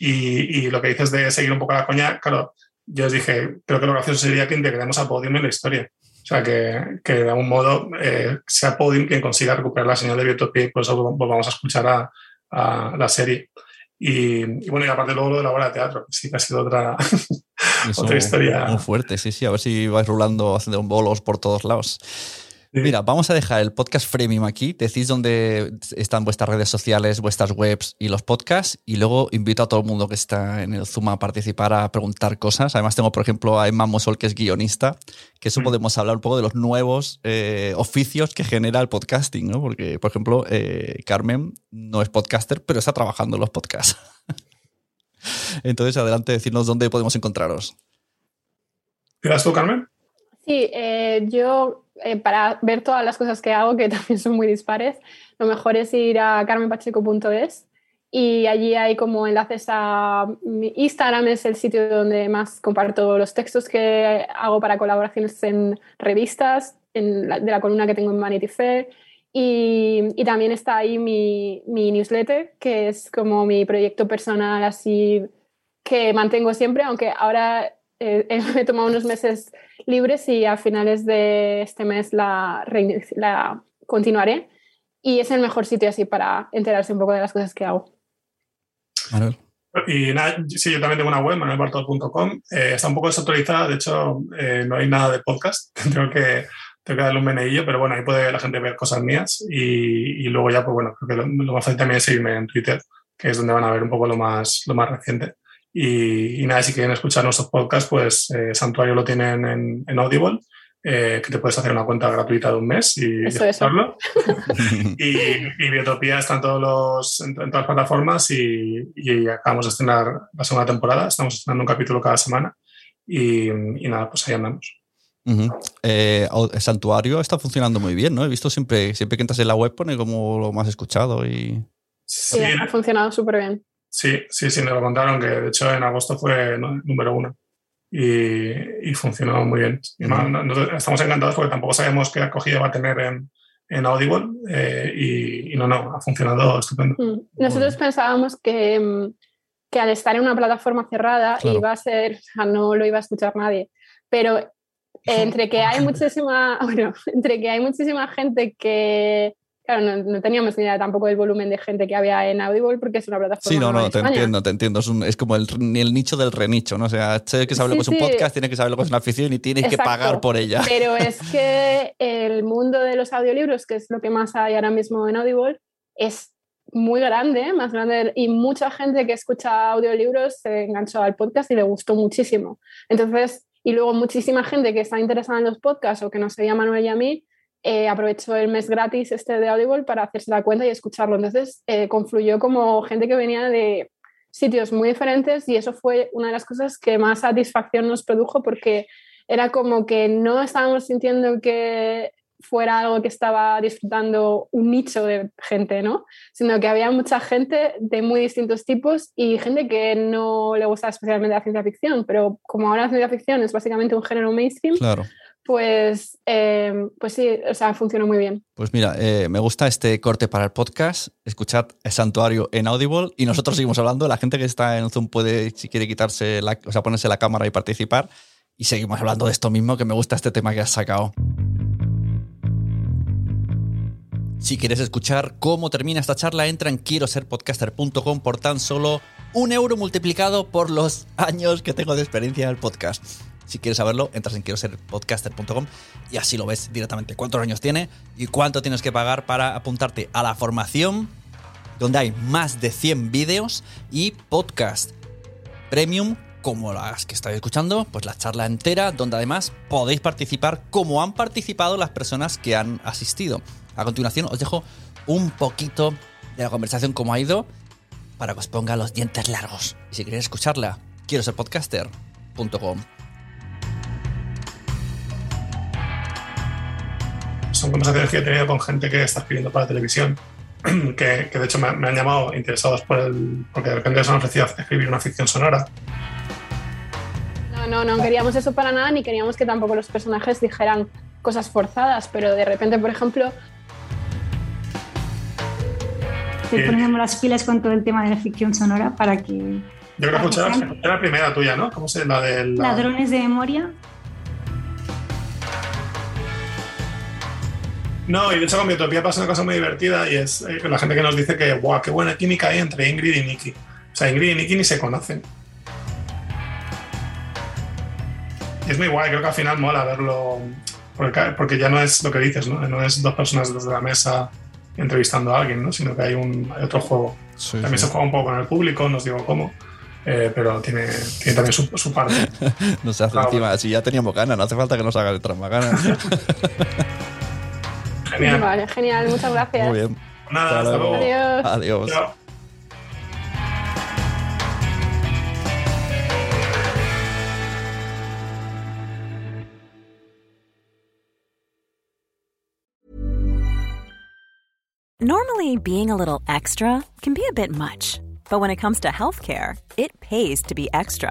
y, 0.00 0.70
lo 0.70 0.82
que 0.82 0.88
dices 0.88 1.10
de 1.10 1.30
seguir 1.30 1.52
un 1.52 1.58
poco 1.58 1.72
la 1.72 1.86
coña, 1.86 2.18
claro, 2.18 2.54
yo 2.86 3.06
os 3.06 3.12
dije, 3.12 3.58
creo 3.64 3.80
que 3.80 3.86
lo 3.86 3.92
gracioso 3.92 4.26
sería 4.26 4.48
que 4.48 4.54
integremos 4.54 4.98
a 4.98 5.08
Podium 5.08 5.36
en 5.36 5.42
la 5.42 5.48
historia. 5.48 5.90
O 6.22 6.26
sea, 6.26 6.42
que, 6.42 7.00
que 7.02 7.14
de 7.14 7.28
algún 7.30 7.48
modo 7.48 7.88
eh, 8.00 8.38
sea 8.46 8.76
Podium 8.76 9.06
quien 9.06 9.20
consiga 9.20 9.56
recuperar 9.56 9.86
la 9.86 9.96
señal 9.96 10.16
de 10.16 10.24
Biotopía 10.24 10.64
y 10.64 10.70
por 10.70 10.82
eso 10.82 10.96
volvamos 10.96 11.46
a 11.46 11.50
escuchar 11.50 11.86
a, 11.86 12.10
a 12.50 12.96
la 12.96 13.08
serie. 13.08 13.50
Y, 13.98 14.66
y, 14.66 14.70
bueno, 14.70 14.86
y 14.86 14.88
aparte 14.88 15.12
luego 15.12 15.30
lo 15.30 15.36
de 15.38 15.42
la 15.42 15.50
obra 15.50 15.66
de 15.66 15.72
teatro, 15.72 16.06
sí 16.08 16.30
que 16.30 16.36
ha 16.36 16.38
sido 16.38 16.62
otra, 16.62 16.96
otra 17.96 18.16
historia. 18.16 18.64
Muy 18.66 18.78
fuerte, 18.78 19.18
sí, 19.18 19.30
sí, 19.30 19.44
a 19.44 19.50
ver 19.50 19.60
si 19.60 19.88
vais 19.88 20.06
rulando, 20.06 20.56
haciendo 20.56 20.82
bolos 20.82 21.20
por 21.20 21.38
todos 21.38 21.64
lados. 21.64 21.98
Mira, 22.72 23.02
vamos 23.02 23.28
a 23.30 23.34
dejar 23.34 23.62
el 23.62 23.72
podcast 23.72 24.08
freemium 24.08 24.44
aquí. 24.44 24.74
Decís 24.74 25.08
dónde 25.08 25.72
están 25.96 26.24
vuestras 26.24 26.48
redes 26.48 26.68
sociales, 26.68 27.20
vuestras 27.20 27.50
webs 27.50 27.96
y 27.98 28.08
los 28.08 28.22
podcasts. 28.22 28.78
Y 28.86 28.94
luego 28.94 29.28
invito 29.32 29.64
a 29.64 29.68
todo 29.68 29.80
el 29.80 29.86
mundo 29.86 30.06
que 30.06 30.14
está 30.14 30.62
en 30.62 30.74
el 30.74 30.86
Zoom 30.86 31.08
a 31.08 31.18
participar, 31.18 31.72
a 31.72 31.90
preguntar 31.90 32.38
cosas. 32.38 32.76
Además, 32.76 32.94
tengo, 32.94 33.10
por 33.10 33.22
ejemplo, 33.22 33.58
a 33.58 33.66
Emma 33.66 33.86
Mosol, 33.86 34.18
que 34.18 34.28
es 34.28 34.36
guionista, 34.36 34.96
que 35.40 35.48
eso 35.48 35.60
mm. 35.62 35.64
podemos 35.64 35.98
hablar 35.98 36.14
un 36.14 36.20
poco 36.20 36.36
de 36.36 36.42
los 36.42 36.54
nuevos 36.54 37.18
eh, 37.24 37.74
oficios 37.76 38.34
que 38.34 38.44
genera 38.44 38.80
el 38.80 38.88
podcasting, 38.88 39.48
¿no? 39.48 39.60
Porque, 39.60 39.98
por 39.98 40.12
ejemplo, 40.12 40.44
eh, 40.48 41.02
Carmen 41.04 41.54
no 41.72 42.02
es 42.02 42.08
podcaster, 42.08 42.64
pero 42.64 42.78
está 42.78 42.92
trabajando 42.92 43.36
en 43.36 43.40
los 43.40 43.50
podcasts. 43.50 43.96
Entonces, 45.64 45.96
adelante, 45.96 46.30
decirnos 46.30 46.68
dónde 46.68 46.88
podemos 46.88 47.16
encontraros. 47.16 47.76
¿Tiras 49.20 49.42
tú, 49.42 49.52
Carmen? 49.52 49.88
Sí, 50.46 50.70
eh, 50.72 51.26
yo 51.28 51.84
eh, 52.04 52.16
para 52.16 52.58
ver 52.62 52.82
todas 52.82 53.04
las 53.04 53.18
cosas 53.18 53.40
que 53.42 53.52
hago, 53.52 53.76
que 53.76 53.88
también 53.90 54.18
son 54.18 54.34
muy 54.34 54.46
dispares, 54.46 54.98
lo 55.38 55.46
mejor 55.46 55.76
es 55.76 55.92
ir 55.94 56.18
a 56.18 56.44
carmenpacheco.es 56.46 57.66
y 58.12 58.46
allí 58.46 58.74
hay 58.74 58.96
como 58.96 59.26
enlaces 59.26 59.66
a 59.68 60.26
Instagram, 60.74 61.28
es 61.28 61.44
el 61.44 61.54
sitio 61.54 61.88
donde 61.88 62.28
más 62.28 62.60
comparto 62.60 63.16
los 63.18 63.34
textos 63.34 63.68
que 63.68 64.26
hago 64.34 64.60
para 64.60 64.78
colaboraciones 64.78 65.40
en 65.44 65.78
revistas, 65.98 66.76
en 66.92 67.28
de 67.28 67.50
la 67.50 67.60
columna 67.60 67.86
que 67.86 67.94
tengo 67.94 68.10
en 68.10 68.20
Vanity 68.20 68.48
Fair. 68.48 68.88
Y, 69.32 70.08
y 70.16 70.24
también 70.24 70.50
está 70.50 70.78
ahí 70.78 70.98
mi, 70.98 71.62
mi, 71.68 71.92
newsletter, 71.92 72.54
que 72.58 72.88
es 72.88 73.12
como 73.12 73.46
mi 73.46 73.64
proyecto 73.64 74.08
personal 74.08 74.64
así 74.64 75.24
que 75.84 76.12
mantengo 76.12 76.52
siempre, 76.52 76.82
aunque 76.82 77.12
ahora 77.16 77.76
eh, 78.00 78.26
he 78.56 78.64
tomado 78.64 78.88
unos 78.88 79.04
meses 79.04 79.52
libres 79.86 80.28
y 80.28 80.44
a 80.44 80.56
finales 80.56 81.06
de 81.06 81.62
este 81.62 81.84
mes 81.84 82.12
la, 82.12 82.64
la 83.16 83.62
continuaré. 83.86 84.48
Y 85.02 85.20
es 85.20 85.30
el 85.30 85.40
mejor 85.40 85.64
sitio 85.64 85.88
así 85.88 86.04
para 86.04 86.48
enterarse 86.52 86.92
un 86.92 86.98
poco 86.98 87.12
de 87.12 87.20
las 87.20 87.32
cosas 87.32 87.54
que 87.54 87.64
hago. 87.64 87.94
Y 89.86 90.12
nada, 90.12 90.44
sí, 90.48 90.72
yo 90.72 90.80
también 90.80 90.98
tengo 90.98 91.08
una 91.08 91.22
web, 91.22 91.38
manuelbartol.com. 91.38 92.40
Eh, 92.50 92.72
está 92.74 92.88
un 92.88 92.94
poco 92.94 93.06
desactualizada, 93.06 93.68
de 93.68 93.74
hecho, 93.74 94.22
eh, 94.38 94.64
no 94.66 94.76
hay 94.76 94.88
nada 94.88 95.12
de 95.12 95.20
podcast. 95.20 95.74
tengo, 95.94 96.10
que, 96.10 96.46
tengo 96.82 96.98
que 96.98 97.04
darle 97.04 97.18
un 97.18 97.24
meneillo, 97.24 97.64
pero 97.64 97.78
bueno, 97.78 97.94
ahí 97.94 98.02
puede 98.02 98.30
la 98.30 98.40
gente 98.40 98.58
ver 98.58 98.76
cosas 98.76 99.02
mías. 99.02 99.44
Y, 99.48 100.26
y 100.26 100.28
luego 100.28 100.50
ya, 100.50 100.64
pues 100.64 100.74
bueno, 100.74 100.94
creo 100.94 101.08
que 101.08 101.26
lo, 101.26 101.52
más 101.52 101.64
fácil 101.64 101.78
también 101.78 101.98
es 101.98 102.04
seguirme 102.04 102.36
en 102.36 102.46
Twitter, 102.46 102.80
que 103.16 103.30
es 103.30 103.38
donde 103.38 103.52
van 103.52 103.64
a 103.64 103.70
ver 103.70 103.82
un 103.82 103.90
poco 103.90 104.06
lo 104.06 104.16
más, 104.16 104.64
lo 104.66 104.74
más 104.74 104.90
reciente. 104.90 105.34
Y, 105.72 106.44
nada, 106.46 106.62
si 106.62 106.72
quieren 106.72 106.90
escuchar 106.92 107.24
nuestros 107.24 107.48
podcasts, 107.48 107.88
pues 107.88 108.30
eh, 108.30 108.54
Santuario 108.54 108.94
lo 108.94 109.04
tienen 109.04 109.44
en, 109.44 109.84
en 109.86 109.98
Audible. 109.98 110.40
Eh, 110.82 111.20
que 111.22 111.30
te 111.30 111.38
puedes 111.38 111.58
hacer 111.58 111.72
una 111.72 111.84
cuenta 111.84 112.10
gratuita 112.10 112.50
de 112.50 112.56
un 112.56 112.66
mes 112.66 112.96
y 112.96 113.26
escucharlo. 113.26 113.98
y, 114.96 115.08
y, 115.08 115.70
Biotopía 115.70 116.18
está 116.18 116.36
en, 116.36 116.40
todos 116.40 116.58
los, 116.58 117.20
en, 117.20 117.34
todas 117.34 117.52
las 117.52 117.66
plataformas 117.66 118.30
y, 118.30 118.90
y, 118.96 119.28
acabamos 119.28 119.66
de 119.66 119.70
estrenar 119.70 120.22
la 120.32 120.44
segunda 120.44 120.64
temporada. 120.64 121.08
Estamos 121.08 121.34
estrenando 121.34 121.64
un 121.64 121.66
capítulo 121.66 122.00
cada 122.00 122.16
semana 122.16 122.56
y, 123.06 123.50
nada, 123.50 124.08
pues 124.08 124.26
ahí 124.26 124.34
andamos. 124.34 124.74
Eh, 125.82 126.26
el 126.54 126.60
santuario 126.62 127.20
está 127.20 127.38
funcionando 127.38 127.78
muy 127.78 127.94
bien, 127.94 128.14
¿no? 128.14 128.24
He 128.24 128.28
visto 128.28 128.48
siempre, 128.48 128.94
siempre 128.94 129.18
que 129.18 129.22
entras 129.22 129.38
en 129.38 129.48
la 129.48 129.54
web 129.54 129.74
pone 129.74 129.98
como 129.98 130.38
lo 130.38 130.50
más 130.50 130.66
escuchado 130.66 131.26
y... 131.26 131.62
Sí, 132.06 132.40
ha 132.40 132.66
funcionado 132.68 133.12
súper 133.12 133.36
bien. 133.36 133.64
Sí, 133.90 134.22
sí, 134.30 134.50
sí, 134.50 134.62
nos 134.62 134.74
lo 134.74 134.80
contaron 134.80 135.20
que 135.20 135.26
de 135.26 135.48
hecho 135.48 135.72
en 135.74 135.82
agosto 135.82 136.16
fue 136.16 136.56
número 136.58 137.14
uno. 137.14 137.36
Y, 137.90 138.94
funcionó 138.94 139.44
muy 139.44 139.60
bien. 139.60 139.80
estamos 139.98 141.00
encantados 141.00 141.34
porque 141.34 141.50
tampoco 141.50 141.72
sabemos 141.72 142.12
qué 142.12 142.20
acogida 142.20 142.60
va 142.60 142.68
a 142.68 142.70
tener 142.70 142.98
en, 143.00 143.30
en 143.68 143.86
Audible 143.86 144.28
eh, 144.48 144.92
y, 145.52 145.56
no, 145.56 145.66
no, 145.66 145.96
ha 145.96 146.00
funcionado 146.00 146.60
estupendo. 146.60 146.94
Mm. 146.98 147.42
Nosotros 147.42 147.76
pensábamos 147.76 148.36
que, 148.40 148.78
mm, 148.78 149.14
que, 149.70 149.80
al 149.80 149.90
estar 149.90 150.14
en 150.14 150.22
una 150.22 150.36
plataforma 150.36 150.86
cerrada 150.88 151.38
iba 151.42 151.72
a 151.72 151.76
ser, 151.76 152.14
o 152.14 152.20
sea, 152.20 152.44
no 152.44 152.76
lo 152.76 152.86
iba 152.86 152.98
a 152.98 153.00
escuchar 153.00 153.34
nadie, 153.34 153.70
pero 154.08 154.52
entre 155.04 155.48
que 155.48 155.62
hay 155.62 155.80
muchísima, 155.80 156.58
bueno, 156.62 156.92
entre 157.06 157.40
que 157.40 157.50
hay 157.50 157.60
muchísima 157.60 158.06
gente 158.08 158.54
que 158.56 159.34
Claro, 159.64 160.02
no, 160.02 160.20
teníamos 160.20 160.56
ni 160.56 160.64
idea 160.64 160.78
tampoco 160.78 161.06
del 161.06 161.16
volumen 161.16 161.50
de 161.50 161.58
gente 161.58 161.86
que 161.86 161.94
había 161.94 162.28
en 162.28 162.40
Audible 162.40 162.78
porque 162.78 162.98
es 162.98 163.08
una 163.08 163.18
plataforma. 163.18 163.50
Sí, 163.50 163.58
no, 163.58 163.72
no, 163.72 163.90
te 163.90 163.98
entiendo, 164.00 164.42
te 164.42 164.50
entiendo. 164.50 164.80
Es, 165.06 165.16
como 165.16 165.36
el, 165.36 165.46
el, 165.76 165.94
nicho 165.94 166.16
del 166.16 166.32
renicho, 166.32 166.76
¿no? 166.76 166.86
O 166.86 166.88
sea, 166.88 167.20
tienes 167.20 167.46
que 167.46 167.54
saber 167.54 167.70
lo 167.70 167.76
que 167.76 167.82
es 167.82 167.88
un 167.88 167.98
podcast, 167.98 168.32
tienes 168.32 168.50
que 168.50 168.56
saber 168.56 168.70
lo 168.70 168.76
que 168.76 168.84
es 168.84 168.88
una 168.88 168.98
afición 168.98 169.32
y 169.32 169.38
tienes 169.38 169.68
que 169.68 169.76
pagar 169.76 170.20
por 170.20 170.36
ella. 170.36 170.62
Pero 170.66 170.96
es 170.96 171.20
que 171.30 171.94
el 171.98 172.42
mundo 172.42 172.80
de 172.80 172.96
los 172.96 173.12
audiolibros, 173.12 173.66
que 173.66 173.76
es 173.76 173.86
lo 173.90 174.00
que 174.00 174.10
más 174.10 174.34
hay 174.34 174.54
ahora 174.54 174.70
mismo 174.70 175.08
en 175.08 175.16
Audible, 175.16 175.60
es 175.94 176.32
muy 176.72 177.00
grande, 177.00 177.52
más 177.52 177.72
grande, 177.72 178.12
y 178.14 178.28
mucha 178.28 178.70
gente 178.70 179.06
que 179.06 179.12
escucha 179.12 179.72
audiolibros 179.72 180.40
se 180.40 180.64
enganchó 180.64 181.02
al 181.02 181.16
podcast 181.16 181.50
y 181.50 181.54
le 181.54 181.62
gustó 181.62 181.94
muchísimo. 181.94 182.58
Entonces, 182.88 183.46
y 183.62 183.72
luego 183.72 183.92
muchísima 183.92 184.44
gente 184.44 184.72
que 184.72 184.80
está 184.80 184.98
interesada 184.98 185.38
en 185.38 185.44
los 185.44 185.58
podcasts 185.58 186.04
o 186.04 186.10
que 186.10 186.18
nos 186.18 186.34
seguía 186.34 186.54
Manuel 186.54 186.84
y 186.84 186.88
a 186.88 186.96
mí, 186.96 187.24
eh, 187.62 187.88
aprovechó 187.88 188.34
el 188.36 188.48
mes 188.48 188.68
gratis 188.68 189.12
este 189.12 189.38
de 189.38 189.48
Audible 189.48 189.84
para 189.84 190.04
hacerse 190.04 190.30
la 190.30 190.42
cuenta 190.42 190.66
y 190.66 190.70
escucharlo. 190.70 191.16
Entonces 191.16 191.62
eh, 191.66 191.88
confluyó 191.88 192.38
como 192.38 192.82
gente 192.82 193.08
que 193.08 193.16
venía 193.16 193.48
de 193.48 193.90
sitios 194.30 194.72
muy 194.72 194.88
diferentes 194.88 195.48
y 195.48 195.56
eso 195.56 195.72
fue 195.72 196.08
una 196.12 196.28
de 196.28 196.32
las 196.32 196.44
cosas 196.44 196.78
que 196.78 196.98
más 196.98 197.20
satisfacción 197.20 197.88
nos 197.88 198.04
produjo 198.04 198.42
porque 198.42 198.86
era 199.28 199.50
como 199.50 199.86
que 199.86 200.08
no 200.08 200.42
estábamos 200.42 200.86
sintiendo 200.86 201.40
que 201.40 202.12
fuera 202.42 202.80
algo 202.80 203.02
que 203.02 203.08
estaba 203.08 203.60
disfrutando 203.60 204.48
un 204.50 204.70
nicho 204.70 205.04
de 205.04 205.30
gente, 205.38 205.82
¿no? 205.82 206.06
Sino 206.32 206.58
que 206.58 206.68
había 206.68 206.90
mucha 206.90 207.20
gente 207.20 207.74
de 207.80 208.02
muy 208.02 208.20
distintos 208.20 208.64
tipos 208.64 209.12
y 209.14 209.38
gente 209.38 209.68
que 209.68 209.94
no 209.94 210.56
le 210.56 210.66
gusta 210.66 210.88
especialmente 210.88 211.34
la 211.34 211.42
ciencia 211.42 211.62
ficción, 211.62 212.04
pero 212.06 212.40
como 212.42 212.68
ahora 212.68 212.84
la 212.84 212.88
ciencia 212.88 213.08
ficción 213.08 213.42
es 213.42 213.52
básicamente 213.52 213.94
un 213.94 214.02
género 214.02 214.32
mainstream, 214.32 214.76
pues, 215.50 216.16
eh, 216.26 216.72
pues 217.00 217.14
sí, 217.14 217.28
o 217.50 217.54
sea, 217.54 217.74
funcionó 217.74 218.06
muy 218.06 218.18
bien. 218.18 218.44
Pues 218.54 218.72
mira, 218.72 218.94
eh, 218.96 219.28
me 219.28 219.40
gusta 219.40 219.66
este 219.66 220.00
corte 220.00 220.28
para 220.28 220.44
el 220.44 220.52
podcast. 220.52 221.08
Escuchad 221.24 221.66
el 221.82 221.90
santuario 221.90 222.48
en 222.52 222.68
Audible 222.68 223.08
y 223.16 223.26
nosotros 223.26 223.56
seguimos 223.56 223.76
hablando. 223.80 224.06
La 224.06 224.16
gente 224.16 224.38
que 224.38 224.44
está 224.44 224.78
en 224.78 224.90
Zoom 224.90 225.08
puede, 225.08 225.50
si 225.50 225.68
quiere 225.68 225.88
quitarse, 225.88 226.40
la, 226.40 226.56
o 226.66 226.70
sea, 226.70 226.84
ponerse 226.84 227.08
la 227.08 227.16
cámara 227.16 227.48
y 227.48 227.50
participar. 227.50 228.08
Y 228.56 228.66
seguimos 228.66 229.00
hablando 229.00 229.26
de 229.26 229.32
esto 229.32 229.50
mismo, 229.50 229.76
que 229.76 229.84
me 229.84 229.92
gusta 229.92 230.14
este 230.14 230.30
tema 230.30 230.54
que 230.54 230.60
has 230.60 230.70
sacado. 230.70 231.12
Si 234.38 234.56
quieres 234.56 234.78
escuchar 234.78 235.34
cómo 235.40 235.68
termina 235.68 235.98
esta 235.98 236.14
charla, 236.14 236.46
entra 236.46 236.70
en 236.70 236.78
quiero 236.78 237.08
ser 237.08 237.26
podcaster.com 237.26 238.20
por 238.20 238.38
tan 238.38 238.60
solo 238.60 239.00
un 239.34 239.50
euro 239.50 239.76
multiplicado 239.76 240.46
por 240.46 240.70
los 240.70 241.08
años 241.16 241.62
que 241.62 241.74
tengo 241.74 241.96
de 241.96 242.02
experiencia 242.02 242.44
en 242.44 242.50
el 242.50 242.56
podcast. 242.56 243.02
Si 243.50 243.58
quieres 243.58 243.78
saberlo, 243.78 244.10
entras 244.14 244.36
en 244.36 244.42
quiero 244.42 244.56
ser 244.56 244.78
podcaster.com 244.78 245.66
y 246.12 246.18
así 246.18 246.36
lo 246.36 246.46
ves 246.46 246.70
directamente 246.72 247.16
cuántos 247.16 247.40
años 247.40 247.60
tiene 247.60 247.88
y 248.16 248.28
cuánto 248.28 248.62
tienes 248.62 248.80
que 248.80 248.92
pagar 248.92 249.26
para 249.26 249.56
apuntarte 249.56 250.08
a 250.12 250.22
la 250.22 250.36
formación 250.36 251.08
donde 251.80 251.98
hay 251.98 252.12
más 252.12 252.60
de 252.60 252.70
100 252.70 253.10
vídeos 253.10 253.64
y 253.90 254.12
podcast 254.12 254.92
premium 255.68 256.14
como 256.42 256.72
las 256.72 257.06
que 257.06 257.14
estáis 257.16 257.34
escuchando, 257.34 257.88
pues 257.90 258.04
la 258.04 258.16
charla 258.16 258.46
entera, 258.46 258.92
donde 258.92 259.16
además 259.16 259.52
podéis 259.68 259.98
participar 259.98 260.62
como 260.70 261.02
han 261.02 261.12
participado 261.12 261.76
las 261.76 261.90
personas 261.90 262.38
que 262.38 262.54
han 262.54 262.80
asistido. 262.84 263.42
A 263.74 263.84
continuación 263.84 264.26
os 264.30 264.38
dejo 264.38 264.62
un 265.08 265.32
poquito 265.32 265.92
de 266.36 266.44
la 266.44 266.50
conversación 266.50 266.92
como 266.92 267.12
ha 267.12 267.18
ido 267.18 267.46
para 268.16 268.34
que 268.34 268.38
os 268.38 268.46
ponga 268.46 268.76
los 268.76 268.94
dientes 268.94 269.28
largos. 269.28 269.74
Y 269.90 269.96
si 269.96 270.04
queréis 270.04 270.26
escucharla, 270.26 270.78
quiero 271.08 271.24
ser 271.24 271.34
podcaster.com. 271.34 272.99
son 277.60 277.70
conversaciones 277.70 278.10
que 278.10 278.18
he 278.18 278.22
tenido 278.22 278.46
con 278.46 278.58
gente 278.58 278.88
que 278.88 279.02
está 279.02 279.20
escribiendo 279.20 279.50
para 279.50 279.66
televisión, 279.66 280.16
que, 280.96 281.30
de 281.32 281.44
hecho 281.44 281.58
me, 281.58 281.68
han 281.68 281.94
llamado 281.94 282.34
interesados 282.34 282.80
por 282.82 282.98
el, 282.98 283.44
porque 283.52 283.68
de 283.68 283.76
repente 283.76 284.02
se 284.02 284.10
han 284.10 284.16
ofrecido 284.16 284.46
escribir 284.46 284.88
una 284.88 284.98
ficción 284.98 285.28
sonora. 285.28 285.66
No, 287.52 287.66
no, 287.66 287.84
no 287.84 288.02
queríamos 288.02 288.34
eso 288.34 288.52
para 288.52 288.72
nada, 288.72 288.90
ni 288.90 289.02
queríamos 289.02 289.36
que 289.36 289.44
tampoco 289.44 289.74
los 289.74 289.88
personajes 289.88 290.40
dijeran 290.40 290.88
cosas 291.20 291.50
forzadas, 291.50 292.08
pero 292.08 292.34
de 292.34 292.44
repente, 292.44 292.78
por 292.78 292.90
ejemplo... 292.90 293.32
Te 296.50 296.66
ponemos 296.66 296.98
las 296.98 297.14
pilas 297.16 297.44
con 297.44 297.62
todo 297.62 297.72
el 297.72 297.84
tema 297.84 298.02
de 298.02 298.10
la 298.10 298.16
ficción 298.16 298.54
sonora 298.54 298.96
para 298.96 299.18
que... 299.18 299.60
Yo 299.98 300.08
creo 300.08 300.10
que 300.12 300.16
escuché 300.16 300.40
la, 300.82 300.98
primera 300.98 301.32
tuya, 301.32 301.54
¿no? 301.54 301.70
¿Cómo 301.70 301.86
se 301.86 302.04
la 302.06 302.20
del... 302.22 302.56
Ladrones 302.56 303.10
de 303.10 303.20
memoria. 303.20 303.70
No, 308.10 308.32
y 308.32 308.40
de 308.40 308.44
hecho 308.44 308.58
con 308.58 308.66
Biotopía 308.66 309.04
pasa 309.04 309.20
una 309.20 309.28
cosa 309.28 309.44
muy 309.44 309.54
divertida 309.54 310.10
y 310.10 310.16
es 310.16 310.42
eh, 310.42 310.58
la 310.68 310.78
gente 310.80 310.96
que 310.96 311.02
nos 311.02 311.14
dice 311.14 311.36
que, 311.36 311.52
guau, 311.52 311.80
qué 311.80 311.92
buena 311.92 312.16
química 312.16 312.48
hay 312.48 312.58
entre 312.58 312.88
Ingrid 312.88 313.14
y 313.14 313.22
Nicky. 313.22 313.50
O 313.50 313.96
sea, 313.96 314.10
Ingrid 314.10 314.32
y 314.32 314.34
Nicky 314.34 314.56
ni 314.56 314.64
se 314.64 314.80
conocen. 314.80 315.22
Y 318.66 318.70
es 318.72 318.78
muy 318.78 318.88
guay, 318.88 319.10
creo 319.10 319.20
que 319.20 319.28
al 319.28 319.32
final 319.32 319.58
mola 319.58 319.84
verlo. 319.84 320.40
porque, 320.96 321.20
porque 321.36 321.56
ya 321.56 321.68
no 321.68 321.80
es 321.80 322.02
lo 322.02 322.10
que 322.10 322.18
dices, 322.18 322.48
¿no? 322.48 322.66
No 322.66 322.82
es 322.82 323.00
dos 323.00 323.14
personas 323.14 323.54
desde 323.54 323.70
la 323.70 323.80
mesa 323.80 324.28
entrevistando 324.76 325.32
a 325.32 325.42
alguien, 325.42 325.62
¿no? 325.62 325.70
Sino 325.70 325.94
que 325.94 326.02
hay, 326.02 326.14
un, 326.14 326.52
hay 326.56 326.64
otro 326.64 326.80
juego. 326.80 327.16
Sí, 327.36 327.58
También 327.60 327.78
sí. 327.78 327.86
se 327.86 327.92
juega 327.92 328.06
un 328.06 328.10
poco 328.10 328.24
con 328.30 328.40
el 328.40 328.46
público, 328.46 328.88
no 328.88 328.96
os 328.96 329.04
digo 329.04 329.24
cómo, 329.24 329.52
eh, 330.04 330.32
pero 330.34 330.60
tiene, 330.60 330.88
tiene 331.22 331.36
también 331.36 331.52
su, 331.52 331.70
su 331.78 331.92
parte. 331.92 332.28
No 332.82 332.92
se 332.92 333.04
hace 333.04 333.16
Ah, 333.16 333.22
encima, 333.26 333.56
si 333.56 333.70
ya 333.70 333.82
teníamos 333.82 334.12
ganas, 334.16 334.36
no 334.36 334.42
hace 334.42 334.56
falta 334.56 334.76
que 334.76 334.82
nos 334.82 334.96
otras 334.96 335.38
más 335.38 335.50
ganas. 335.50 335.80
Genial. 338.20 338.40
Vale, 338.40 338.66
genial, 338.68 339.08
muchas 339.08 339.32
gracias. 339.32 339.68
Muy 339.68 339.78
bien. 339.78 339.96
Nada, 340.30 340.60
hasta 340.60 340.76
luego. 340.76 340.94
Adiós. 340.94 341.44
Adiós. 341.44 341.90
Chao. 341.90 342.14
Normally, 355.02 355.56
being 355.56 355.90
a 355.90 355.96
little 355.96 356.20
extra 356.28 356.84
can 357.00 357.14
be 357.14 357.24
a 357.26 357.32
bit 357.32 357.50
much, 357.50 358.00
but 358.28 358.38
when 358.38 358.50
it 358.50 358.56
comes 358.56 358.80
to 358.80 358.88
healthcare, 358.88 359.56
it 359.78 359.98
pays 360.00 360.42
to 360.42 360.54
be 360.54 360.68
extra. 360.74 361.10